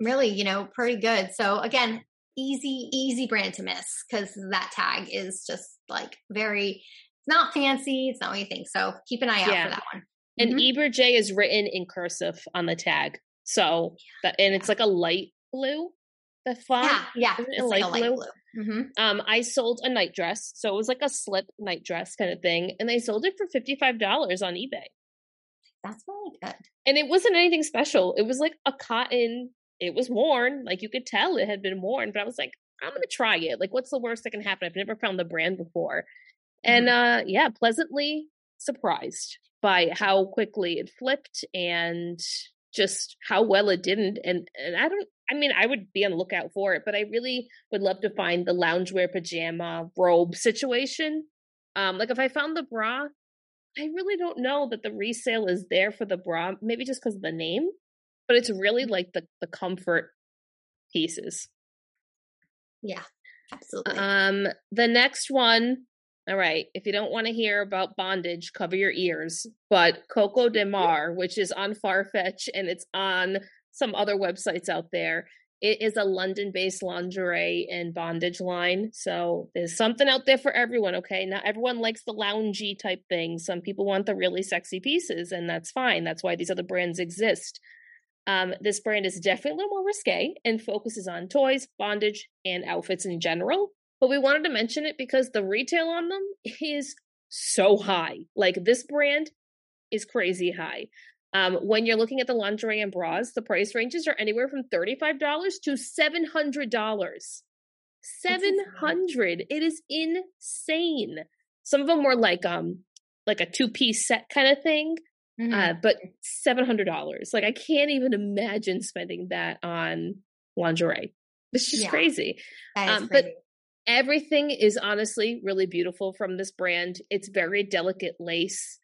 really, 0.00 0.28
you 0.28 0.44
know, 0.44 0.68
pretty 0.74 1.00
good. 1.00 1.30
So 1.34 1.58
again, 1.58 2.02
easy, 2.36 2.88
easy 2.92 3.26
brand 3.26 3.54
to 3.54 3.62
miss 3.62 4.04
because 4.10 4.32
that 4.50 4.70
tag 4.74 5.08
is 5.12 5.44
just 5.46 5.78
like 5.88 6.16
very, 6.30 6.70
it's 6.70 7.28
not 7.28 7.52
fancy. 7.52 8.08
It's 8.08 8.20
not 8.20 8.30
what 8.30 8.38
you 8.38 8.46
think. 8.46 8.68
So 8.68 8.94
keep 9.06 9.22
an 9.22 9.28
eye 9.28 9.42
out 9.42 9.50
yeah. 9.50 9.64
for 9.64 9.70
that 9.70 9.82
one. 9.92 10.02
And 10.38 10.54
mm-hmm. 10.54 10.80
Eberjey 10.80 11.18
is 11.18 11.32
written 11.32 11.66
in 11.66 11.84
cursive 11.84 12.42
on 12.54 12.66
the 12.66 12.76
tag. 12.76 13.18
So 13.44 13.96
that, 14.22 14.36
and 14.38 14.54
it's 14.54 14.68
like 14.68 14.80
a 14.80 14.86
light 14.86 15.28
blue. 15.52 15.90
The 16.46 16.54
font, 16.54 16.90
yeah, 17.14 17.34
yeah, 17.38 17.44
it's 17.48 17.62
light, 17.62 17.82
like 17.82 18.02
blue. 18.02 18.14
blue. 18.14 18.24
Mm-hmm. 18.58 18.80
Um, 18.96 19.22
I 19.26 19.42
sold 19.42 19.80
a 19.82 19.88
night 19.88 20.14
dress, 20.14 20.52
so 20.56 20.70
it 20.70 20.76
was 20.76 20.88
like 20.88 21.02
a 21.02 21.08
slip 21.08 21.46
night 21.58 21.84
dress 21.84 22.16
kind 22.16 22.30
of 22.30 22.40
thing, 22.40 22.76
and 22.78 22.88
they 22.88 22.98
sold 22.98 23.24
it 23.24 23.34
for 23.38 23.46
fifty 23.46 23.76
five 23.76 23.98
dollars 23.98 24.42
on 24.42 24.54
eBay. 24.54 24.86
That's 25.84 26.04
really 26.06 26.36
good. 26.42 26.54
And 26.86 26.98
it 26.98 27.08
wasn't 27.08 27.36
anything 27.36 27.62
special. 27.62 28.14
It 28.14 28.26
was 28.26 28.38
like 28.38 28.54
a 28.66 28.72
cotton. 28.72 29.50
It 29.78 29.94
was 29.94 30.10
worn, 30.10 30.64
like 30.64 30.82
you 30.82 30.88
could 30.88 31.06
tell 31.06 31.36
it 31.36 31.48
had 31.48 31.62
been 31.62 31.80
worn. 31.80 32.10
But 32.12 32.20
I 32.20 32.24
was 32.24 32.38
like, 32.38 32.52
I'm 32.82 32.90
gonna 32.92 33.06
try 33.10 33.36
it. 33.36 33.60
Like, 33.60 33.72
what's 33.72 33.90
the 33.90 33.98
worst 33.98 34.24
that 34.24 34.30
can 34.30 34.42
happen? 34.42 34.66
I've 34.66 34.76
never 34.76 34.96
found 34.96 35.18
the 35.18 35.24
brand 35.24 35.56
before, 35.56 36.04
and 36.64 36.88
mm-hmm. 36.88 37.20
uh, 37.20 37.22
yeah, 37.26 37.48
pleasantly 37.48 38.26
surprised 38.58 39.38
by 39.62 39.90
how 39.92 40.26
quickly 40.26 40.74
it 40.74 40.90
flipped 40.98 41.44
and 41.54 42.18
just 42.74 43.16
how 43.26 43.42
well 43.42 43.68
it 43.68 43.82
didn't. 43.82 44.18
And 44.24 44.48
and 44.54 44.76
I 44.76 44.88
don't 44.88 45.08
I 45.30 45.34
mean, 45.34 45.52
I 45.56 45.66
would 45.66 45.92
be 45.92 46.04
on 46.04 46.10
the 46.10 46.16
lookout 46.16 46.52
for 46.52 46.74
it, 46.74 46.82
but 46.84 46.94
I 46.94 47.04
really 47.10 47.48
would 47.70 47.82
love 47.82 48.00
to 48.00 48.10
find 48.10 48.44
the 48.44 48.52
loungewear 48.52 49.10
pajama 49.12 49.90
robe 49.96 50.34
situation. 50.34 51.24
Um, 51.76 51.98
like 51.98 52.10
if 52.10 52.18
I 52.18 52.28
found 52.28 52.56
the 52.56 52.64
bra, 52.64 53.06
I 53.78 53.82
really 53.82 54.16
don't 54.16 54.38
know 54.38 54.68
that 54.70 54.82
the 54.82 54.92
resale 54.92 55.46
is 55.46 55.66
there 55.70 55.92
for 55.92 56.04
the 56.04 56.16
bra, 56.16 56.52
maybe 56.60 56.84
just 56.84 57.00
because 57.00 57.16
of 57.16 57.22
the 57.22 57.32
name, 57.32 57.68
but 58.26 58.36
it's 58.36 58.50
really 58.50 58.82
mm-hmm. 58.82 58.92
like 58.92 59.12
the 59.14 59.22
the 59.40 59.46
comfort 59.46 60.10
pieces. 60.92 61.48
Yeah, 62.82 63.02
absolutely. 63.52 63.98
Um, 63.98 64.46
the 64.72 64.88
next 64.88 65.30
one, 65.30 65.84
all 66.28 66.36
right. 66.36 66.66
If 66.74 66.86
you 66.86 66.92
don't 66.92 67.12
want 67.12 67.26
to 67.26 67.32
hear 67.32 67.60
about 67.60 67.96
bondage, 67.96 68.52
cover 68.52 68.76
your 68.76 68.90
ears. 68.90 69.46
But 69.68 70.02
Coco 70.12 70.48
de 70.48 70.64
Mar, 70.66 71.12
which 71.12 71.38
is 71.38 71.52
on 71.52 71.74
Farfetch 71.74 72.48
and 72.54 72.68
it's 72.68 72.86
on 72.94 73.38
some 73.72 73.94
other 73.94 74.16
websites 74.16 74.68
out 74.68 74.86
there. 74.92 75.26
It 75.60 75.82
is 75.82 75.96
a 75.96 76.04
London 76.04 76.52
based 76.54 76.82
lingerie 76.82 77.68
and 77.70 77.92
bondage 77.92 78.40
line. 78.40 78.90
So 78.94 79.50
there's 79.54 79.76
something 79.76 80.08
out 80.08 80.24
there 80.24 80.38
for 80.38 80.52
everyone, 80.52 80.94
okay? 80.96 81.26
Not 81.26 81.44
everyone 81.44 81.80
likes 81.80 82.02
the 82.04 82.14
loungy 82.14 82.78
type 82.78 83.02
thing. 83.10 83.38
Some 83.38 83.60
people 83.60 83.84
want 83.84 84.06
the 84.06 84.16
really 84.16 84.42
sexy 84.42 84.80
pieces, 84.80 85.32
and 85.32 85.48
that's 85.48 85.70
fine. 85.70 86.04
That's 86.04 86.22
why 86.22 86.34
these 86.34 86.50
other 86.50 86.62
brands 86.62 86.98
exist. 86.98 87.60
Um, 88.26 88.54
this 88.60 88.80
brand 88.80 89.06
is 89.06 89.20
definitely 89.20 89.52
a 89.52 89.54
little 89.56 89.70
more 89.70 89.86
risque 89.86 90.34
and 90.44 90.62
focuses 90.62 91.06
on 91.06 91.28
toys, 91.28 91.68
bondage, 91.78 92.28
and 92.44 92.64
outfits 92.64 93.04
in 93.04 93.20
general. 93.20 93.72
But 94.00 94.08
we 94.08 94.18
wanted 94.18 94.44
to 94.44 94.50
mention 94.50 94.86
it 94.86 94.96
because 94.96 95.30
the 95.30 95.44
retail 95.44 95.88
on 95.88 96.08
them 96.08 96.22
is 96.60 96.94
so 97.28 97.76
high. 97.76 98.20
Like 98.34 98.64
this 98.64 98.84
brand 98.84 99.30
is 99.90 100.04
crazy 100.04 100.52
high. 100.52 100.86
Um, 101.32 101.54
when 101.62 101.86
you're 101.86 101.96
looking 101.96 102.20
at 102.20 102.26
the 102.26 102.34
lingerie 102.34 102.80
and 102.80 102.90
bras, 102.90 103.32
the 103.34 103.42
price 103.42 103.74
ranges 103.74 104.08
are 104.08 104.16
anywhere 104.18 104.48
from 104.48 104.64
$35 104.64 105.18
to 105.64 105.72
$700. 105.72 107.42
700 108.02 109.44
It 109.48 109.62
is 109.62 109.82
insane. 109.88 111.18
Some 111.62 111.80
of 111.82 111.86
them 111.86 112.02
were 112.02 112.16
like 112.16 112.44
um 112.46 112.80
like 113.26 113.40
a 113.40 113.46
two-piece 113.46 114.08
set 114.08 114.28
kind 114.32 114.48
of 114.48 114.62
thing. 114.62 114.96
Mm-hmm. 115.40 115.54
Uh, 115.54 115.72
but 115.80 115.96
$700. 116.46 116.86
Like 117.32 117.44
I 117.44 117.52
can't 117.52 117.90
even 117.90 118.12
imagine 118.12 118.82
spending 118.82 119.28
that 119.30 119.58
on 119.62 120.16
lingerie. 120.56 121.14
It's 121.52 121.70
just 121.70 121.84
yeah, 121.84 121.90
crazy. 121.90 122.38
Um, 122.76 123.08
crazy. 123.08 123.08
But 123.10 123.24
everything 123.86 124.50
is 124.50 124.76
honestly 124.76 125.40
really 125.42 125.66
beautiful 125.66 126.12
from 126.12 126.36
this 126.36 126.50
brand. 126.50 126.96
It's 127.10 127.28
very 127.28 127.62
delicate 127.62 128.16
lace. 128.18 128.78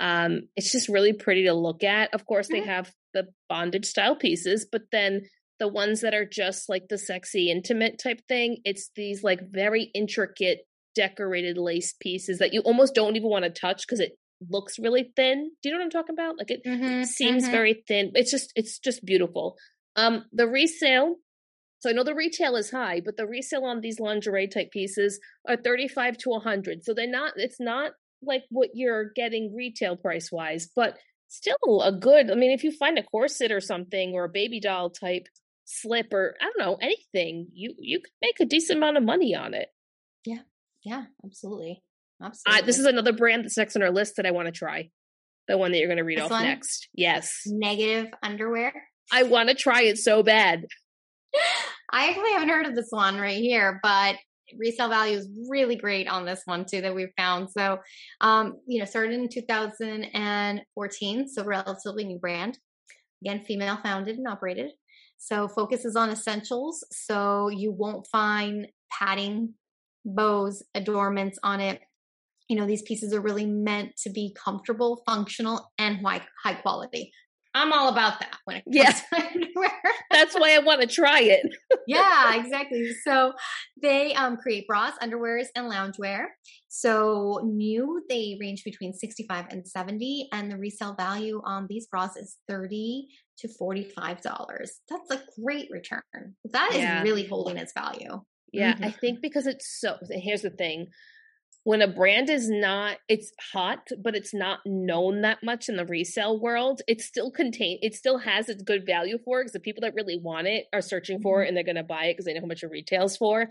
Um, 0.00 0.48
it's 0.56 0.72
just 0.72 0.88
really 0.88 1.12
pretty 1.12 1.44
to 1.44 1.54
look 1.54 1.84
at. 1.84 2.12
Of 2.14 2.26
course, 2.26 2.48
they 2.50 2.60
Mhm. 2.60 2.64
have 2.64 2.92
the 3.14 3.28
bondage 3.48 3.86
style 3.86 4.16
pieces, 4.16 4.66
but 4.70 4.82
then 4.90 5.22
the 5.58 5.68
ones 5.68 6.00
that 6.00 6.14
are 6.14 6.24
just 6.26 6.68
like 6.68 6.88
the 6.88 6.98
sexy 6.98 7.50
intimate 7.50 7.98
type 8.02 8.20
thing, 8.28 8.58
it's 8.64 8.90
these 8.96 9.22
like 9.22 9.40
very 9.50 9.84
intricate 9.94 10.60
decorated 10.94 11.56
lace 11.56 11.94
pieces 12.00 12.38
that 12.38 12.52
you 12.52 12.60
almost 12.62 12.94
don't 12.94 13.16
even 13.16 13.30
want 13.30 13.44
to 13.44 13.50
touch 13.50 13.86
because 13.86 14.00
it 14.00 14.12
looks 14.50 14.78
really 14.78 15.12
thin. 15.16 15.50
Do 15.62 15.68
you 15.68 15.72
know 15.74 15.78
what 15.78 15.84
I'm 15.84 15.90
talking 15.90 16.14
about? 16.14 16.36
Like 16.38 16.50
it 16.50 16.62
Mhm, 16.64 17.02
seems 17.02 17.48
mhm. 17.48 17.48
very 17.48 17.82
thin. 17.86 18.10
It's 18.14 18.30
just 18.30 18.52
it's 18.56 18.78
just 18.78 19.04
beautiful. 19.04 19.56
Um 19.96 20.24
the 20.32 20.48
resale 20.48 21.16
so 21.80 21.90
I 21.90 21.92
know 21.92 22.04
the 22.04 22.14
retail 22.14 22.56
is 22.56 22.70
high, 22.70 23.00
but 23.04 23.16
the 23.16 23.26
resale 23.26 23.64
on 23.64 23.80
these 23.80 23.98
lingerie 24.00 24.48
type 24.48 24.70
pieces 24.70 25.20
are 25.48 25.56
35 25.56 26.16
to 26.18 26.30
100. 26.30 26.84
So 26.84 26.94
they're 26.94 27.08
not 27.08 27.34
it's 27.36 27.60
not 27.60 27.92
like 28.22 28.44
what 28.50 28.70
you're 28.74 29.10
getting 29.14 29.54
retail 29.54 29.96
price 29.96 30.30
wise, 30.32 30.68
but 30.74 30.96
still 31.28 31.82
a 31.82 31.92
good. 31.92 32.30
I 32.30 32.34
mean, 32.34 32.50
if 32.52 32.64
you 32.64 32.72
find 32.72 32.98
a 32.98 33.02
corset 33.02 33.52
or 33.52 33.60
something 33.60 34.12
or 34.14 34.24
a 34.24 34.28
baby 34.28 34.60
doll 34.60 34.90
type 34.90 35.26
slip 35.64 36.12
or 36.12 36.36
I 36.40 36.44
don't 36.44 36.58
know, 36.58 36.78
anything, 36.80 37.48
you 37.52 37.74
you 37.78 38.00
could 38.00 38.12
make 38.20 38.40
a 38.40 38.44
decent 38.44 38.76
amount 38.78 38.96
of 38.96 39.02
money 39.02 39.34
on 39.34 39.54
it. 39.54 39.68
Yeah, 40.24 40.40
yeah, 40.84 41.04
absolutely. 41.24 41.82
Absolutely. 42.22 42.62
I, 42.62 42.66
this 42.66 42.78
is 42.78 42.86
another 42.86 43.12
brand 43.12 43.44
that's 43.44 43.58
next 43.58 43.74
on 43.76 43.82
our 43.82 43.90
list 43.90 44.16
that 44.16 44.26
I 44.26 44.30
want 44.30 44.46
to 44.46 44.52
try. 44.52 44.90
The 45.48 45.58
one 45.58 45.72
that 45.72 45.78
you're 45.78 45.88
going 45.88 45.96
to 45.98 46.04
read 46.04 46.18
This 46.18 46.24
off 46.26 46.30
one? 46.30 46.44
next. 46.44 46.88
Yes. 46.94 47.42
negative 47.46 48.12
underwear. 48.22 48.72
I 49.10 49.24
want 49.24 49.48
to 49.48 49.56
try 49.56 49.82
it 49.82 49.98
so 49.98 50.22
bad. 50.22 50.66
I 51.92 52.08
actually 52.10 52.30
haven't 52.32 52.48
heard 52.48 52.66
of 52.66 52.74
this 52.76 52.86
one 52.90 53.18
right 53.18 53.36
here, 53.38 53.80
but 53.82 54.16
resale 54.58 54.88
value 54.88 55.18
is 55.18 55.28
really 55.48 55.76
great 55.76 56.08
on 56.08 56.24
this 56.24 56.42
one 56.44 56.64
too 56.64 56.80
that 56.80 56.94
we've 56.94 57.12
found. 57.16 57.50
So, 57.50 57.78
um, 58.20 58.58
you 58.66 58.78
know, 58.78 58.84
started 58.84 59.14
in 59.14 59.28
2014, 59.28 61.28
so 61.28 61.44
relatively 61.44 62.04
new 62.04 62.18
brand. 62.18 62.58
Again, 63.24 63.44
female 63.44 63.78
founded 63.82 64.18
and 64.18 64.26
operated. 64.26 64.72
So 65.18 65.48
focuses 65.48 65.94
on 65.94 66.10
essentials. 66.10 66.84
So 66.90 67.48
you 67.48 67.70
won't 67.70 68.08
find 68.10 68.66
padding, 68.90 69.54
bows, 70.04 70.64
adornments 70.74 71.38
on 71.44 71.60
it. 71.60 71.80
You 72.48 72.56
know, 72.56 72.66
these 72.66 72.82
pieces 72.82 73.14
are 73.14 73.20
really 73.20 73.46
meant 73.46 73.96
to 73.98 74.10
be 74.10 74.36
comfortable, 74.44 75.02
functional, 75.06 75.70
and 75.78 76.04
high 76.04 76.22
high 76.42 76.54
quality. 76.54 77.12
I'm 77.54 77.72
all 77.72 77.88
about 77.88 78.20
that 78.20 78.38
when 78.44 78.56
it 78.56 78.64
comes 78.64 78.76
Yeah. 78.76 78.92
to 78.92 79.16
underwear. 79.34 79.70
That's 80.10 80.34
why 80.34 80.54
I 80.54 80.58
want 80.60 80.80
to 80.80 80.86
try 80.86 81.20
it. 81.20 81.46
yeah, 81.86 82.34
exactly. 82.36 82.90
So 83.04 83.32
they 83.82 84.14
um, 84.14 84.36
create 84.36 84.66
bras, 84.66 84.94
underwears, 85.02 85.46
and 85.54 85.70
loungewear. 85.70 86.26
So 86.68 87.40
new, 87.44 88.02
they 88.08 88.36
range 88.40 88.62
between 88.64 88.92
65 88.94 89.46
and 89.50 89.66
70, 89.66 90.28
and 90.32 90.50
the 90.50 90.56
resale 90.56 90.94
value 90.94 91.40
on 91.44 91.66
these 91.68 91.86
bras 91.86 92.16
is 92.16 92.38
30 92.48 93.08
to 93.38 93.48
$45. 93.48 94.80
That's 94.88 95.10
a 95.10 95.22
great 95.42 95.68
return. 95.70 96.02
That 96.52 96.72
is 96.74 96.78
Yeah. 96.78 97.02
really 97.02 97.26
holding 97.26 97.56
its 97.58 97.72
value. 97.72 98.22
Yeah, 98.52 98.74
Mhm. 98.74 98.84
I 98.84 98.90
think 98.90 99.20
because 99.22 99.46
it's 99.46 99.80
so. 99.80 99.98
Here's 100.10 100.42
the 100.42 100.50
thing: 100.50 100.88
when 101.64 101.80
a 101.80 101.86
brand 101.86 102.28
is 102.28 102.50
not, 102.50 102.98
it's 103.08 103.32
hot, 103.52 103.86
but 104.02 104.16
it's 104.16 104.34
not 104.34 104.58
known 104.66 105.20
that 105.22 105.38
much 105.44 105.68
in 105.68 105.76
the 105.76 105.86
resale 105.86 106.40
world. 106.40 106.82
It 106.88 107.00
still 107.00 107.30
contain, 107.30 107.78
it 107.82 107.94
still 107.94 108.18
has 108.18 108.48
its 108.48 108.62
good 108.62 108.84
value 108.84 109.18
for 109.24 109.40
it 109.40 109.44
because 109.44 109.52
the 109.52 109.60
people 109.60 109.82
that 109.82 109.94
really 109.94 110.18
want 110.18 110.48
it 110.48 110.66
are 110.72 110.80
searching 110.80 111.20
for 111.20 111.42
it 111.42 111.48
and 111.48 111.56
they're 111.56 111.62
going 111.64 111.76
to 111.76 111.84
buy 111.84 112.06
it 112.06 112.14
because 112.14 112.24
they 112.24 112.34
know 112.34 112.40
how 112.40 112.46
much 112.46 112.64
it 112.64 112.70
retails 112.70 113.16
for. 113.16 113.48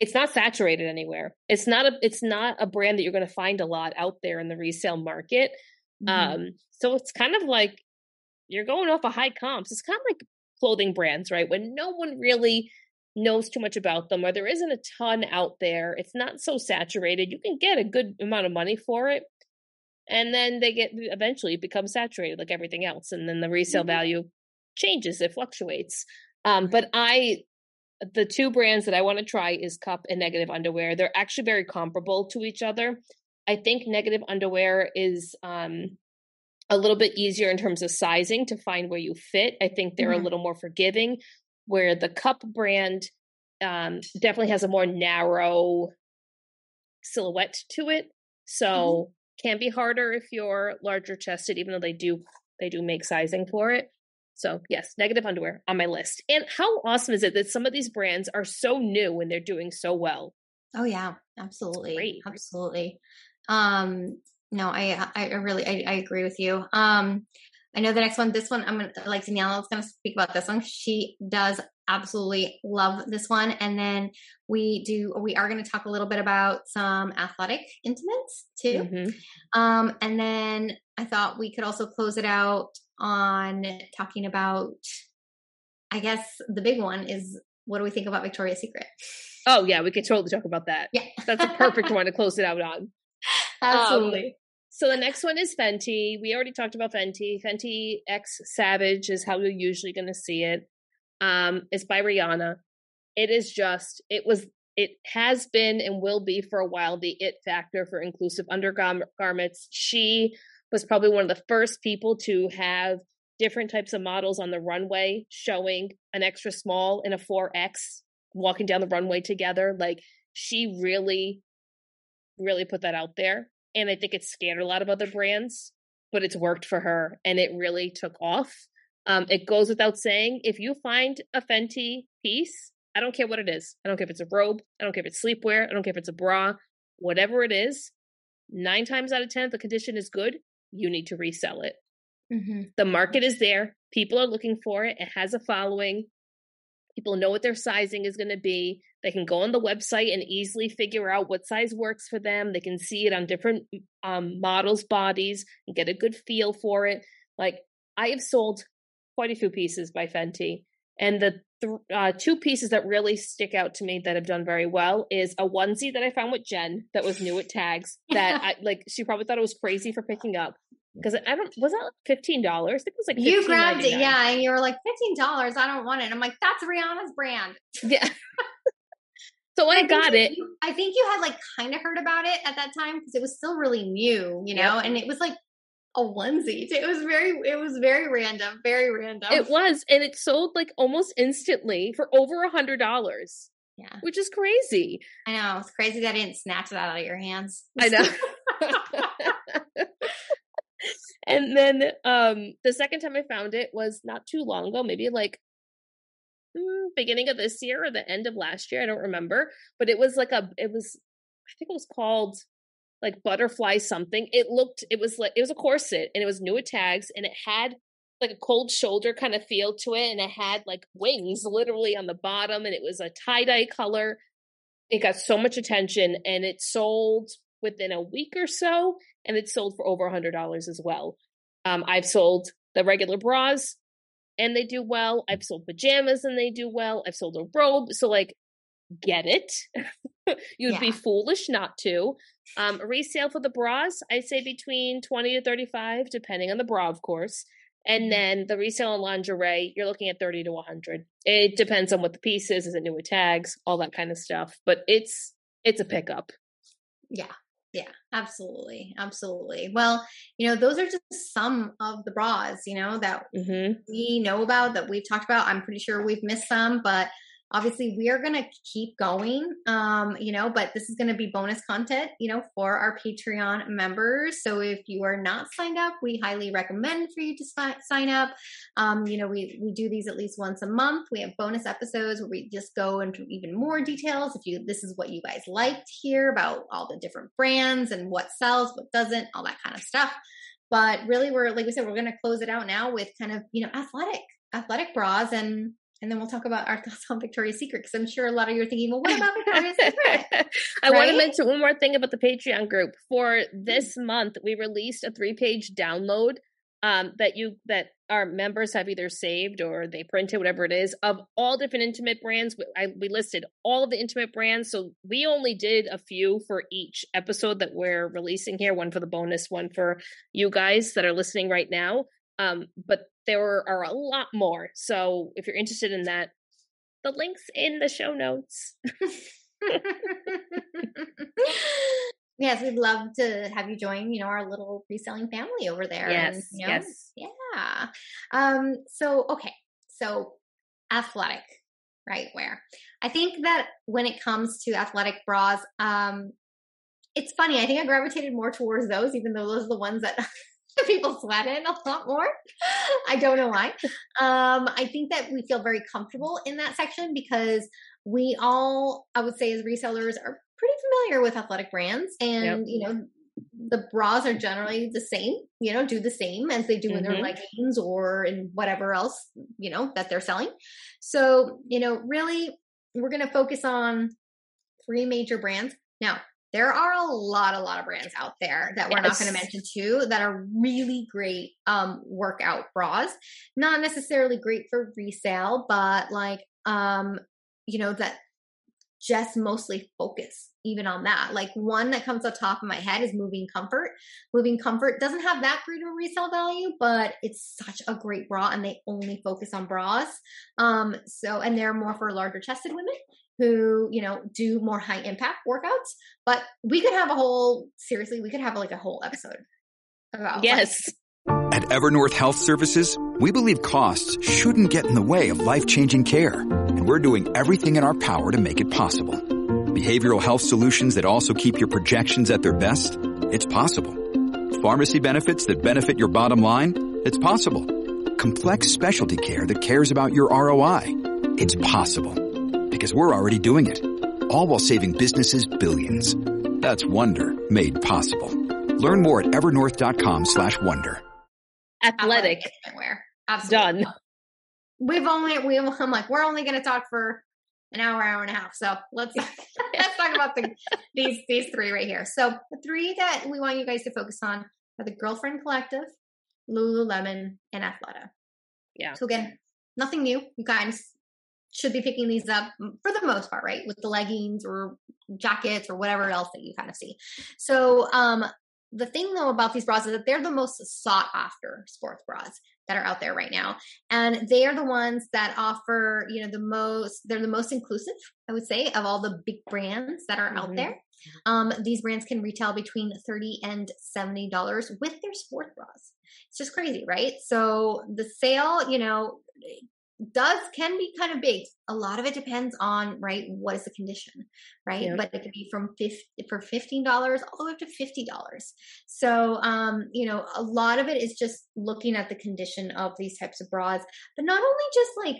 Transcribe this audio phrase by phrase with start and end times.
[0.00, 1.34] It's not saturated anywhere.
[1.48, 1.92] It's not a.
[2.02, 4.56] It's not a brand that you're going to find a lot out there in the
[4.58, 5.52] resale market.
[6.06, 6.10] Mhm.
[6.10, 7.80] Um, so it's kind of like
[8.48, 9.72] you're going off a high comps.
[9.72, 10.20] It's kind of like
[10.60, 11.48] clothing brands, right?
[11.48, 12.70] When no one really
[13.16, 16.58] knows too much about them or there isn't a ton out there, it's not so
[16.58, 17.32] saturated.
[17.32, 19.24] You can get a good amount of money for it.
[20.08, 23.10] And then they get eventually become saturated like everything else.
[23.12, 23.86] And then the resale Mhm.
[23.88, 24.30] value
[24.76, 26.04] changes, it fluctuates.
[26.44, 27.38] Um, but I
[28.12, 30.94] the two brands that I want to try is Cuup and Negative Underwear.
[30.94, 33.00] They're actually very comparable to each other.
[33.48, 35.96] I think Negative Underwear is um
[36.68, 39.54] a little bit easier in terms of sizing to find where you fit.
[39.62, 40.20] I think they're Mhm.
[40.20, 41.18] a little more forgiving,
[41.66, 43.10] where the Cuup brand
[43.62, 45.88] um, definitely has a more narrow
[47.02, 48.08] silhouette to it.
[48.44, 49.10] So
[49.42, 52.22] can be harder if you're larger chested, even though they do
[52.60, 53.90] they do make sizing for it.
[54.34, 56.22] So yes, negative underwear on my list.
[56.28, 59.40] And how awesome is it that some of these brands are so new and they're
[59.40, 60.34] doing so well?
[60.74, 62.98] Oh yeah, absolutely, absolutely.
[63.48, 64.20] Um,
[64.52, 66.64] no, I I I really I, I agree with you.
[66.72, 67.26] Um,
[67.76, 68.32] I know the next one.
[68.32, 70.62] This one, I'm gonna like Daniela is gonna speak about this one.
[70.62, 74.10] She does absolutely love this one, and then
[74.48, 75.14] we do.
[75.20, 78.78] We are gonna talk a little bit about some athletic intimates too.
[78.82, 79.14] Mhm.
[79.52, 83.64] Um, and then I thought we could also close it out on
[83.96, 84.72] talking about.
[85.92, 88.86] I guess the big one is what do we think about Victoria's Secret?
[89.46, 90.88] Oh yeah, we could totally talk about that.
[90.92, 92.90] Yeah, That's a perfect one to close it out on.
[93.62, 94.36] Absolutely.
[94.76, 96.20] So the next one is Fenty.
[96.20, 97.40] We already talked about Fenty.
[97.42, 100.68] Fenty X Savage is how you're usually going to see it.
[101.18, 102.56] Um, it's by Rihanna.
[103.16, 104.44] It is just, it was,
[104.76, 109.66] it has been and will be for a while the it factor for inclusive undergarments.
[109.70, 110.36] She
[110.70, 112.98] was probably one of the first people to have
[113.38, 118.02] different types of models on the runway showing an extra small and a 4X
[118.34, 119.74] walking down the runway together.
[119.80, 120.02] Like
[120.34, 121.40] she really,
[122.38, 125.72] really put that out there and I think it scared a lot of other brands,
[126.10, 128.66] but it's worked for her and it really took off.
[129.06, 133.38] Um, it goes without saying, if you find a Fenty piece, I don't care what
[133.38, 133.76] it is.
[133.84, 134.62] I don't care if it's a robe.
[134.80, 135.68] I don't care if it's sleepwear.
[135.68, 136.54] I don't care if it's a bra.
[136.98, 137.92] Whatever it is,
[138.50, 140.38] nine times out of ten, if the condition is good,
[140.72, 141.74] you need to resell it.
[142.32, 142.62] Mm-hmm.
[142.76, 143.76] The market is there.
[143.92, 144.96] People are looking for it.
[144.98, 146.06] It has a following.
[146.96, 148.80] People know what their sizing is going to be.
[149.06, 152.52] They can go on the website and easily figure out what size works for them.
[152.52, 153.62] They can see it on different
[154.02, 157.06] um, models' bodies and get a good feel for it.
[157.38, 157.60] Like
[157.96, 158.64] I have sold
[159.14, 160.64] quite a few pieces by Fenty,
[160.98, 164.44] and the th- uh, two pieces that really stick out to me that have done
[164.44, 167.98] very well is a onesie that I found with Jen that was new at Tags.
[168.10, 168.82] That I like.
[168.88, 170.56] She probably thought it was crazy for picking up
[170.96, 172.82] because I don't was that like fifteen dollars?
[172.82, 175.56] I think it was like You grabbed it, yeah, and you were like fifteen dollars.
[175.56, 176.10] I don't want it.
[176.10, 177.54] I'm like, that's Rihanna's brand.
[177.84, 178.08] Yeah.
[179.58, 180.32] So I, I got it.
[180.36, 183.14] You, I think you had like kind of heard about it at that time because
[183.14, 184.84] it was still really new, you know, Yep.
[184.84, 185.34] and it was like
[185.96, 186.66] a onesie.
[186.70, 189.32] It was very, it was very random, very random.
[189.32, 194.18] It was, and it sold like almost instantly for over a hundred dollars, yeah, which
[194.18, 195.00] is crazy.
[195.26, 195.58] I know.
[195.60, 197.64] It's crazy that I didn't snatch it out of your hands.
[197.80, 198.04] I know.
[201.26, 205.08] and then um the second time I found it was not too long ago, maybe
[205.08, 205.40] like
[206.96, 208.82] beginning of this year or the end of last year.
[208.82, 210.98] I don't remember, but it was like a it was
[211.48, 212.36] I think it was called
[213.02, 214.28] like butterfly something.
[214.32, 217.08] It looked it was like it was a corset and it was new with tags
[217.14, 217.76] and it had
[218.20, 221.96] like a cold shoulder kind of feel to it and it had like wings literally
[221.96, 224.18] on the bottom and it was a tie-dye color.
[224.88, 227.30] It got so much attention and it sold
[227.62, 228.96] within a week or so
[229.26, 231.16] and it sold for over a hundred dollars as well.
[231.64, 233.76] Um, I've sold the regular bras
[234.38, 235.24] and they do well.
[235.28, 237.02] I've sold pajamas and they do well.
[237.06, 237.92] I've sold a robe.
[237.92, 238.34] So like
[239.02, 239.52] get it.
[240.58, 242.16] You'd be foolish not to.
[242.56, 246.88] Um, resale for the bras, I say between 20 to 35, depending on the bra,
[246.88, 247.44] of course.
[247.86, 251.04] And then the resale on lingerie, you're looking at 30 to 100.
[251.24, 252.66] It depends on what the piece is.
[252.66, 253.56] Is it new with tags?
[253.64, 254.56] All that kind of stuff.
[254.66, 255.32] But it's
[255.64, 256.32] it's a pickup.
[257.08, 257.32] Yeah.
[257.76, 258.94] Yeah, absolutely.
[258.98, 259.70] Absolutely.
[259.74, 260.06] Well,
[260.38, 264.42] you know, those are just some of the bras, you know, that hmm we know
[264.42, 265.46] about that we've talked about.
[265.48, 267.10] I'm pretty sure we've missed some, but
[267.52, 271.14] obviously we are going to keep going um you know but this is going to
[271.14, 274.42] be bonus content you know for our patreon members.
[274.42, 278.08] So if you are not signed up we highly recommend for you to si- sign
[278.08, 278.30] up.
[278.76, 281.08] Um you know we we do these at least once a month.
[281.12, 284.34] We have bonus episodes where we just go into even more details.
[284.34, 288.10] If you this is what you guys liked here about all the different brands and
[288.10, 290.12] what sells what doesn't all that kind of stuff.
[290.70, 293.32] But really we're like we said we're going to close it out now with kind
[293.32, 294.22] of you know athletic
[294.52, 295.72] athletic bras and
[296.02, 298.48] and then we'll talk about our thoughts on Victoria's Secret because I'm sure a lot
[298.48, 300.46] of you are thinking, well, what about Victoria's Secret?
[300.82, 302.90] I want to mention one more thing about the Patreon group.
[303.08, 306.36] For this month, we released a three-page download
[306.82, 310.94] um, that you that our members have either saved or they printed, whatever it is,
[311.02, 312.54] of all different intimate brands.
[312.56, 316.40] We- I, we listed all of the intimate brands, so we only did a few
[316.46, 318.74] for each episode that we're releasing here.
[318.74, 319.98] One for the bonus, one for
[320.32, 322.04] you guys that are listening right now.
[322.38, 324.70] Um, but there are a lot more.
[324.74, 326.30] So if you're interested in that,
[327.04, 328.74] the links in the show notes.
[332.38, 336.08] yes, we'd love to have you join, you know, our little reselling family over there.
[336.08, 337.12] and, Yes, you know, yes.
[337.16, 337.86] Yeah.
[338.32, 339.52] Um, so okay.
[339.88, 340.32] So
[340.92, 341.44] athletic,
[342.08, 342.28] right?
[342.32, 342.60] Where
[343.02, 346.32] I think that when it comes to athletic bras, um,
[347.14, 347.60] it's funny.
[347.60, 350.18] I think I gravitated more towards those, even though those are the ones that
[350.86, 352.28] people sweat in a lot more.
[353.08, 353.68] I don't know why.
[354.20, 357.68] Um, I think that we feel very comfortable in that section because
[358.04, 360.74] we all, I would say, as resellers, are pretty
[361.08, 362.66] familiar with athletic brands, and Yep.
[362.68, 363.06] you know,
[363.68, 365.34] the bras are generally the same.
[365.60, 367.20] You know, do the same as they do in their Mhm.
[367.20, 370.50] leggings or in whatever else you know that they're selling.
[371.00, 372.50] So, you know, really,
[372.94, 374.10] we're going to focus on
[374.86, 375.74] three major brands.
[376.00, 376.20] Now,
[376.52, 379.38] there are a lot, a lot of brands out there that we're not going to
[379.38, 383.10] mention too that are really great um, workout bras.
[383.56, 387.18] Not necessarily great for resale, but like, um,
[387.66, 388.18] you know, that
[389.00, 391.30] just mostly focus even on that.
[391.32, 393.90] Like one that comes the top of my head is Moving Comfort.
[394.34, 398.28] Moving Comfort doesn't have that great of a resale value, but it's such a great
[398.28, 400.08] bra and they only focus on bras.
[400.58, 402.94] Um, so and they're more for larger chested women
[403.38, 405.94] who, you know, do more high impact workouts.
[406.24, 409.38] But we could have a whole seriously, we could have like a whole episode
[410.14, 410.88] about like, Yes.
[411.28, 416.40] At Evernorth Health Services, we believe costs shouldn't get in the way of life-changing care,
[416.40, 419.14] and we're doing everything in our power to make it possible.
[419.14, 422.98] Behavioral health solutions that also keep your projections at their best?
[423.32, 423.94] It's possible.
[424.62, 427.00] Pharmacy benefits that benefit your bottom line?
[427.04, 427.64] It's possible.
[428.16, 430.82] Complex specialty care that cares about your ROI?
[431.38, 432.25] It's possible.
[432.76, 433.80] Because we're already doing it.
[434.30, 436.14] All while saving businesses billions.
[436.60, 438.28] That's Wonder made possible.
[438.28, 441.00] Learn more at evernorth.com slash wonder.
[441.82, 442.42] Athletic.
[442.76, 443.02] wear.
[443.28, 443.84] Absolutely.
[443.84, 443.94] Done.
[444.78, 447.24] We've only we I'm like we're only going to talk for
[447.72, 448.54] an hour, hour and a half.
[448.54, 450.54] So let's let's talk about the
[450.94, 452.04] these these three right here.
[452.04, 454.44] So the three that we want you guys to focus on
[454.78, 455.86] are the Girlfriend Collective,
[456.50, 458.10] Lululemon, and Athleta.
[458.74, 458.92] Yeah.
[458.92, 459.38] So again,
[459.78, 460.20] nothing new.
[460.36, 460.90] You guys
[461.56, 463.62] should be picking these up for the most part, right?
[463.66, 464.76] With the leggings or
[465.16, 466.96] jackets or whatever else that you kind of see.
[467.38, 468.24] So um
[468.72, 472.40] the thing though about these bras is that they're the most sought after sports bras
[472.68, 473.56] that are out there right now
[473.90, 477.94] and they are the ones that offer you know the most they're the most inclusive
[478.28, 480.38] i would say of all the big brands that are mm-hmm.
[480.38, 480.82] out there
[481.26, 485.92] um, these brands can retail between 30 and 70 dollars with their sports bras
[486.28, 489.20] it's just crazy right so the sale you know
[490.12, 491.46] does can be kind of big.
[491.68, 494.26] A lot of it depends on right what is the condition,
[494.66, 494.82] right?
[494.82, 494.96] Yep.
[494.96, 498.04] But it could be from 50, for fifteen dollars all the way up to fifty
[498.04, 498.52] dollars.
[498.86, 502.92] So um, you know, a lot of it is just looking at the condition of
[502.98, 503.82] these types of bras,
[504.16, 505.16] but not only just like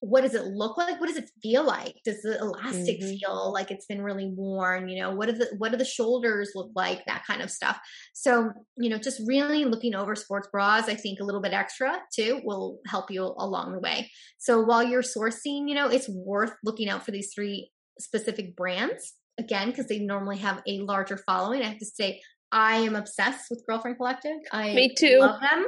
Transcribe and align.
what 0.00 0.20
does 0.20 0.34
it 0.34 0.44
look 0.44 0.76
like? 0.76 1.00
What 1.00 1.08
does 1.08 1.16
it 1.16 1.30
feel 1.42 1.64
like? 1.64 1.96
Does 2.04 2.22
the 2.22 2.38
elastic 2.38 3.00
mm-hmm. 3.00 3.16
feel 3.16 3.52
like 3.52 3.70
it's 3.70 3.86
been 3.86 4.02
really 4.02 4.30
worn? 4.32 4.88
You 4.88 5.02
know, 5.02 5.14
what 5.14 5.26
do 5.26 5.32
the 5.32 5.48
what 5.58 5.72
do 5.72 5.78
the 5.78 5.84
shoulders 5.84 6.52
look 6.54 6.70
like? 6.76 7.04
That 7.06 7.24
kind 7.26 7.42
of 7.42 7.50
stuff. 7.50 7.78
So, 8.12 8.52
you 8.76 8.90
know, 8.90 8.98
just 8.98 9.20
really 9.26 9.64
looking 9.64 9.94
over 9.94 10.14
sports 10.14 10.48
bras, 10.52 10.88
I 10.88 10.94
think 10.94 11.18
a 11.18 11.24
little 11.24 11.42
bit 11.42 11.52
extra 11.52 11.98
too 12.14 12.40
will 12.44 12.78
help 12.86 13.10
you 13.10 13.22
along 13.24 13.72
the 13.72 13.80
way. 13.80 14.10
So 14.38 14.60
while 14.60 14.84
you're 14.84 15.02
sourcing, 15.02 15.68
you 15.68 15.74
know, 15.74 15.88
it's 15.88 16.08
worth 16.08 16.52
looking 16.64 16.88
out 16.88 17.04
for 17.04 17.10
these 17.10 17.32
three 17.34 17.70
specific 17.98 18.54
brands 18.54 19.14
again 19.38 19.70
because 19.70 19.86
they 19.86 19.98
normally 19.98 20.38
have 20.38 20.62
a 20.68 20.80
larger 20.80 21.16
following. 21.16 21.62
I 21.62 21.68
have 21.68 21.78
to 21.78 21.86
say, 21.86 22.20
I 22.52 22.76
am 22.76 22.96
obsessed 22.96 23.50
with 23.50 23.64
Girlfriend 23.66 23.96
Collective. 23.96 24.38
I 24.52 24.74
Me 24.74 24.94
too. 24.94 25.18
love 25.18 25.40
them. 25.40 25.66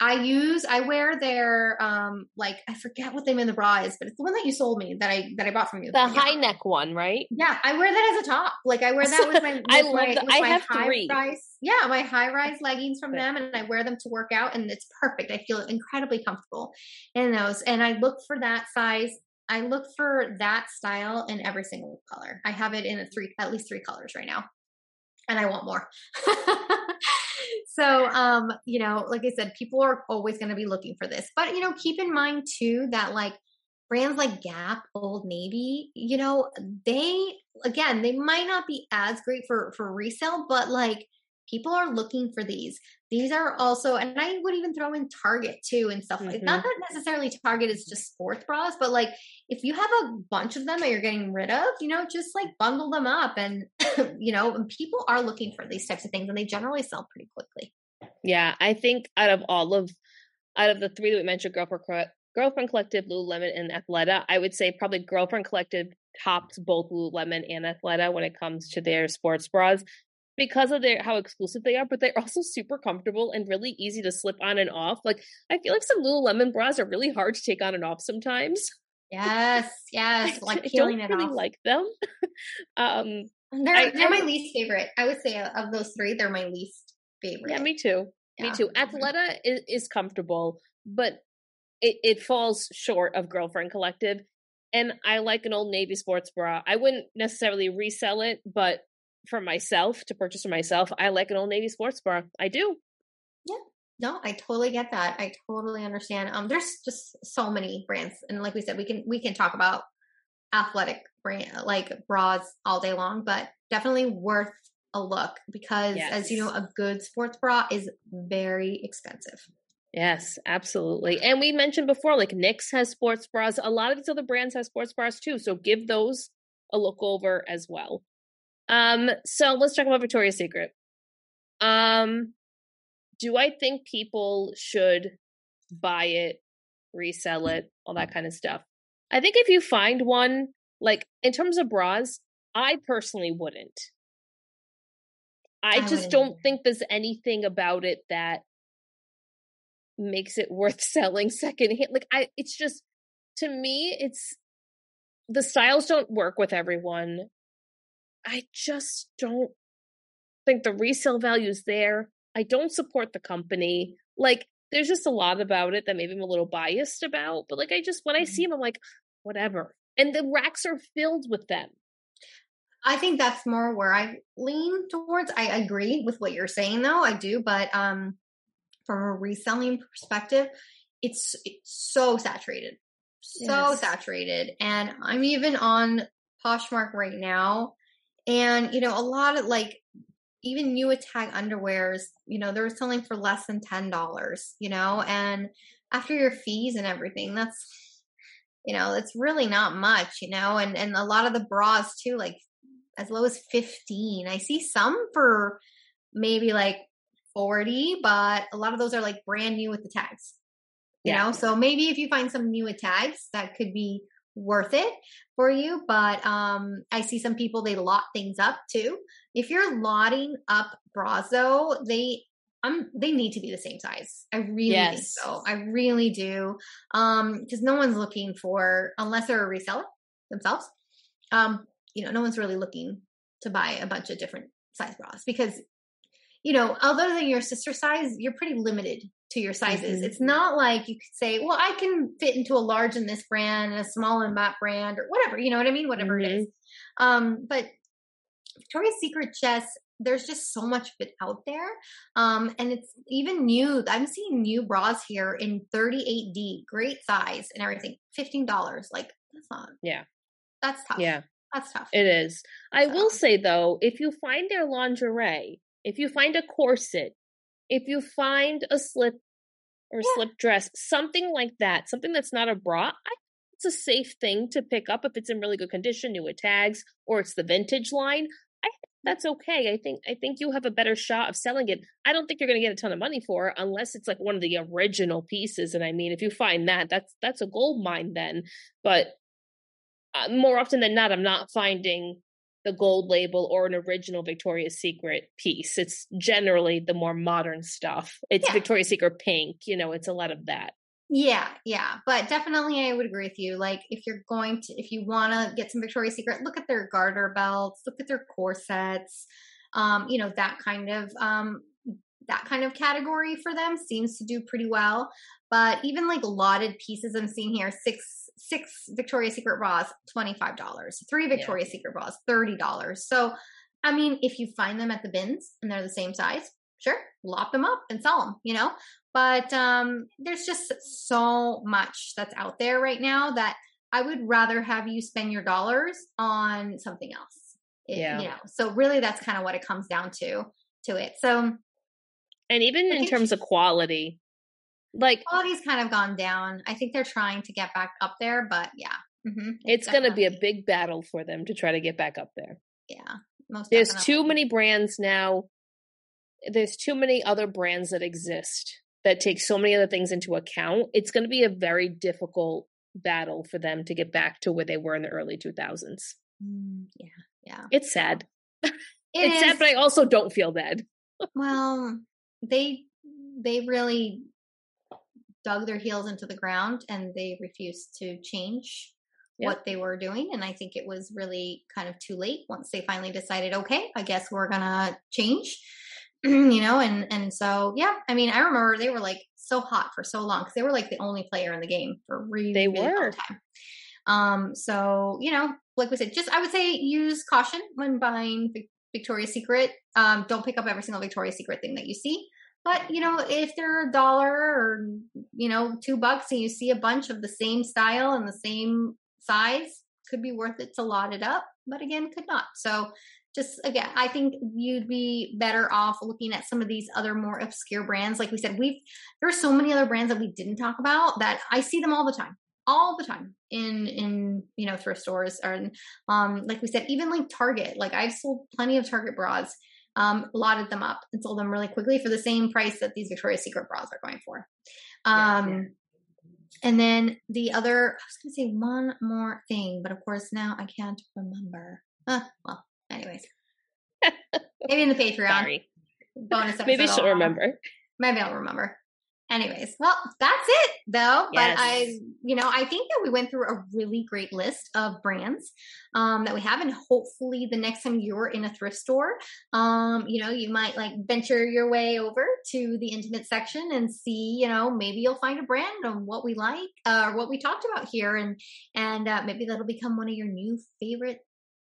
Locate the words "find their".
264.20-264.66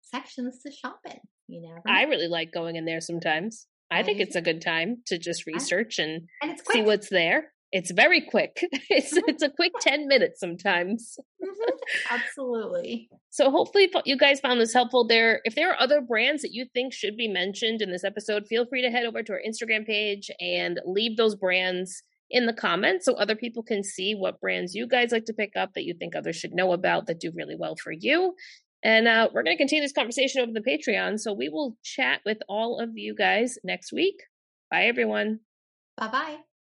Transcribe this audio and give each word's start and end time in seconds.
sections 0.02 0.60
to 0.66 0.72
shop 0.72 1.00
in. 1.06 1.20
You 1.48 1.62
know 1.62 1.76
i 1.86 2.04
really 2.04 2.28
like 2.28 2.52
going 2.54 2.76
in 2.76 2.86
there 2.86 3.02
sometimes. 3.02 3.68
I 3.92 4.02
think 4.02 4.20
it's 4.20 4.36
a 4.36 4.42
good 4.42 4.62
time 4.62 5.04
to 5.08 5.20
just 5.20 5.46
research 5.46 6.00
and, 6.00 6.28
and 6.42 6.60
see 6.72 6.82
what's 6.82 7.10
there. 7.10 7.53
It's 7.74 7.92
very 7.92 8.22
quick. 8.22 8.64
It's 8.90 9.12
mm-hmm. 9.12 9.28
it's 9.28 9.42
a 9.42 9.50
quick 9.50 9.74
10 9.82 10.08
minutes 10.08 10.40
sometimes. 10.40 11.18
Mm-hmm. 11.44 12.14
Absolutely. 12.16 13.10
So 13.32 13.50
hopefully 13.50 13.92
you 14.06 14.16
guys 14.16 14.40
found 14.40 14.62
this 14.62 14.74
helpful 14.74 15.08
there. 15.08 15.42
If 15.44 15.56
there 15.56 15.72
are 15.72 15.82
other 15.82 16.00
brands 16.00 16.44
that 16.44 16.54
you 16.54 16.66
think 16.74 16.94
should 16.94 17.18
be 17.18 17.28
mentioned 17.28 17.82
in 17.82 17.92
this 17.92 18.04
episode, 18.04 18.46
feel 18.48 18.68
free 18.68 18.84
to 18.84 18.92
head 18.92 19.06
over 19.06 19.24
to 19.24 19.34
our 19.34 19.42
Instagram 19.46 19.86
page 19.86 20.30
and 20.40 20.80
leave 20.86 21.18
those 21.18 21.36
brands 21.36 22.04
in 22.30 22.46
the 22.46 22.54
comments 22.54 23.06
so 23.06 23.14
other 23.16 23.36
people 23.36 23.64
can 23.64 23.84
see 23.84 24.14
what 24.14 24.40
brands 24.40 24.76
you 24.76 24.88
guys 24.88 25.12
like 25.12 25.26
to 25.26 25.34
pick 25.34 25.54
up 25.56 25.74
that 25.74 25.84
you 25.84 25.96
think 25.96 26.16
others 26.16 26.36
should 26.36 26.54
know 26.54 26.72
about 26.72 27.08
that 27.08 27.20
do 27.20 27.32
really 27.36 27.56
well 27.56 27.76
for 27.76 27.92
you. 27.92 28.36
And 28.84 29.08
uh, 29.08 29.30
we're 29.34 29.44
going 29.44 29.56
to 29.56 29.62
continue 29.62 29.84
this 29.84 29.94
conversation 29.94 30.42
over 30.42 30.52
the 30.52 30.62
Patreon. 30.62 31.20
So 31.20 31.34
we 31.34 31.50
will 31.50 31.78
chat 31.84 32.20
with 32.26 32.40
all 32.48 32.80
of 32.80 32.92
you 32.96 33.16
guys 33.16 33.58
next 33.64 33.92
week. 33.92 34.22
Bye, 34.70 34.86
everyone. 34.86 35.40
Bye 35.98 36.10
bye. 36.10 36.53